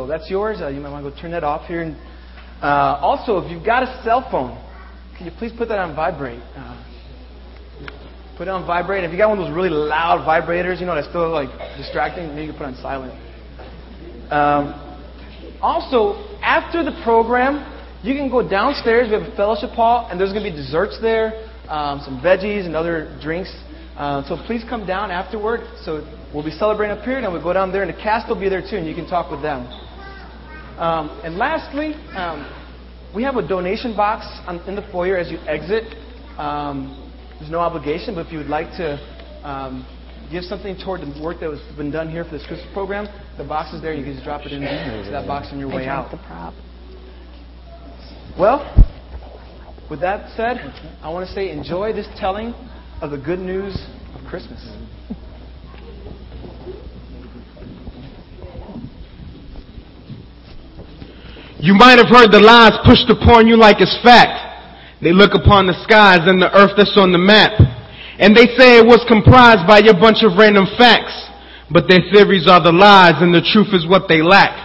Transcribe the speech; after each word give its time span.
So 0.00 0.06
that's 0.06 0.30
yours. 0.30 0.62
Uh, 0.62 0.68
you 0.68 0.80
might 0.80 0.88
want 0.88 1.04
to 1.04 1.10
go 1.10 1.20
turn 1.20 1.30
that 1.32 1.44
off 1.44 1.66
here. 1.68 1.82
And, 1.82 1.94
uh, 2.62 2.96
also, 3.04 3.36
if 3.36 3.50
you've 3.50 3.66
got 3.66 3.82
a 3.82 4.00
cell 4.02 4.26
phone, 4.30 4.56
can 5.14 5.26
you 5.26 5.32
please 5.36 5.52
put 5.52 5.68
that 5.68 5.78
on 5.78 5.94
vibrate? 5.94 6.40
Uh, 6.56 6.72
put 8.38 8.48
it 8.48 8.50
on 8.50 8.66
vibrate. 8.66 9.04
If 9.04 9.12
you 9.12 9.18
got 9.18 9.28
one 9.28 9.38
of 9.38 9.44
those 9.44 9.54
really 9.54 9.68
loud 9.68 10.24
vibrators, 10.24 10.80
you 10.80 10.86
know, 10.86 10.94
that's 10.94 11.08
still 11.08 11.28
like 11.28 11.50
distracting, 11.76 12.28
maybe 12.28 12.46
you 12.46 12.52
can 12.52 12.58
put 12.58 12.66
on 12.68 12.76
silent. 12.80 13.12
Um, 14.32 14.72
also, 15.60 16.16
after 16.40 16.82
the 16.82 16.98
program, 17.04 17.60
you 18.02 18.14
can 18.14 18.30
go 18.30 18.40
downstairs. 18.40 19.08
We 19.08 19.20
have 19.20 19.30
a 19.30 19.36
fellowship 19.36 19.76
hall, 19.76 20.08
and 20.10 20.18
there's 20.18 20.32
going 20.32 20.44
to 20.44 20.50
be 20.50 20.56
desserts 20.56 20.96
there, 21.02 21.44
um, 21.68 22.00
some 22.00 22.22
veggies 22.24 22.64
and 22.64 22.74
other 22.74 23.18
drinks. 23.20 23.52
Uh, 23.98 24.26
so 24.26 24.40
please 24.46 24.64
come 24.66 24.86
down 24.86 25.10
afterward. 25.10 25.60
So 25.84 26.00
we'll 26.32 26.42
be 26.42 26.56
celebrating 26.56 26.96
up 26.96 27.04
here, 27.04 27.18
and 27.18 27.30
we'll 27.30 27.42
go 27.42 27.52
down 27.52 27.70
there, 27.70 27.82
and 27.82 27.92
the 27.92 28.00
cast 28.00 28.30
will 28.30 28.40
be 28.40 28.48
there 28.48 28.62
too, 28.62 28.76
and 28.76 28.88
you 28.88 28.94
can 28.94 29.06
talk 29.06 29.30
with 29.30 29.42
them. 29.42 29.68
Um, 30.80 31.20
and 31.22 31.36
lastly, 31.36 31.92
um, 32.16 32.48
we 33.14 33.22
have 33.22 33.36
a 33.36 33.46
donation 33.46 33.94
box 33.94 34.24
on, 34.46 34.66
in 34.66 34.74
the 34.74 34.88
foyer 34.90 35.18
as 35.18 35.30
you 35.30 35.36
exit. 35.46 35.84
Um, 36.38 37.12
there's 37.38 37.50
no 37.50 37.58
obligation, 37.58 38.14
but 38.14 38.24
if 38.24 38.32
you 38.32 38.38
would 38.38 38.48
like 38.48 38.68
to 38.78 38.96
um, 39.44 39.86
give 40.32 40.42
something 40.44 40.78
toward 40.82 41.02
the 41.02 41.22
work 41.22 41.40
that 41.40 41.50
has 41.50 41.76
been 41.76 41.90
done 41.90 42.10
here 42.10 42.24
for 42.24 42.30
this 42.30 42.46
Christmas 42.46 42.72
program, 42.72 43.06
the 43.36 43.44
box 43.44 43.74
is 43.74 43.82
there. 43.82 43.92
You 43.92 44.04
can 44.04 44.14
just 44.14 44.24
drop 44.24 44.46
it 44.46 44.52
in 44.52 44.62
to 44.62 45.10
that 45.10 45.26
box 45.26 45.48
on 45.52 45.58
your 45.58 45.68
way 45.68 45.86
out. 45.86 46.10
the 46.10 46.16
prop. 46.16 46.54
Well, 48.38 48.64
with 49.90 50.00
that 50.00 50.34
said, 50.34 50.56
I 51.02 51.10
want 51.10 51.28
to 51.28 51.34
say 51.34 51.50
enjoy 51.50 51.92
this 51.92 52.08
telling 52.16 52.54
of 53.02 53.10
the 53.10 53.18
good 53.18 53.38
news 53.38 53.76
of 54.14 54.24
Christmas. 54.26 54.64
You 61.60 61.76
might 61.76 62.00
have 62.00 62.08
heard 62.08 62.32
the 62.32 62.40
lies 62.40 62.72
pushed 62.88 63.12
upon 63.12 63.44
you 63.44 63.60
like 63.60 63.84
it's 63.84 63.92
fact. 64.00 64.48
They 65.04 65.12
look 65.12 65.36
upon 65.36 65.68
the 65.68 65.76
skies 65.84 66.24
and 66.24 66.40
the 66.40 66.48
earth 66.56 66.72
that's 66.72 66.96
on 66.96 67.12
the 67.12 67.20
map. 67.20 67.52
And 68.16 68.32
they 68.32 68.48
say 68.56 68.80
it 68.80 68.88
was 68.88 69.04
comprised 69.04 69.68
by 69.68 69.84
a 69.84 69.92
bunch 69.92 70.24
of 70.24 70.40
random 70.40 70.64
facts. 70.80 71.12
But 71.68 71.84
their 71.84 72.00
theories 72.08 72.48
are 72.48 72.64
the 72.64 72.72
lies 72.72 73.20
and 73.20 73.32
the 73.32 73.44
truth 73.44 73.76
is 73.76 73.84
what 73.84 74.08
they 74.08 74.24
lack. 74.24 74.56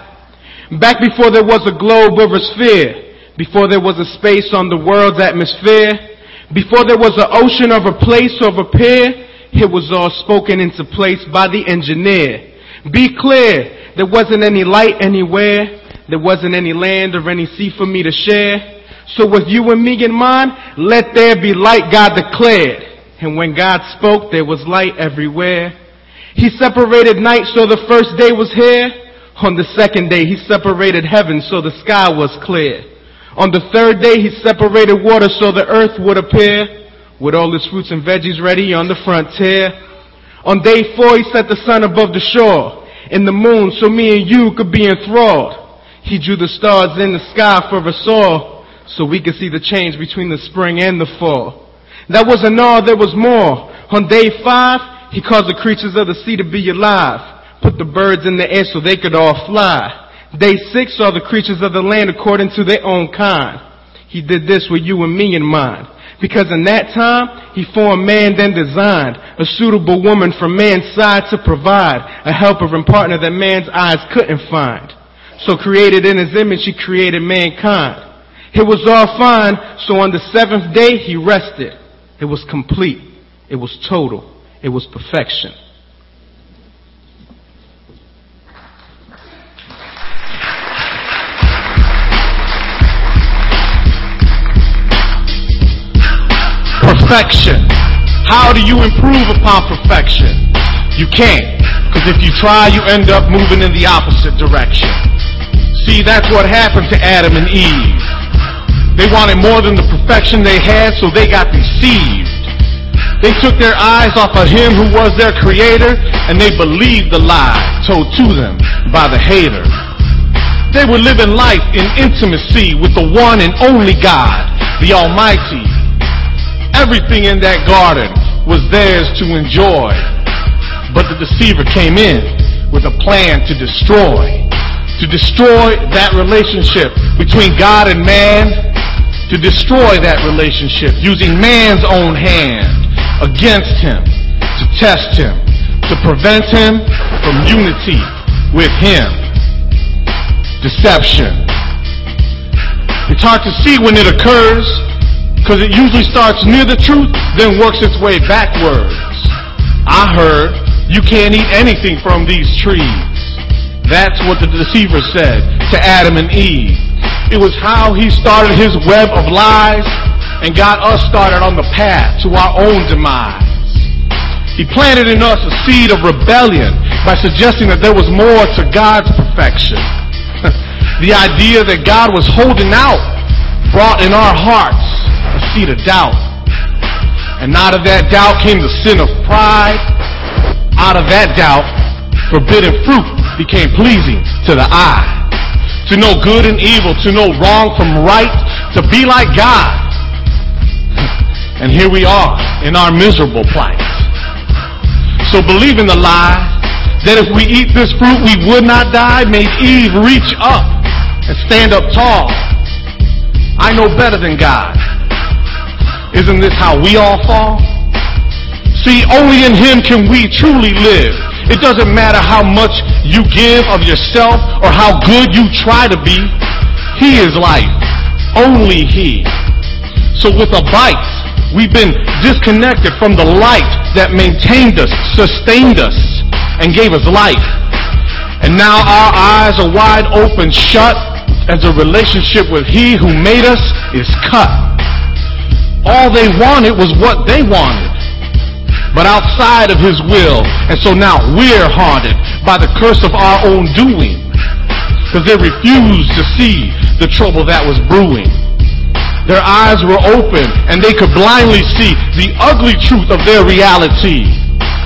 Back 0.79 1.03
before 1.03 1.35
there 1.35 1.43
was 1.43 1.67
a 1.67 1.75
globe 1.75 2.15
or 2.15 2.31
a 2.31 2.43
sphere, 2.55 3.11
before 3.35 3.67
there 3.67 3.83
was 3.83 3.99
a 3.99 4.07
space 4.15 4.55
on 4.55 4.71
the 4.71 4.79
world's 4.79 5.19
atmosphere, 5.19 5.99
before 6.55 6.87
there 6.87 6.97
was 6.97 7.11
an 7.19 7.27
ocean 7.27 7.75
of 7.75 7.83
a 7.83 7.99
place 7.99 8.39
or 8.39 8.55
a 8.55 8.67
pier, 8.71 9.27
it 9.51 9.67
was 9.67 9.91
all 9.91 10.09
spoken 10.23 10.63
into 10.63 10.87
place 10.95 11.19
by 11.27 11.51
the 11.51 11.63
engineer. 11.67 12.55
Be 12.87 13.11
clear, 13.19 13.93
there 13.99 14.07
wasn't 14.07 14.47
any 14.47 14.63
light 14.63 14.95
anywhere. 15.03 15.84
There 16.07 16.19
wasn't 16.19 16.55
any 16.55 16.73
land 16.73 17.15
or 17.15 17.29
any 17.29 17.45
sea 17.45 17.71
for 17.75 17.85
me 17.85 18.03
to 18.03 18.11
share. 18.11 18.83
So 19.17 19.27
with 19.27 19.47
you 19.47 19.69
and 19.71 19.81
me 19.81 20.03
in 20.03 20.13
mind, 20.13 20.51
let 20.77 21.13
there 21.13 21.35
be 21.35 21.53
light, 21.53 21.91
God 21.91 22.13
declared. 22.13 22.83
And 23.21 23.37
when 23.37 23.55
God 23.55 23.81
spoke, 23.97 24.31
there 24.31 24.45
was 24.45 24.65
light 24.67 24.97
everywhere. 24.97 25.73
He 26.35 26.49
separated 26.49 27.17
night 27.17 27.47
so 27.55 27.65
the 27.65 27.85
first 27.87 28.17
day 28.17 28.31
was 28.33 28.51
here. 28.53 28.91
On 29.41 29.55
the 29.55 29.65
second 29.75 30.09
day, 30.09 30.25
he 30.25 30.37
separated 30.47 31.05
heaven 31.05 31.41
so 31.41 31.61
the 31.61 31.73
sky 31.83 32.09
was 32.09 32.31
clear. 32.43 32.83
On 33.37 33.51
the 33.51 33.67
third 33.73 33.99
day, 33.99 34.21
he 34.21 34.31
separated 34.43 35.03
water 35.03 35.27
so 35.39 35.51
the 35.51 35.67
earth 35.67 35.99
would 35.99 36.17
appear 36.17 36.87
with 37.19 37.35
all 37.35 37.53
its 37.55 37.67
fruits 37.67 37.91
and 37.91 38.03
veggies 38.03 38.41
ready 38.41 38.73
on 38.73 38.87
the 38.87 38.95
frontier. 39.03 39.71
On 40.43 40.61
day 40.61 40.95
four, 40.95 41.17
he 41.17 41.23
set 41.31 41.47
the 41.47 41.59
sun 41.65 41.83
above 41.83 42.13
the 42.13 42.23
shore 42.35 42.83
and 43.11 43.27
the 43.27 43.31
moon 43.31 43.71
so 43.79 43.89
me 43.89 44.21
and 44.21 44.27
you 44.27 44.51
could 44.55 44.71
be 44.71 44.87
enthralled. 44.87 45.64
He 46.05 46.21
drew 46.21 46.37
the 46.37 46.47
stars 46.47 47.01
in 47.01 47.17
the 47.17 47.25
sky 47.33 47.65
for 47.65 47.81
us 47.81 48.05
all, 48.05 48.63
so 48.85 49.09
we 49.09 49.17
could 49.17 49.33
see 49.41 49.49
the 49.49 49.59
change 49.59 49.97
between 49.97 50.29
the 50.29 50.37
spring 50.37 50.77
and 50.77 51.01
the 51.01 51.09
fall. 51.17 51.65
That 52.09 52.29
wasn't 52.29 52.61
all, 52.61 52.85
there 52.85 52.95
was 52.95 53.17
more. 53.17 53.73
On 53.89 54.05
day 54.05 54.29
five, 54.45 55.09
he 55.09 55.25
caused 55.25 55.49
the 55.49 55.57
creatures 55.57 55.97
of 55.97 56.05
the 56.05 56.13
sea 56.21 56.37
to 56.37 56.45
be 56.45 56.69
alive, 56.69 57.57
put 57.65 57.81
the 57.81 57.89
birds 57.89 58.29
in 58.29 58.37
the 58.37 58.45
air 58.45 58.69
so 58.69 58.77
they 58.77 59.01
could 59.01 59.17
all 59.17 59.33
fly. 59.49 59.89
Day 60.37 60.53
six 60.69 60.93
saw 60.93 61.09
the 61.09 61.25
creatures 61.25 61.65
of 61.65 61.73
the 61.73 61.81
land 61.81 62.13
according 62.13 62.53
to 62.53 62.63
their 62.63 62.85
own 62.85 63.09
kind. 63.09 63.57
He 64.05 64.21
did 64.21 64.45
this 64.45 64.69
with 64.69 64.85
you 64.85 65.01
and 65.01 65.17
me 65.17 65.33
in 65.35 65.41
mind. 65.41 65.89
Because 66.21 66.47
in 66.53 66.63
that 66.69 66.93
time, 66.93 67.51
he 67.57 67.65
formed 67.73 68.05
man, 68.05 68.37
then 68.37 68.53
designed 68.53 69.17
a 69.41 69.45
suitable 69.57 69.99
woman 70.05 70.31
from 70.37 70.55
man's 70.55 70.93
side 70.93 71.27
to 71.33 71.41
provide 71.43 72.05
a 72.23 72.31
helper 72.31 72.69
and 72.69 72.85
partner 72.85 73.17
that 73.17 73.33
man's 73.33 73.67
eyes 73.73 73.99
couldn't 74.13 74.45
find. 74.47 74.94
So 75.39 75.57
created 75.57 76.05
in 76.05 76.17
his 76.17 76.35
image, 76.35 76.63
he 76.63 76.73
created 76.73 77.21
mankind. 77.21 78.01
It 78.53 78.65
was 78.65 78.87
all 78.87 79.17
fine, 79.17 79.55
so 79.85 79.99
on 79.99 80.11
the 80.11 80.19
seventh 80.31 80.73
day, 80.73 80.97
he 80.97 81.15
rested. 81.15 81.73
It 82.21 82.25
was 82.25 82.45
complete. 82.49 83.03
It 83.49 83.57
was 83.57 83.85
total. 83.89 84.41
It 84.63 84.69
was 84.69 84.87
perfection. 84.87 85.51
Perfection. 96.81 97.67
How 98.25 98.53
do 98.53 98.61
you 98.61 98.81
improve 98.81 99.29
upon 99.35 99.67
perfection? 99.67 100.31
You 100.97 101.05
can't. 101.11 101.59
Because 101.91 102.09
if 102.09 102.23
you 102.23 102.31
try, 102.39 102.67
you 102.67 102.81
end 102.87 103.09
up 103.09 103.29
moving 103.29 103.61
in 103.61 103.73
the 103.73 103.85
opposite 103.85 104.37
direction. 104.39 105.14
See, 105.85 106.01
that's 106.01 106.25
what 106.33 106.49
happened 106.49 106.89
to 106.89 106.97
Adam 106.97 107.37
and 107.37 107.45
Eve. 107.45 108.01
They 108.97 109.05
wanted 109.11 109.37
more 109.37 109.61
than 109.61 109.77
the 109.77 109.85
perfection 109.85 110.41
they 110.41 110.57
had, 110.57 110.97
so 110.97 111.13
they 111.13 111.29
got 111.29 111.53
deceived. 111.53 112.31
They 113.21 113.37
took 113.39 113.55
their 113.61 113.77
eyes 113.77 114.17
off 114.17 114.33
of 114.33 114.49
him 114.49 114.73
who 114.73 114.89
was 114.91 115.13
their 115.15 115.31
creator, 115.39 115.93
and 116.25 116.41
they 116.41 116.55
believed 116.57 117.13
the 117.13 117.21
lie 117.21 117.61
told 117.85 118.09
to 118.17 118.25
them 118.33 118.57
by 118.89 119.05
the 119.07 119.19
hater. 119.19 119.63
They 120.73 120.89
were 120.89 120.99
living 120.99 121.31
life 121.31 121.63
in 121.71 121.85
intimacy 121.95 122.75
with 122.75 122.91
the 122.97 123.05
one 123.05 123.39
and 123.39 123.53
only 123.63 123.95
God, 124.01 124.35
the 124.81 124.91
Almighty. 124.91 125.63
Everything 126.75 127.29
in 127.29 127.39
that 127.39 127.63
garden 127.63 128.11
was 128.43 128.59
theirs 128.73 129.07
to 129.21 129.25
enjoy. 129.37 129.95
But 130.91 131.07
the 131.07 131.15
deceiver 131.15 131.63
came 131.63 131.95
in 131.95 132.19
with 132.71 132.83
a 132.83 132.91
plan 132.99 133.47
to 133.47 133.53
destroy. 133.55 134.43
To 135.01 135.07
destroy 135.07 135.75
that 135.91 136.15
relationship 136.15 136.95
between 137.19 137.57
God 137.59 137.87
and 137.91 137.99
man. 137.99 138.51
To 139.31 139.37
destroy 139.37 139.99
that 139.99 140.23
relationship 140.23 140.95
using 141.01 141.35
man's 141.35 141.83
own 141.83 142.15
hand 142.15 142.69
against 143.19 143.75
him. 143.83 143.99
To 144.03 144.65
test 144.79 145.19
him. 145.19 145.35
To 145.91 145.95
prevent 146.01 146.47
him 146.47 146.79
from 147.21 147.43
unity 147.43 147.99
with 148.55 148.71
him. 148.79 149.07
Deception. 150.63 151.45
It's 153.11 153.21
hard 153.21 153.43
to 153.45 153.53
see 153.61 153.77
when 153.77 153.93
it 153.93 154.09
occurs 154.09 154.65
because 155.45 155.61
it 155.61 155.69
usually 155.77 156.01
starts 156.01 156.41
near 156.41 156.65
the 156.65 156.73
truth, 156.73 157.13
then 157.37 157.61
works 157.61 157.77
its 157.77 157.93
way 158.01 158.17
backwards. 158.17 158.97
I 159.85 160.09
heard 160.17 160.57
you 160.89 161.05
can't 161.05 161.37
eat 161.37 161.45
anything 161.53 162.01
from 162.01 162.25
these 162.25 162.49
trees. 162.57 163.14
That's 163.89 164.17
what 164.25 164.41
the 164.41 164.49
deceiver 164.49 165.01
said 165.13 165.45
to 165.69 165.77
Adam 165.77 166.17
and 166.17 166.29
Eve. 166.33 166.73
It 167.29 167.37
was 167.37 167.53
how 167.61 167.93
he 167.93 168.09
started 168.09 168.57
his 168.57 168.73
web 168.85 169.13
of 169.13 169.29
lies 169.29 169.85
and 170.41 170.57
got 170.57 170.81
us 170.81 171.01
started 171.09 171.45
on 171.45 171.53
the 171.53 171.65
path 171.73 172.21
to 172.25 172.33
our 172.33 172.53
own 172.65 172.85
demise. 172.89 173.45
He 174.57 174.65
planted 174.65 175.09
in 175.09 175.21
us 175.21 175.37
a 175.41 175.53
seed 175.65 175.91
of 175.91 176.01
rebellion 176.01 176.73
by 177.05 177.13
suggesting 177.21 177.69
that 177.69 177.81
there 177.81 177.93
was 177.93 178.09
more 178.09 178.45
to 178.57 178.63
God's 178.73 179.11
perfection. 179.13 179.77
the 181.05 181.13
idea 181.13 181.61
that 181.65 181.85
God 181.85 182.09
was 182.13 182.25
holding 182.25 182.73
out 182.73 183.01
brought 183.69 184.01
in 184.01 184.15
our 184.15 184.33
hearts 184.33 184.85
a 185.35 185.41
seed 185.53 185.69
of 185.69 185.77
doubt. 185.85 186.15
And 187.43 187.53
out 187.53 187.75
of 187.75 187.83
that 187.83 188.09
doubt 188.09 188.41
came 188.41 188.63
the 188.63 188.71
sin 188.81 188.97
of 188.97 189.11
pride. 189.27 189.77
Out 190.79 190.95
of 190.95 191.05
that 191.11 191.35
doubt, 191.35 191.67
forbidden 192.31 192.73
fruit 192.87 193.14
became 193.37 193.71
pleasing 193.75 194.23
to 194.47 194.55
the 194.55 194.67
eye. 194.67 195.23
To 195.91 195.97
know 195.97 196.17
good 196.17 196.49
and 196.49 196.57
evil, 196.57 196.97
to 197.05 197.11
know 197.13 197.29
wrong 197.37 197.77
from 197.77 198.01
right, 198.01 198.31
to 198.73 198.81
be 198.89 199.05
like 199.05 199.29
God. 199.37 199.85
And 201.61 201.71
here 201.71 201.89
we 201.89 202.03
are 202.03 202.35
in 202.65 202.75
our 202.75 202.91
miserable 202.91 203.45
plight. 203.53 203.79
So 205.31 205.41
believing 205.45 205.87
the 205.87 205.95
lie 205.95 206.35
that 207.05 207.21
if 207.21 207.29
we 207.31 207.45
eat 207.45 207.69
this 207.77 207.93
fruit 208.01 208.17
we 208.25 208.33
would 208.49 208.65
not 208.65 208.89
die 208.89 209.23
made 209.29 209.47
Eve 209.61 209.93
reach 210.01 210.31
up 210.41 210.65
and 211.27 211.37
stand 211.45 211.71
up 211.71 211.85
tall. 211.93 212.33
I 213.61 213.71
know 213.71 213.87
better 213.95 214.17
than 214.17 214.35
God. 214.35 214.73
Isn't 216.17 216.41
this 216.41 216.53
how 216.57 216.75
we 216.81 216.97
all 216.97 217.21
fall? 217.23 217.61
See, 218.83 219.05
only 219.11 219.45
in 219.45 219.53
Him 219.55 219.79
can 219.81 220.09
we 220.09 220.27
truly 220.27 220.73
live 220.75 221.15
It 221.45 221.61
doesn't 221.61 221.93
matter 221.93 222.17
how 222.17 222.41
much 222.41 222.73
you 223.05 223.21
give 223.29 223.69
of 223.69 223.85
yourself 223.85 224.41
or 224.65 224.69
how 224.73 224.97
good 225.05 225.29
you 225.37 225.45
try 225.53 225.85
to 225.85 225.97
be. 226.01 226.17
He 226.97 227.21
is 227.21 227.37
life. 227.37 227.69
Only 228.33 228.81
He. 228.81 229.21
So 230.17 230.33
with 230.33 230.49
a 230.57 230.65
bite, 230.73 231.05
we've 231.53 231.71
been 231.71 231.93
disconnected 232.25 232.97
from 232.97 233.13
the 233.13 233.23
light 233.23 233.67
that 233.93 234.09
maintained 234.09 234.81
us, 234.81 234.89
sustained 235.13 235.77
us, 235.77 235.93
and 236.57 236.73
gave 236.73 236.97
us 236.97 237.05
life. 237.05 237.45
And 238.41 238.57
now 238.57 238.81
our 238.81 239.11
eyes 239.13 239.61
are 239.61 239.69
wide 239.69 240.09
open 240.17 240.49
shut 240.49 240.97
as 241.45 241.61
the 241.61 241.71
relationship 241.77 242.49
with 242.49 242.65
He 242.65 242.97
who 242.97 243.13
made 243.13 243.45
us 243.45 243.61
is 243.93 244.09
cut. 244.25 244.49
All 245.85 246.09
they 246.09 246.27
wanted 246.41 246.73
was 246.73 246.89
what 246.97 247.29
they 247.29 247.45
wanted 247.45 247.94
but 248.95 249.03
outside 249.03 249.69
of 249.69 249.77
his 249.77 249.99
will. 250.07 250.41
And 250.71 250.79
so 250.79 250.95
now 250.95 251.19
we're 251.35 251.67
haunted 251.67 252.15
by 252.47 252.55
the 252.55 252.71
curse 252.79 253.03
of 253.03 253.11
our 253.11 253.43
own 253.43 253.67
doing 253.75 254.23
because 255.05 255.27
they 255.27 255.35
refused 255.35 256.15
to 256.15 256.23
see 256.39 256.71
the 257.03 257.11
trouble 257.11 257.43
that 257.45 257.59
was 257.61 257.77
brewing. 257.91 258.31
Their 259.27 259.43
eyes 259.43 259.83
were 259.83 259.99
open 260.15 260.47
and 260.71 260.79
they 260.79 260.95
could 260.95 261.11
blindly 261.11 261.61
see 261.75 261.91
the 262.15 262.31
ugly 262.39 262.79
truth 262.79 263.11
of 263.11 263.19
their 263.27 263.43
reality. 263.43 264.31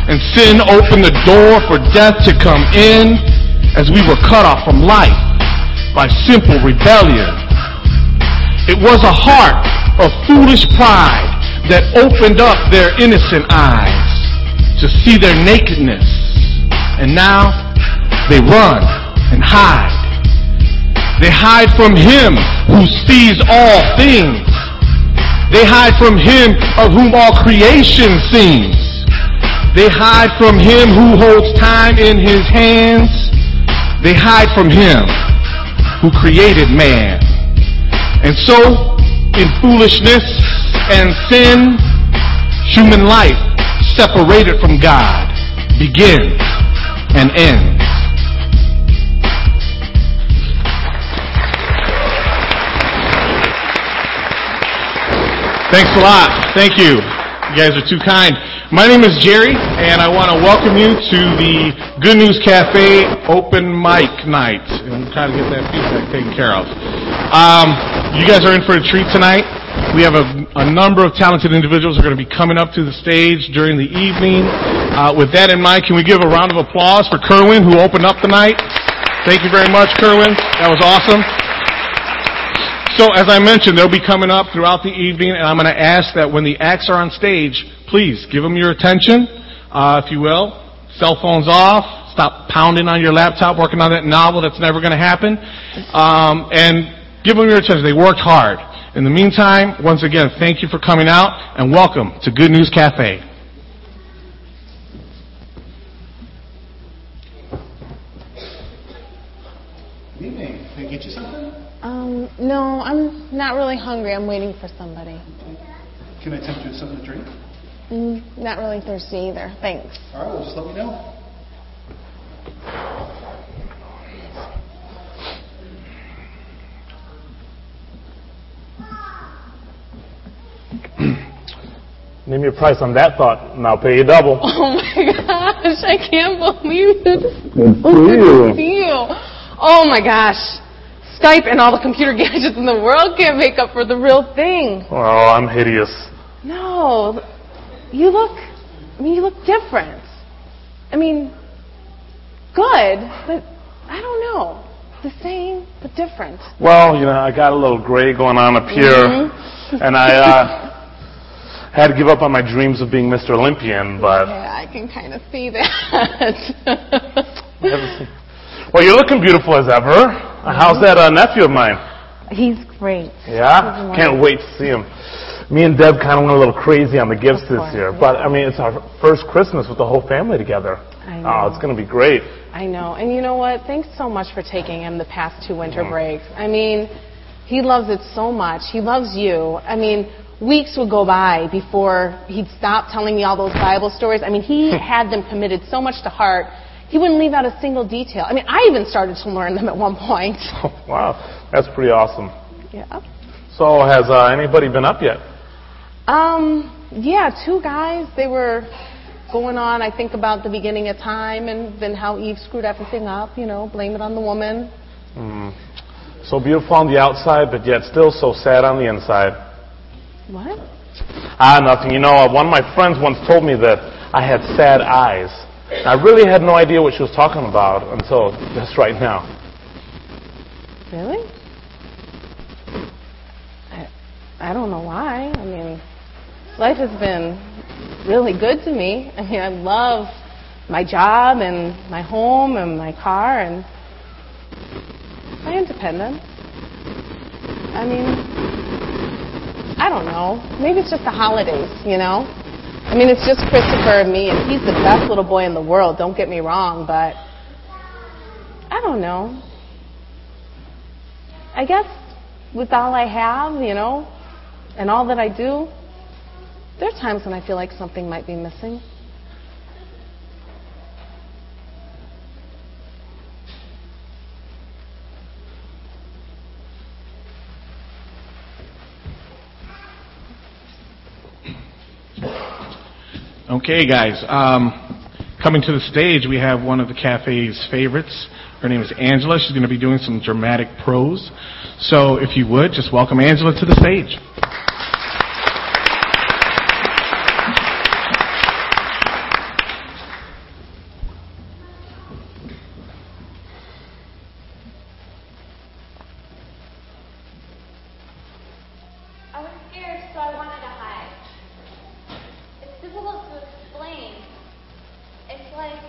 And 0.09 0.17
sin 0.33 0.57
opened 0.57 1.05
the 1.05 1.13
door 1.29 1.61
for 1.69 1.77
death 1.93 2.17
to 2.25 2.33
come 2.33 2.65
in 2.73 3.21
as 3.77 3.93
we 3.93 4.01
were 4.09 4.17
cut 4.25 4.41
off 4.41 4.65
from 4.65 4.81
life 4.81 5.17
by 5.93 6.09
simple 6.25 6.57
rebellion. 6.65 7.29
It 8.65 8.81
was 8.81 9.05
a 9.05 9.13
heart 9.13 9.61
of 10.01 10.09
foolish 10.25 10.65
pride 10.77 11.38
that 11.67 11.83
opened 11.99 12.39
up 12.39 12.57
their 12.71 12.95
innocent 12.95 13.43
eyes 13.51 14.07
to 14.79 14.87
see 15.03 15.19
their 15.19 15.35
nakedness. 15.35 16.07
And 17.03 17.13
now 17.13 17.51
they 18.31 18.39
run 18.39 18.79
and 19.35 19.43
hide. 19.43 19.99
They 21.19 21.29
hide 21.29 21.75
from 21.75 21.99
Him 21.99 22.39
who 22.71 22.87
sees 23.03 23.35
all 23.51 23.83
things. 23.99 24.47
They 25.51 25.67
hide 25.67 25.97
from 25.99 26.15
Him 26.15 26.55
of 26.79 26.95
whom 26.95 27.11
all 27.11 27.35
creation 27.43 28.15
sings. 28.31 28.77
They 29.75 29.91
hide 29.91 30.31
from 30.39 30.57
Him 30.57 30.95
who 30.95 31.19
holds 31.19 31.51
time 31.59 31.99
in 31.99 32.17
His 32.17 32.41
hands. 32.47 33.11
They 34.01 34.15
hide 34.15 34.47
from 34.55 34.69
Him 34.71 35.03
who 35.99 36.09
created 36.15 36.71
man. 36.71 37.19
And 38.23 38.35
so, 38.47 38.95
in 39.37 39.47
foolishness, 39.61 40.25
and 40.89 41.13
sin, 41.29 41.77
human 42.73 43.05
life 43.05 43.37
separated 43.95 44.59
from 44.59 44.79
God 44.79 45.29
begins 45.77 46.41
and 47.13 47.29
ends. 47.37 47.79
Thanks 55.71 55.93
a 55.95 56.01
lot. 56.01 56.29
Thank 56.55 56.77
you. 56.77 56.97
You 56.97 57.55
guys 57.55 57.77
are 57.77 57.85
too 57.87 57.99
kind. 58.03 58.33
My 58.71 58.87
name 58.87 59.01
is 59.01 59.17
Jerry, 59.21 59.53
and 59.53 60.01
I 60.01 60.09
want 60.09 60.29
to 60.29 60.37
welcome 60.41 60.77
you 60.77 60.93
to 60.93 61.19
the 61.37 61.73
Good 62.01 62.17
News 62.17 62.41
Cafe 62.43 63.05
open 63.29 63.69
mic 63.69 64.27
night. 64.27 64.65
And 64.65 64.93
I'm 64.93 65.11
trying 65.13 65.31
to 65.31 65.37
get 65.37 65.49
that 65.49 65.65
feedback 65.73 66.11
taken 66.11 66.33
care 66.35 66.53
of. 66.53 66.65
Um, 67.29 67.77
you 68.17 68.25
guys 68.25 68.41
are 68.41 68.57
in 68.57 68.65
for 68.65 68.73
a 68.73 68.81
treat 68.81 69.05
tonight. 69.13 69.45
We 69.93 70.01
have 70.01 70.17
a, 70.17 70.25
a, 70.57 70.65
number 70.65 71.05
of 71.05 71.13
talented 71.13 71.53
individuals 71.53 71.93
who 71.93 72.01
are 72.01 72.09
going 72.09 72.17
to 72.17 72.25
be 72.25 72.25
coming 72.25 72.57
up 72.57 72.73
to 72.73 72.81
the 72.81 72.89
stage 72.89 73.53
during 73.53 73.77
the 73.77 73.85
evening. 73.85 74.49
Uh, 74.97 75.13
with 75.13 75.29
that 75.37 75.53
in 75.53 75.61
mind, 75.61 75.85
can 75.85 75.93
we 75.93 76.01
give 76.01 76.25
a 76.25 76.29
round 76.29 76.49
of 76.49 76.57
applause 76.57 77.05
for 77.05 77.21
Kerwin, 77.21 77.61
who 77.61 77.77
opened 77.77 78.01
up 78.01 78.17
the 78.25 78.33
night? 78.33 78.57
Thank 79.29 79.45
you 79.45 79.53
very 79.53 79.69
much, 79.69 79.93
Kerwin. 80.01 80.33
That 80.57 80.73
was 80.73 80.81
awesome. 80.81 81.21
So, 82.97 83.13
as 83.13 83.29
I 83.29 83.37
mentioned, 83.37 83.77
they'll 83.77 83.93
be 83.93 84.01
coming 84.01 84.33
up 84.33 84.49
throughout 84.49 84.81
the 84.81 84.89
evening, 84.89 85.37
and 85.37 85.45
I'm 85.45 85.61
going 85.61 85.69
to 85.69 85.77
ask 85.77 86.17
that 86.17 86.33
when 86.33 86.41
the 86.41 86.57
acts 86.57 86.89
are 86.89 86.97
on 86.97 87.13
stage, 87.13 87.61
please 87.93 88.25
give 88.33 88.41
them 88.41 88.57
your 88.57 88.73
attention, 88.73 89.29
uh, 89.69 90.01
if 90.01 90.09
you 90.09 90.17
will. 90.17 90.57
Cell 90.97 91.13
phones 91.21 91.45
off. 91.45 92.09
Stop 92.09 92.49
pounding 92.49 92.89
on 92.89 93.05
your 93.05 93.13
laptop, 93.13 93.61
working 93.61 93.85
on 93.85 93.93
that 93.93 94.03
novel 94.03 94.41
that's 94.41 94.59
never 94.59 94.81
going 94.81 94.97
to 94.97 94.99
happen. 94.99 95.37
Um, 95.93 96.49
and 96.49 96.98
give 97.23 97.35
them 97.35 97.47
your 97.47 97.57
attention. 97.57 97.83
They 97.83 97.93
worked 97.93 98.19
hard. 98.19 98.59
In 98.95 99.03
the 99.03 99.09
meantime, 99.09 99.83
once 99.83 100.03
again, 100.03 100.29
thank 100.39 100.61
you 100.61 100.67
for 100.67 100.79
coming 100.79 101.07
out 101.07 101.55
and 101.57 101.71
welcome 101.71 102.13
to 102.23 102.31
Good 102.31 102.51
News 102.51 102.71
Cafe. 102.73 103.21
Good 110.17 110.25
evening. 110.25 110.67
Can 110.75 110.85
I 110.85 110.89
get 110.89 111.05
you 111.05 111.11
something? 111.11 111.53
Um, 111.81 112.29
no, 112.39 112.81
I'm 112.81 113.35
not 113.35 113.55
really 113.55 113.77
hungry. 113.77 114.13
I'm 114.13 114.27
waiting 114.27 114.53
for 114.59 114.67
somebody. 114.77 115.21
Can 116.23 116.33
I 116.33 116.39
tempt 116.39 116.65
you 116.65 116.71
with 116.71 116.79
something 116.79 116.99
to 116.99 117.05
drink? 117.05 117.25
Mm, 117.89 118.37
not 118.37 118.57
really 118.57 118.81
thirsty 118.81 119.29
either. 119.29 119.55
Thanks. 119.61 119.97
All 120.13 120.23
right, 120.23 120.33
well, 120.33 120.43
just 120.43 120.57
let 120.57 120.67
me 120.67 120.73
know. 120.75 121.15
Name 132.27 132.43
your 132.43 132.51
price 132.51 132.77
on 132.81 132.93
that 132.93 133.17
thought, 133.17 133.55
and 133.57 133.65
I'll 133.65 133.77
pay 133.77 133.97
you 133.97 134.03
double. 134.03 134.39
Oh 134.43 134.75
my 134.95 135.05
gosh, 135.05 135.81
I 135.85 135.97
can't 135.97 136.37
believe 136.37 137.01
it. 137.05 137.53
Good 137.53 137.81
for 137.81 138.59
you. 138.59 139.07
Oh 139.59 139.85
my 139.87 139.99
gosh. 140.03 140.37
Skype 141.19 141.49
and 141.49 141.59
all 141.59 141.71
the 141.71 141.81
computer 141.81 142.13
gadgets 142.17 142.55
in 142.57 142.65
the 142.65 142.75
world 142.75 143.17
can't 143.17 143.37
make 143.37 143.57
up 143.57 143.73
for 143.73 143.83
the 143.85 143.95
real 143.97 144.33
thing. 144.35 144.85
Oh, 144.91 144.95
I'm 145.33 145.47
hideous. 145.47 145.89
No. 146.43 147.19
You 147.91 148.09
look, 148.09 148.37
I 148.37 149.01
mean, 149.01 149.15
you 149.15 149.21
look 149.21 149.35
different. 149.45 150.03
I 150.91 150.95
mean, 150.97 151.31
good, 152.55 152.97
but 153.25 153.43
I 153.89 153.99
don't 154.01 154.21
know. 154.21 154.63
The 155.01 155.11
same, 155.23 155.65
but 155.81 155.95
different. 155.95 156.39
Well, 156.59 156.95
you 156.95 157.05
know, 157.05 157.17
I 157.17 157.33
got 157.33 157.53
a 157.53 157.55
little 157.55 157.81
gray 157.81 158.13
going 158.13 158.37
on 158.37 158.55
up 158.55 158.67
here, 158.69 158.91
Mm-hmm. 159.07 159.58
And 159.71 159.95
I 159.95 160.15
uh, 160.15 161.71
had 161.71 161.87
to 161.87 161.95
give 161.95 162.07
up 162.07 162.21
on 162.21 162.31
my 162.31 162.41
dreams 162.41 162.81
of 162.81 162.91
being 162.91 163.09
Mr. 163.09 163.31
Olympian, 163.31 163.99
but. 164.01 164.27
Yeah, 164.27 164.55
I 164.55 164.65
can 164.71 164.87
kind 164.87 165.13
of 165.13 165.21
see 165.31 165.49
that. 165.49 166.35
Well, 168.71 168.83
you're 168.83 168.95
looking 168.95 169.19
beautiful 169.19 169.57
as 169.57 169.65
ever. 169.65 170.13
How's 170.45 170.77
that 170.85 170.97
uh, 170.99 171.09
nephew 171.09 171.43
of 171.43 171.49
mine? 171.49 171.73
He's 172.29 172.61
great. 172.77 173.09
Yeah? 173.25 173.89
He's 173.89 173.97
Can't 173.97 174.21
wait 174.21 174.37
to 174.37 174.49
see 174.61 174.69
him. 174.69 174.85
Me 175.49 175.65
and 175.65 175.73
Deb 175.75 175.97
kind 175.97 176.21
of 176.21 176.29
went 176.29 176.37
a 176.37 176.39
little 176.39 176.53
crazy 176.53 177.01
on 177.01 177.09
the 177.09 177.17
gifts 177.17 177.41
Of 177.49 177.57
this 177.57 177.73
year, 177.73 177.89
yeah. 177.89 177.99
but 177.99 178.21
I 178.21 178.29
mean, 178.29 178.45
it's 178.45 178.59
our 178.61 178.77
first 179.01 179.25
Christmas 179.25 179.65
with 179.65 179.79
the 179.81 179.87
whole 179.87 180.05
family 180.05 180.37
together. 180.37 180.77
I 181.01 181.25
Oh, 181.25 181.49
it's 181.49 181.57
going 181.57 181.75
to 181.75 181.81
be 181.81 181.87
great. 181.87 182.21
I 182.53 182.67
know. 182.69 182.93
And 182.93 183.09
you 183.09 183.21
know 183.25 183.33
what? 183.33 183.65
Thanks 183.65 183.89
so 183.97 184.07
much 184.07 184.29
for 184.37 184.43
taking 184.45 184.85
him 184.85 184.99
the 184.99 185.09
past 185.09 185.41
two 185.47 185.57
winter 185.57 185.81
breaks. 185.89 186.23
I 186.37 186.45
mean, 186.45 186.85
he 187.49 187.63
loves 187.63 187.89
it 187.89 187.99
so 188.13 188.31
much. 188.31 188.61
He 188.71 188.79
loves 188.79 189.17
you. 189.17 189.57
I 189.65 189.75
mean, 189.75 190.05
weeks 190.39 190.77
would 190.77 190.91
go 190.91 191.03
by 191.03 191.47
before 191.51 192.11
he'd 192.27 192.47
stop 192.59 192.93
telling 192.93 193.15
me 193.15 193.23
all 193.23 193.35
those 193.35 193.53
Bible 193.53 193.89
stories. 193.89 194.21
I 194.23 194.29
mean, 194.29 194.43
he 194.43 194.69
had 194.93 195.09
them 195.09 195.27
committed 195.27 195.61
so 195.67 195.81
much 195.81 196.03
to 196.03 196.09
heart. 196.09 196.45
He 196.89 196.99
wouldn't 196.99 197.19
leave 197.19 197.33
out 197.33 197.45
a 197.45 197.59
single 197.59 197.87
detail. 197.87 198.25
I 198.29 198.33
mean, 198.33 198.45
I 198.47 198.67
even 198.69 198.85
started 198.85 199.17
to 199.23 199.29
learn 199.31 199.55
them 199.55 199.67
at 199.67 199.75
one 199.75 199.95
point. 199.95 200.37
wow, 200.87 201.17
that's 201.51 201.67
pretty 201.73 201.89
awesome. 201.89 202.29
Yeah. 202.71 203.01
So, 203.57 203.81
has 203.81 204.05
uh, 204.09 204.27
anybody 204.27 204.69
been 204.69 204.85
up 204.85 205.01
yet? 205.01 205.17
Um, 206.05 206.69
yeah, 206.91 207.33
two 207.45 207.61
guys. 207.61 208.07
They 208.15 208.27
were 208.27 208.61
going 209.31 209.57
on, 209.57 209.81
I 209.81 209.95
think, 209.95 210.13
about 210.13 210.43
the 210.43 210.49
beginning 210.51 210.87
of 210.89 210.97
time 210.97 211.47
and 211.47 211.81
then 211.81 211.95
how 211.95 212.19
Eve 212.19 212.37
screwed 212.37 212.65
everything 212.65 213.07
up, 213.07 213.37
you 213.39 213.47
know, 213.47 213.69
blame 213.73 213.93
it 213.93 214.01
on 214.01 214.13
the 214.13 214.21
woman. 214.21 214.71
Hmm. 215.15 215.49
So 216.23 216.39
beautiful 216.39 216.75
on 216.75 216.91
the 216.91 216.99
outside, 216.99 217.51
but 217.51 217.65
yet 217.65 217.83
still 217.83 218.11
so 218.11 218.33
sad 218.33 218.63
on 218.63 218.77
the 218.77 218.89
inside. 218.89 219.33
What? 220.29 220.59
Ah, 221.39 221.59
nothing. 221.63 221.91
You 221.91 221.99
know, 221.99 222.11
uh, 222.11 222.31
one 222.31 222.45
of 222.45 222.51
my 222.51 222.61
friends 222.75 222.97
once 223.01 223.17
told 223.27 223.43
me 223.43 223.55
that 223.55 223.79
I 224.13 224.25
had 224.25 224.41
sad 224.55 224.81
eyes. 224.81 225.29
I 225.85 225.93
really 225.93 226.29
had 226.29 226.41
no 226.41 226.55
idea 226.55 226.81
what 226.81 226.93
she 226.93 227.03
was 227.03 227.11
talking 227.15 227.45
about 227.45 227.85
until 227.93 228.31
just 228.53 228.77
right 228.77 228.99
now. 228.99 229.23
Really? 230.91 231.23
I, 233.71 233.87
I 234.39 234.53
don't 234.53 234.71
know 234.71 234.81
why. 234.81 235.31
I 235.31 235.45
mean, 235.45 235.81
life 236.57 236.77
has 236.77 236.89
been 236.99 237.37
really 238.07 238.33
good 238.33 238.63
to 238.65 238.71
me. 238.71 239.11
I 239.17 239.21
mean, 239.21 239.39
I 239.39 239.49
love 239.49 240.07
my 240.69 240.83
job 240.83 241.37
and 241.37 241.73
my 241.89 242.01
home 242.01 242.57
and 242.57 242.77
my 242.77 242.91
car 242.91 243.39
and 243.39 243.63
my 245.43 245.57
independence. 245.57 246.19
I 247.73 247.85
mean, 247.85 248.05
I 249.79 249.87
don't 249.89 250.05
know. 250.05 250.41
Maybe 250.59 250.79
it's 250.81 250.89
just 250.89 251.03
the 251.03 251.11
holidays, 251.11 251.69
you 251.85 251.97
know? 251.97 252.27
I 252.89 252.95
mean, 252.95 253.07
it's 253.07 253.25
just 253.25 253.39
Christopher 253.47 254.01
and 254.01 254.11
me, 254.11 254.29
and 254.29 254.49
he's 254.49 254.61
the 254.61 254.73
best 254.83 255.07
little 255.07 255.23
boy 255.23 255.45
in 255.45 255.53
the 255.53 255.61
world, 255.61 255.97
don't 255.97 256.17
get 256.17 256.27
me 256.27 256.39
wrong, 256.39 256.85
but 256.87 257.13
I 258.71 258.81
don't 258.81 258.99
know. 258.99 259.41
I 261.55 261.65
guess 261.65 261.85
with 262.55 262.73
all 262.73 262.93
I 262.93 263.05
have, 263.05 263.61
you 263.61 263.73
know, 263.73 264.07
and 264.77 264.89
all 264.89 265.05
that 265.07 265.19
I 265.19 265.29
do, 265.29 265.67
there 266.79 266.89
are 266.89 266.99
times 266.99 267.25
when 267.25 267.33
I 267.33 267.45
feel 267.45 267.55
like 267.55 267.71
something 267.73 268.09
might 268.09 268.25
be 268.25 268.35
missing. 268.35 268.81
Okay, 283.49 283.87
guys. 283.87 284.23
Um, 284.27 284.71
coming 285.41 285.63
to 285.63 285.71
the 285.71 285.79
stage, 285.79 286.27
we 286.29 286.35
have 286.37 286.61
one 286.61 286.79
of 286.79 286.87
the 286.87 286.93
cafe's 286.93 287.67
favorites. 287.71 288.27
Her 288.61 288.69
name 288.69 288.81
is 288.81 288.93
Angela. 288.99 289.39
She's 289.39 289.53
going 289.53 289.63
to 289.63 289.67
be 289.67 289.79
doing 289.79 289.97
some 289.97 290.21
dramatic 290.23 290.67
prose. 290.85 291.31
So, 291.79 292.17
if 292.17 292.37
you 292.37 292.45
would, 292.45 292.73
just 292.73 292.93
welcome 292.93 293.19
Angela 293.19 293.59
to 293.59 293.65
the 293.65 293.73
stage. 293.73 294.19
I 309.33 309.41
was 309.41 309.51
scared, 309.71 310.01
so 310.13 310.19
I 310.19 310.35
wanted 310.35 310.61
to 310.61 310.67
hide. 310.67 311.09
It's 312.61 312.81
difficult 312.81 313.23
to 313.29 313.41
explain. 313.43 314.15
It's 315.29 315.48
like 315.59 315.83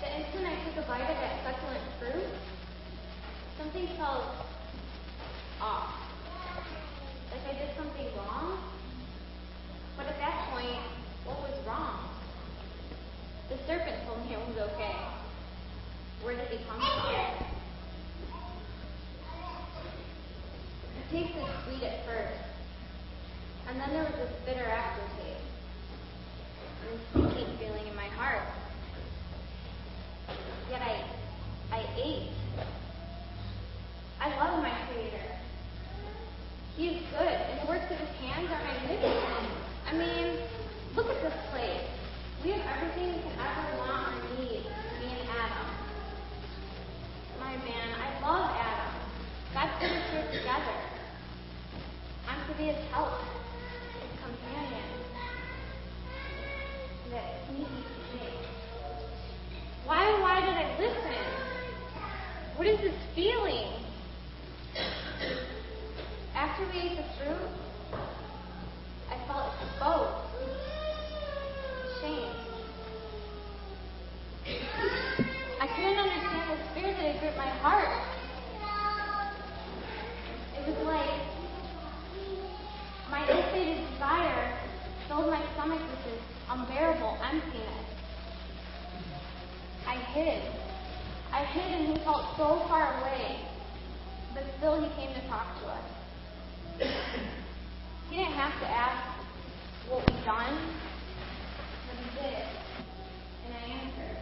the 0.00 0.06
instant 0.14 0.46
I 0.46 0.54
took 0.62 0.84
a 0.84 0.86
bite 0.86 1.10
of 1.10 1.18
that 1.18 1.42
succulent 1.42 1.82
fruit, 1.98 2.30
something 3.58 3.88
felt 3.98 4.30
off. 5.60 5.90
Like 7.32 7.56
I 7.56 7.58
did 7.58 7.76
something 7.76 8.06
wrong. 8.16 8.62
But 9.96 10.06
at 10.06 10.18
that 10.20 10.50
point, 10.52 10.78
what 11.24 11.42
was 11.42 11.50
wrong? 11.66 12.08
The 13.50 13.56
serpent 13.66 14.06
told 14.06 14.24
me 14.24 14.34
it 14.34 14.38
was 14.38 14.70
okay. 14.70 14.94
Where 16.22 16.36
did 16.36 16.46
he 16.46 16.58
come 16.68 16.78
from? 16.78 17.48
It 20.94 21.10
tasted 21.10 21.44
sweet 21.66 21.82
at 21.82 22.06
first. 22.06 22.38
And 23.66 23.80
then 23.80 23.90
there 23.90 24.04
was 24.04 24.14
this 24.14 24.30
bitter 24.46 24.64
aftertaste. 24.64 25.42
And 26.82 26.94
this 26.94 27.34
sinking 27.34 27.58
feeling 27.58 27.88
in 27.88 27.96
my 27.96 28.06
heart. 28.14 28.46
Yet 30.70 30.82
I 31.72 31.80
I. 31.98 32.28
I 34.20 34.28
love 34.38 34.62
my 34.62 34.70
creator. 34.86 35.24
He 36.76 36.88
is 36.88 37.02
good, 37.10 37.26
and 37.26 37.62
the 37.62 37.66
works 37.66 37.90
of 37.90 37.98
his 37.98 38.08
hands 38.22 38.50
are 38.50 38.62
magnificent. 38.62 39.50
I 39.86 39.92
mean, 39.94 40.38
look 40.94 41.06
at 41.06 41.22
this 41.22 41.34
place. 41.50 41.86
We 42.44 42.50
have 42.52 42.62
everything 42.76 43.16
we 43.16 43.22
could 43.22 43.38
ever 43.38 43.78
want 43.78 44.14
or 44.14 44.38
need, 44.38 44.62
me 44.62 45.08
and 45.10 45.28
Adam. 45.28 45.68
My 47.40 47.56
man, 47.56 47.88
I 47.98 48.20
love 48.22 48.50
Adam. 48.54 48.94
God 49.54 49.68
put 49.80 49.90
us 49.90 50.10
here 50.12 50.26
together. 50.38 50.78
I'm 52.28 52.46
to 52.46 52.58
be 52.58 52.64
his 52.64 52.84
help, 52.92 53.10
his 53.98 54.12
companion. 54.22 54.86
That 57.10 57.50
needs 57.52 57.68
me. 58.14 58.28
Why, 59.84 60.20
why 60.20 60.40
did 60.40 60.50
I 60.50 60.78
listen? 60.78 61.38
What 62.68 62.84
is 62.84 62.92
this 62.92 63.00
feeling? 63.14 63.72
After 66.34 66.66
we 66.66 66.80
ate 66.80 66.96
the 66.98 67.04
fruit, 67.16 67.48
I 69.08 69.16
felt 69.26 69.54
exposed, 69.64 70.28
ashamed. 71.96 72.36
I 75.62 75.66
couldn't 75.74 75.96
understand 75.96 76.60
the 76.60 76.74
fear 76.74 76.92
that 76.92 77.00
had 77.00 77.20
gripped 77.20 77.38
my 77.38 77.48
heart. 77.48 77.88
It 80.58 80.68
was 80.68 80.86
like 80.86 81.20
my 83.10 83.26
ill-fated 83.30 83.78
desire 83.92 84.58
filled 85.08 85.30
my 85.30 85.42
stomach 85.54 85.80
with 85.80 86.12
this 86.12 86.22
unbearable 86.50 87.16
emptiness. 87.24 87.86
I 89.86 89.94
hid. 90.12 90.42
I 91.30 91.44
hid 91.44 91.78
and 91.78 91.98
he 91.98 92.04
felt 92.04 92.24
so 92.38 92.64
far 92.68 93.00
away. 93.00 93.38
But 94.34 94.44
still 94.56 94.80
he 94.80 94.88
came 94.96 95.14
to 95.14 95.28
talk 95.28 95.60
to 95.60 95.66
us. 95.66 95.84
He 98.08 98.16
didn't 98.16 98.32
have 98.32 98.58
to 98.60 98.66
ask 98.66 99.20
what 99.90 100.00
we'd 100.10 100.24
done, 100.24 100.74
but 101.86 101.96
he 101.98 102.08
did. 102.18 102.44
And 103.44 103.54
I 103.54 103.60
answered. 103.76 104.18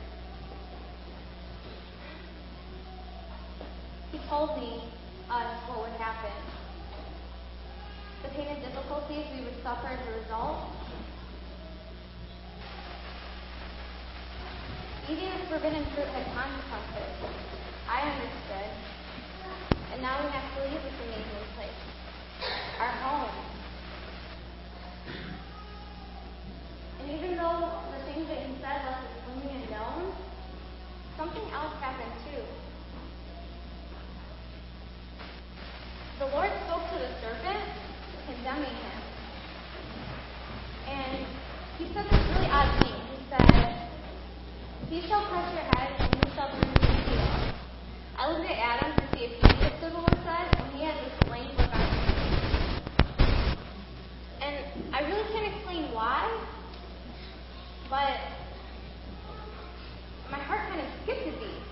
He 4.11 4.19
told 4.29 4.59
me 4.59 4.83
us 5.31 5.69
what 5.69 5.79
would 5.83 6.00
happen. 6.00 6.33
The 8.25 8.29
pain 8.31 8.49
and 8.49 8.62
difficulties 8.62 9.26
we 9.33 9.45
would 9.45 9.62
suffer 9.62 9.87
as 9.87 10.00
a 10.09 10.11
result. 10.23 10.59
Eating 15.09 15.31
the 15.31 15.36
forbidden 15.49 15.87
fruit 15.95 16.07
had 16.11 16.26
consequences. 16.35 17.31
I 17.88 18.03
understood. 18.03 18.71
And 19.93 20.03
now 20.03 20.19
we 20.19 20.31
have 20.31 20.43
to 20.57 20.62
leave 20.67 20.83
this 20.83 20.99
amazing 21.07 21.47
place. 21.55 21.81
Our 22.81 22.91
home. 22.91 23.31
And 27.00 27.11
even 27.11 27.37
though 27.37 27.79
the 27.95 28.12
things 28.12 28.26
that 28.26 28.38
he 28.43 28.55
said 28.59 28.83
left 28.83 29.07
us 29.07 29.11
swimming 29.23 29.62
in 29.62 29.71
knowns, 29.71 30.15
something 31.17 31.47
else 31.55 31.75
happened 31.79 32.12
too. 32.26 32.43
The 36.19 36.26
Lord 36.26 36.50
spoke 36.67 36.91
to 36.91 36.99
the 36.99 37.11
serpent, 37.23 37.62
condemning 38.26 38.75
him. 38.75 38.99
And 40.88 41.26
he 41.79 41.87
said 41.95 42.07
this 42.11 42.26
really 42.35 42.50
odd 42.50 42.83
thing. 42.83 42.99
He 43.15 43.19
said, 43.31 43.87
I 48.19 48.33
looked 48.33 48.50
at 48.50 48.57
Adam 48.57 48.97
to 48.97 49.12
see 49.12 49.25
if 49.26 49.33
he 49.37 49.47
understood 49.47 49.93
what 49.93 50.05
was 50.05 50.19
said, 50.25 50.49
and 50.59 50.73
he 50.75 50.85
had 50.85 50.95
look 51.05 51.12
on 51.31 51.45
his 51.45 51.57
face. 51.61 52.33
And 54.41 54.95
I 54.95 55.00
really 55.03 55.29
can't 55.35 55.55
explain 55.55 55.93
why, 55.93 56.26
but 57.91 58.19
my 60.31 60.38
heart 60.38 60.67
kind 60.71 60.81
of 60.81 60.87
skipped 61.03 61.29
a 61.29 61.33
beat. 61.38 61.62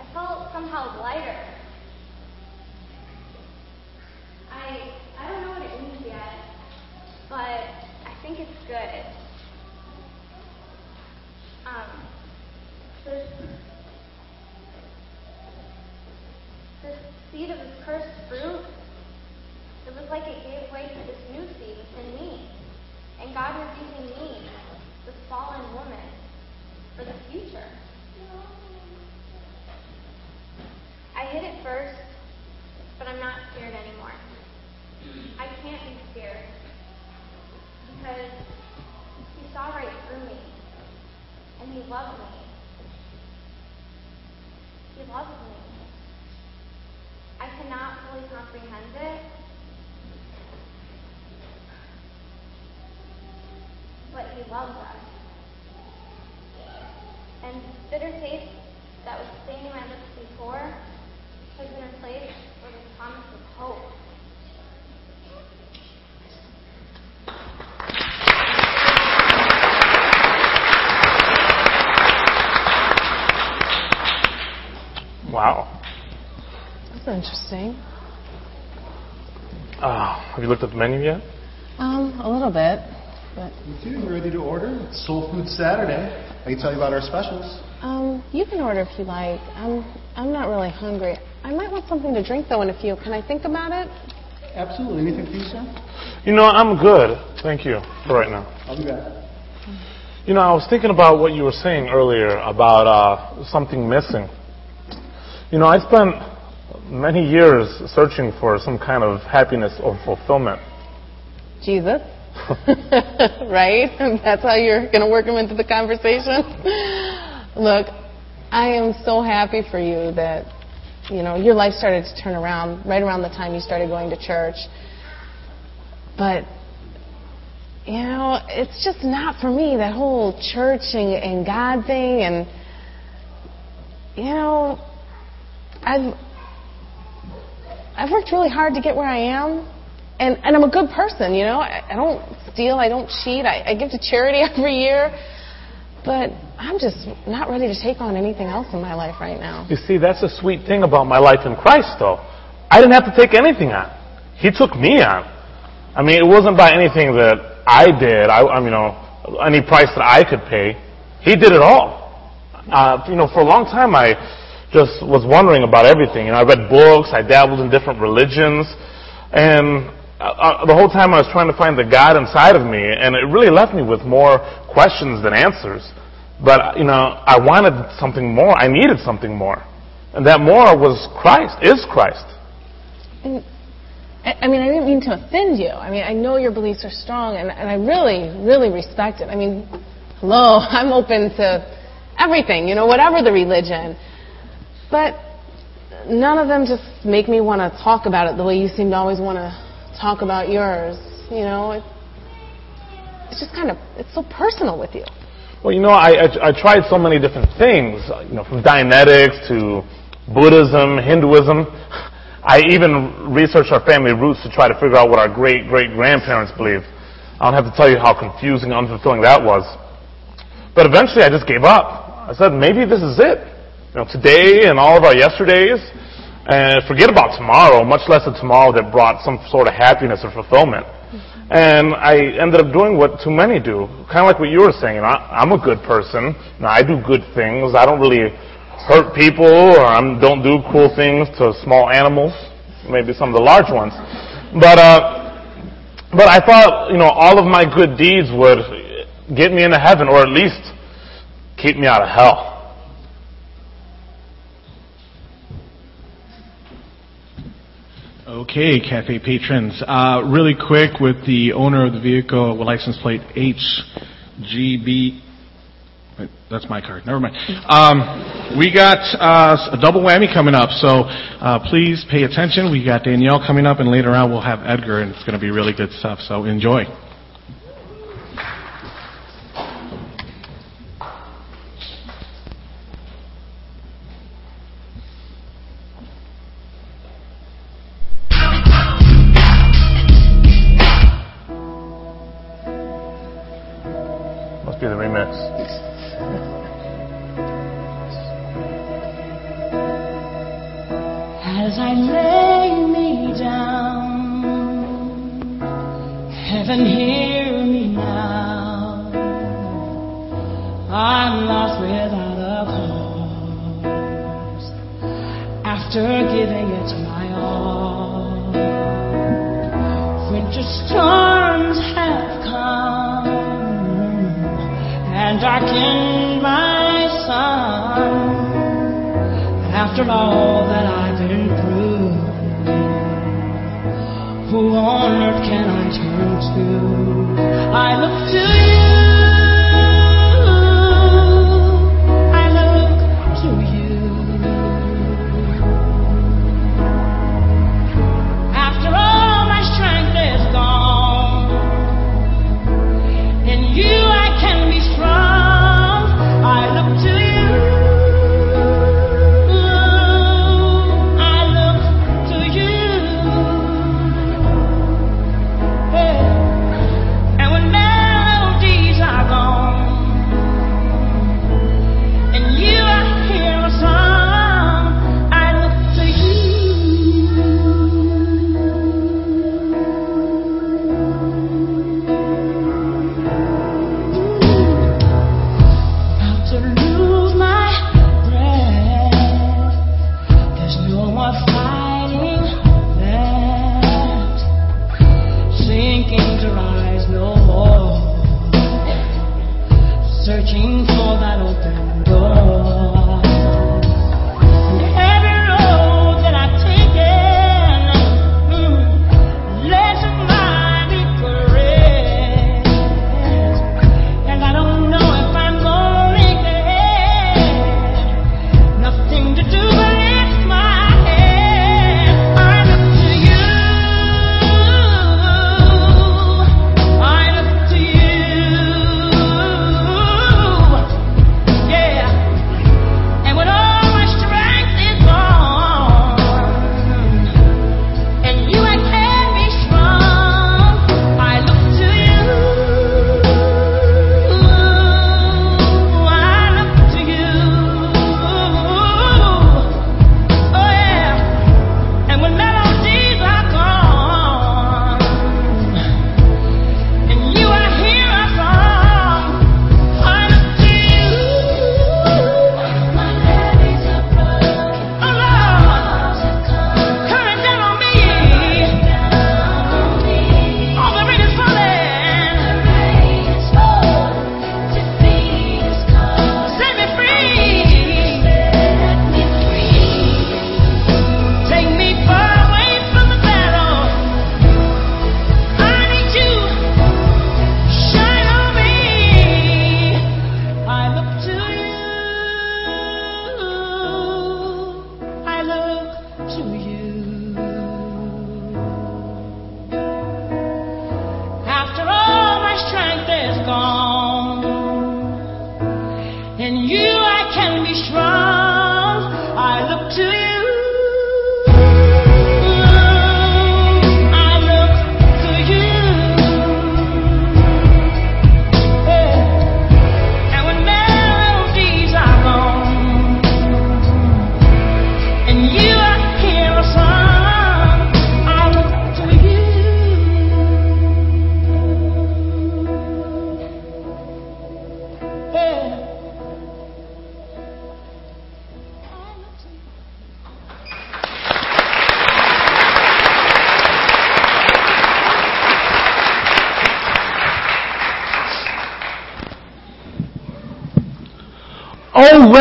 I 0.00 0.04
felt 0.12 0.52
somehow 0.52 1.00
lighter. 1.00 1.38
I 4.50 4.90
I 5.20 5.28
don't 5.28 5.42
know 5.42 5.50
what 5.50 5.62
it 5.62 5.80
means 5.80 6.04
yet, 6.04 6.34
but 7.28 7.38
I 7.38 8.14
think 8.22 8.40
it's 8.40 8.66
good. 8.66 9.06
Um, 11.64 12.07
this 13.08 13.26
seed 17.32 17.50
of 17.50 17.58
this 17.58 17.72
cursed 17.84 18.06
fruit, 18.28 18.60
it 19.86 19.94
was 19.94 20.10
like 20.10 20.26
it 20.26 20.42
gave 20.42 20.70
way 20.72 20.82
to 20.82 20.98
this 21.06 21.18
new 21.32 21.46
seed 21.58 21.76
within 21.78 22.14
me, 22.20 22.40
and 23.22 23.32
God 23.32 23.56
was 23.56 23.68
using 23.80 24.06
me, 24.20 24.42
this 25.06 25.14
fallen 25.28 25.62
woman, 25.72 26.10
for 26.96 27.04
the 27.04 27.14
future. 27.30 27.68
I 31.16 31.24
hid 31.24 31.44
it 31.44 31.62
first, 31.62 31.96
but 32.98 33.08
I'm 33.08 33.20
not 33.20 33.36
scared 33.52 33.74
anymore. 33.74 34.12
I 35.38 35.46
can't 35.62 35.80
be 35.82 35.96
scared 36.12 36.44
because 37.96 38.30
he 39.40 39.48
saw 39.52 39.68
right 39.68 39.88
through 40.08 40.24
me 40.26 40.36
and 41.62 41.72
he 41.72 41.80
loved 41.90 42.18
me. 42.18 42.47
He 44.98 45.04
loves 45.12 45.30
me. 45.30 45.54
I 47.38 47.46
cannot 47.46 47.98
fully 48.00 48.24
comprehend 48.34 48.96
it, 49.00 49.20
but 54.12 54.26
he 54.34 54.50
loves 54.50 54.76
us. 54.76 54.96
And 57.44 57.62
bitter 57.90 58.10
taste 58.10 58.50
that 59.04 59.20
was 59.20 59.28
staining 59.44 59.70
my 59.70 59.86
lips 59.86 60.02
before 60.18 60.74
has 61.58 61.68
been 61.68 61.84
replaced 61.94 62.34
with 62.64 62.74
a 62.74 62.96
promise 62.96 63.26
of 63.34 63.40
hope. 63.56 63.92
Interesting. 77.06 77.74
Uh, 79.80 80.18
have 80.34 80.42
you 80.42 80.48
looked 80.48 80.62
at 80.62 80.70
the 80.70 80.76
menu 80.76 81.00
yet? 81.00 81.20
Um, 81.78 82.18
a 82.20 82.28
little 82.28 82.50
bit. 82.50 82.80
But 83.36 83.52
You 83.66 84.02
two, 84.02 84.08
ready 84.10 84.30
to 84.30 84.38
order? 84.38 84.76
It's 84.88 85.06
Soul 85.06 85.30
Food 85.30 85.46
Saturday. 85.46 86.10
I 86.44 86.50
can 86.50 86.58
tell 86.58 86.72
you 86.72 86.76
about 86.78 86.92
our 86.92 87.00
specials. 87.00 87.60
um, 87.82 88.24
you 88.32 88.44
can 88.44 88.60
order 88.60 88.80
if 88.80 88.98
you 88.98 89.04
like. 89.04 89.40
I'm 89.54 89.84
I'm 90.16 90.32
not 90.32 90.48
really 90.48 90.70
hungry. 90.70 91.16
I 91.44 91.52
might 91.54 91.70
want 91.70 91.86
something 91.88 92.12
to 92.14 92.22
drink 92.26 92.46
though 92.48 92.62
in 92.62 92.70
a 92.70 92.80
few. 92.80 92.96
Can 92.96 93.12
I 93.12 93.22
think 93.24 93.44
about 93.44 93.70
it? 93.70 93.88
Absolutely. 94.56 95.02
Anything 95.06 95.26
for 95.26 95.32
you, 95.38 95.44
sir? 95.44 95.62
You 96.24 96.32
know, 96.34 96.42
I'm 96.44 96.76
good. 96.80 97.16
Thank 97.42 97.64
you 97.64 97.78
for 98.06 98.14
right 98.18 98.30
now. 98.30 98.42
I'll 98.66 98.76
be 98.76 98.84
back. 98.84 99.12
You 100.26 100.34
know, 100.34 100.40
I 100.40 100.52
was 100.52 100.66
thinking 100.68 100.90
about 100.90 101.20
what 101.20 101.32
you 101.32 101.44
were 101.44 101.52
saying 101.52 101.88
earlier 101.88 102.36
about 102.38 102.86
uh, 102.86 103.44
something 103.44 103.88
missing. 103.88 104.28
You 105.50 105.58
know, 105.58 105.66
I 105.66 105.78
spent 105.78 106.14
many 106.90 107.26
years 107.26 107.68
searching 107.94 108.32
for 108.38 108.58
some 108.58 108.78
kind 108.78 109.02
of 109.02 109.22
happiness 109.22 109.72
or 109.82 109.98
fulfillment. 110.04 110.60
Jesus. 111.64 112.02
right? 113.48 113.88
That's 114.22 114.42
how 114.42 114.56
you're 114.56 114.92
going 114.92 115.00
to 115.00 115.08
work 115.08 115.24
him 115.24 115.36
into 115.36 115.54
the 115.54 115.64
conversation? 115.64 116.44
Look, 117.56 117.86
I 118.50 118.76
am 118.76 118.92
so 119.06 119.22
happy 119.22 119.62
for 119.70 119.78
you 119.78 120.12
that, 120.16 120.44
you 121.08 121.22
know, 121.22 121.36
your 121.36 121.54
life 121.54 121.72
started 121.72 122.04
to 122.04 122.22
turn 122.22 122.34
around 122.34 122.86
right 122.86 123.02
around 123.02 123.22
the 123.22 123.28
time 123.28 123.54
you 123.54 123.60
started 123.60 123.88
going 123.88 124.10
to 124.10 124.18
church. 124.18 124.56
But, 126.18 126.44
you 127.86 128.02
know, 128.02 128.38
it's 128.48 128.84
just 128.84 129.02
not 129.02 129.40
for 129.40 129.50
me, 129.50 129.76
that 129.78 129.94
whole 129.94 130.38
church 130.52 130.92
and, 130.92 131.14
and 131.14 131.46
God 131.46 131.86
thing. 131.86 132.20
And, 132.20 132.46
you 134.14 134.24
know, 134.24 134.78
I've, 135.88 136.12
I've 137.96 138.10
worked 138.10 138.30
really 138.30 138.50
hard 138.50 138.74
to 138.74 138.82
get 138.82 138.94
where 138.94 139.08
I 139.08 139.18
am 139.18 139.66
and 140.20 140.36
and 140.44 140.56
I'm 140.56 140.64
a 140.64 140.70
good 140.70 140.90
person, 140.90 141.34
you 141.34 141.44
know. 141.44 141.60
I, 141.60 141.82
I 141.88 141.96
don't 141.96 142.20
steal, 142.52 142.76
I 142.76 142.88
don't 142.88 143.08
cheat, 143.24 143.46
I, 143.46 143.72
I 143.72 143.74
give 143.74 143.90
to 143.92 143.98
charity 143.98 144.38
every 144.44 144.76
year, 144.76 145.16
but 146.04 146.30
I'm 146.58 146.78
just 146.78 147.08
not 147.26 147.48
ready 147.48 147.68
to 147.68 147.78
take 147.80 148.00
on 148.00 148.16
anything 148.16 148.46
else 148.46 148.66
in 148.72 148.82
my 148.82 148.94
life 148.94 149.16
right 149.20 149.38
now. 149.40 149.66
You 149.70 149.76
see, 149.76 149.96
that's 149.96 150.20
the 150.20 150.28
sweet 150.28 150.66
thing 150.66 150.82
about 150.82 151.04
my 151.04 151.18
life 151.18 151.46
in 151.46 151.56
Christ, 151.56 151.96
though. 151.98 152.20
I 152.70 152.80
didn't 152.80 152.92
have 152.92 153.08
to 153.08 153.16
take 153.16 153.32
anything 153.32 153.70
on. 153.72 153.88
He 154.36 154.50
took 154.50 154.76
me 154.76 155.00
on. 155.00 155.24
I 155.96 156.02
mean, 156.02 156.20
it 156.20 156.26
wasn't 156.26 156.56
by 156.56 156.72
anything 156.72 157.16
that 157.16 157.64
I 157.66 157.86
did. 157.98 158.28
I, 158.28 158.42
I 158.42 158.60
you 158.60 158.70
know, 158.70 158.92
any 159.40 159.62
price 159.62 159.88
that 159.96 160.04
I 160.04 160.22
could 160.28 160.42
pay. 160.50 160.76
He 161.22 161.34
did 161.34 161.52
it 161.52 161.62
all. 161.62 162.06
Uh, 162.70 163.02
you 163.08 163.16
know, 163.16 163.26
for 163.32 163.40
a 163.40 163.44
long 163.44 163.64
time, 163.64 163.94
I 163.94 164.12
just 164.72 165.00
was 165.00 165.24
wondering 165.24 165.62
about 165.64 165.86
everything. 165.86 166.28
Know, 166.28 166.40
I 166.40 166.44
read 166.44 166.68
books, 166.68 167.10
I 167.12 167.22
dabbled 167.22 167.60
in 167.60 167.70
different 167.70 168.00
religions, 168.00 168.68
and 169.32 169.88
uh, 170.20 170.66
the 170.66 170.74
whole 170.74 170.88
time 170.88 171.14
I 171.14 171.22
was 171.22 171.30
trying 171.32 171.48
to 171.48 171.56
find 171.56 171.78
the 171.78 171.88
God 171.88 172.16
inside 172.16 172.56
of 172.56 172.66
me, 172.66 172.82
and 172.82 173.16
it 173.16 173.24
really 173.32 173.50
left 173.50 173.72
me 173.72 173.82
with 173.82 174.02
more 174.02 174.42
questions 174.68 175.22
than 175.22 175.32
answers. 175.32 175.86
But 176.44 176.76
you 176.76 176.84
know, 176.84 177.18
I 177.24 177.38
wanted 177.40 177.74
something 177.98 178.34
more. 178.34 178.52
I 178.52 178.68
needed 178.68 178.98
something 179.04 179.34
more, 179.34 179.64
and 180.12 180.26
that 180.26 180.40
more 180.40 180.76
was 180.76 181.08
Christ. 181.16 181.56
Is 181.62 181.84
Christ? 181.90 182.26
And, 183.24 183.42
I 184.24 184.46
mean, 184.48 184.60
I 184.60 184.68
didn't 184.68 184.86
mean 184.86 185.00
to 185.08 185.14
offend 185.14 185.58
you. 185.58 185.70
I 185.70 185.90
mean, 185.90 186.04
I 186.04 186.12
know 186.12 186.36
your 186.36 186.52
beliefs 186.52 186.84
are 186.84 186.90
strong, 186.90 187.36
and, 187.36 187.50
and 187.50 187.68
I 187.68 187.74
really, 187.74 188.28
really 188.44 188.68
respect 188.68 189.20
it. 189.20 189.30
I 189.30 189.36
mean, 189.36 189.66
hello, 190.20 190.58
I'm 190.68 190.92
open 190.92 191.30
to 191.38 191.64
everything, 192.18 192.68
you 192.68 192.74
know, 192.74 192.86
whatever 192.86 193.22
the 193.22 193.32
religion. 193.32 193.96
But 194.90 195.20
none 196.08 196.38
of 196.38 196.48
them 196.48 196.64
just 196.64 197.04
make 197.04 197.28
me 197.28 197.40
want 197.40 197.60
to 197.60 197.70
talk 197.82 198.06
about 198.06 198.32
it 198.32 198.36
the 198.36 198.44
way 198.44 198.56
you 198.56 198.68
seem 198.68 198.90
to 198.90 198.96
always 198.96 199.20
want 199.20 199.36
to 199.36 199.52
talk 200.00 200.22
about 200.22 200.48
yours. 200.48 200.96
You 201.30 201.44
know, 201.44 201.72
it, 201.72 201.82
it's 203.30 203.40
just 203.40 203.52
kind 203.52 203.70
of, 203.70 203.76
it's 203.96 204.12
so 204.14 204.24
personal 204.30 204.78
with 204.78 204.94
you. 204.94 205.04
Well, 205.62 205.74
you 205.74 205.80
know, 205.80 205.90
I, 205.90 206.24
I, 206.24 206.48
I 206.48 206.52
tried 206.54 206.88
so 206.88 206.96
many 206.96 207.18
different 207.18 207.50
things, 207.58 208.00
you 208.30 208.34
know, 208.34 208.44
from 208.44 208.62
Dianetics 208.62 209.48
to 209.48 209.82
Buddhism, 210.32 210.98
Hinduism. 211.02 211.66
I 212.48 212.62
even 212.70 213.34
researched 213.34 213.72
our 213.72 213.84
family 213.84 214.12
roots 214.12 214.40
to 214.44 214.50
try 214.50 214.68
to 214.68 214.74
figure 214.74 214.96
out 214.96 215.10
what 215.10 215.18
our 215.18 215.28
great 215.28 215.68
great 215.68 215.90
grandparents 215.92 216.52
believed. 216.56 216.86
I 217.40 217.50
don't 217.50 217.52
have 217.52 217.70
to 217.70 217.76
tell 217.76 217.90
you 217.90 217.98
how 217.98 218.14
confusing 218.14 218.72
and 218.72 218.86
unfulfilling 218.88 219.22
that 219.22 219.42
was. 219.42 219.66
But 220.74 220.86
eventually 220.86 221.22
I 221.22 221.28
just 221.28 221.46
gave 221.46 221.64
up. 221.64 222.30
I 222.30 222.34
said, 222.38 222.54
maybe 222.54 222.86
this 222.86 223.02
is 223.02 223.18
it. 223.18 223.57
You 223.88 224.04
know, 224.04 224.06
today 224.12 224.68
and 224.68 224.78
all 224.78 224.98
of 224.98 225.04
our 225.04 225.16
yesterdays, 225.16 225.80
and 226.44 226.84
forget 226.84 227.08
about 227.08 227.32
tomorrow, 227.40 227.84
much 227.88 228.04
less 228.04 228.20
a 228.28 228.36
tomorrow 228.36 228.68
that 228.76 228.92
brought 228.92 229.24
some 229.24 229.40
sort 229.48 229.66
of 229.66 229.72
happiness 229.72 230.20
or 230.22 230.30
fulfillment. 230.30 230.84
And 231.48 231.96
I 231.96 232.36
ended 232.36 232.60
up 232.60 232.68
doing 232.68 233.00
what 233.00 233.16
too 233.24 233.32
many 233.32 233.56
do, 233.56 233.88
kind 234.12 234.28
of 234.28 234.28
like 234.28 234.38
what 234.38 234.52
you 234.52 234.60
were 234.60 234.76
saying. 234.76 235.00
I, 235.00 235.40
I'm 235.40 235.52
a 235.52 235.60
good 235.64 235.80
person. 235.88 236.36
You 236.36 236.60
know, 236.60 236.68
I 236.68 236.84
do 236.84 237.00
good 237.00 237.24
things. 237.32 237.72
I 237.72 237.88
don't 237.88 237.96
really 237.96 238.28
hurt 238.92 239.16
people, 239.16 239.48
or 239.48 239.80
I 239.80 239.96
don't 240.20 240.44
do 240.44 240.60
cool 240.68 240.92
things 240.92 241.24
to 241.40 241.56
small 241.64 241.88
animals, 241.88 242.36
maybe 242.92 243.16
some 243.16 243.32
of 243.32 243.40
the 243.40 243.44
large 243.44 243.72
ones. 243.72 243.96
But 244.52 244.76
uh, 244.76 245.00
but 246.12 246.28
I 246.28 246.44
thought, 246.44 246.92
you 246.92 247.00
know, 247.00 247.08
all 247.08 247.40
of 247.40 247.48
my 247.48 247.64
good 247.64 247.96
deeds 247.96 248.28
would 248.36 248.60
get 249.32 249.48
me 249.48 249.64
into 249.64 249.80
heaven, 249.80 250.12
or 250.12 250.20
at 250.20 250.28
least 250.28 250.60
keep 251.56 251.80
me 251.80 251.88
out 251.88 252.04
of 252.04 252.12
hell. 252.12 252.57
Okay, 258.38 258.78
cafe 258.78 259.18
patrons. 259.18 259.82
Uh, 259.84 260.22
really 260.24 260.54
quick, 260.54 261.00
with 261.00 261.26
the 261.26 261.52
owner 261.54 261.84
of 261.84 261.92
the 261.92 261.98
vehicle 261.98 262.56
with 262.56 262.68
license 262.68 262.96
plate 263.02 263.20
HGB. 263.34 265.20
wait, 266.16 266.30
That's 266.48 266.70
my 266.70 266.80
card. 266.80 267.04
Never 267.04 267.18
mind. 267.18 267.34
Um, 267.66 267.98
we 268.56 268.72
got 268.72 269.02
uh, 269.18 269.74
a 269.74 269.82
double 269.82 270.02
whammy 270.02 270.32
coming 270.32 270.54
up, 270.54 270.70
so 270.70 271.02
uh, 271.10 271.68
please 271.68 272.06
pay 272.08 272.22
attention. 272.22 272.70
We 272.70 272.84
got 272.84 273.02
Danielle 273.02 273.42
coming 273.44 273.66
up, 273.66 273.80
and 273.80 273.90
later 273.90 274.10
on 274.10 274.30
we'll 274.30 274.40
have 274.40 274.60
Edgar, 274.62 275.02
and 275.02 275.10
it's 275.10 275.24
going 275.24 275.34
to 275.34 275.42
be 275.42 275.50
really 275.50 275.72
good 275.72 275.90
stuff. 275.90 276.20
So 276.20 276.44
enjoy. 276.44 276.84
To? 336.58 337.72
I 337.74 338.00
look 338.00 338.32
to 338.32 338.72
you. 338.72 338.77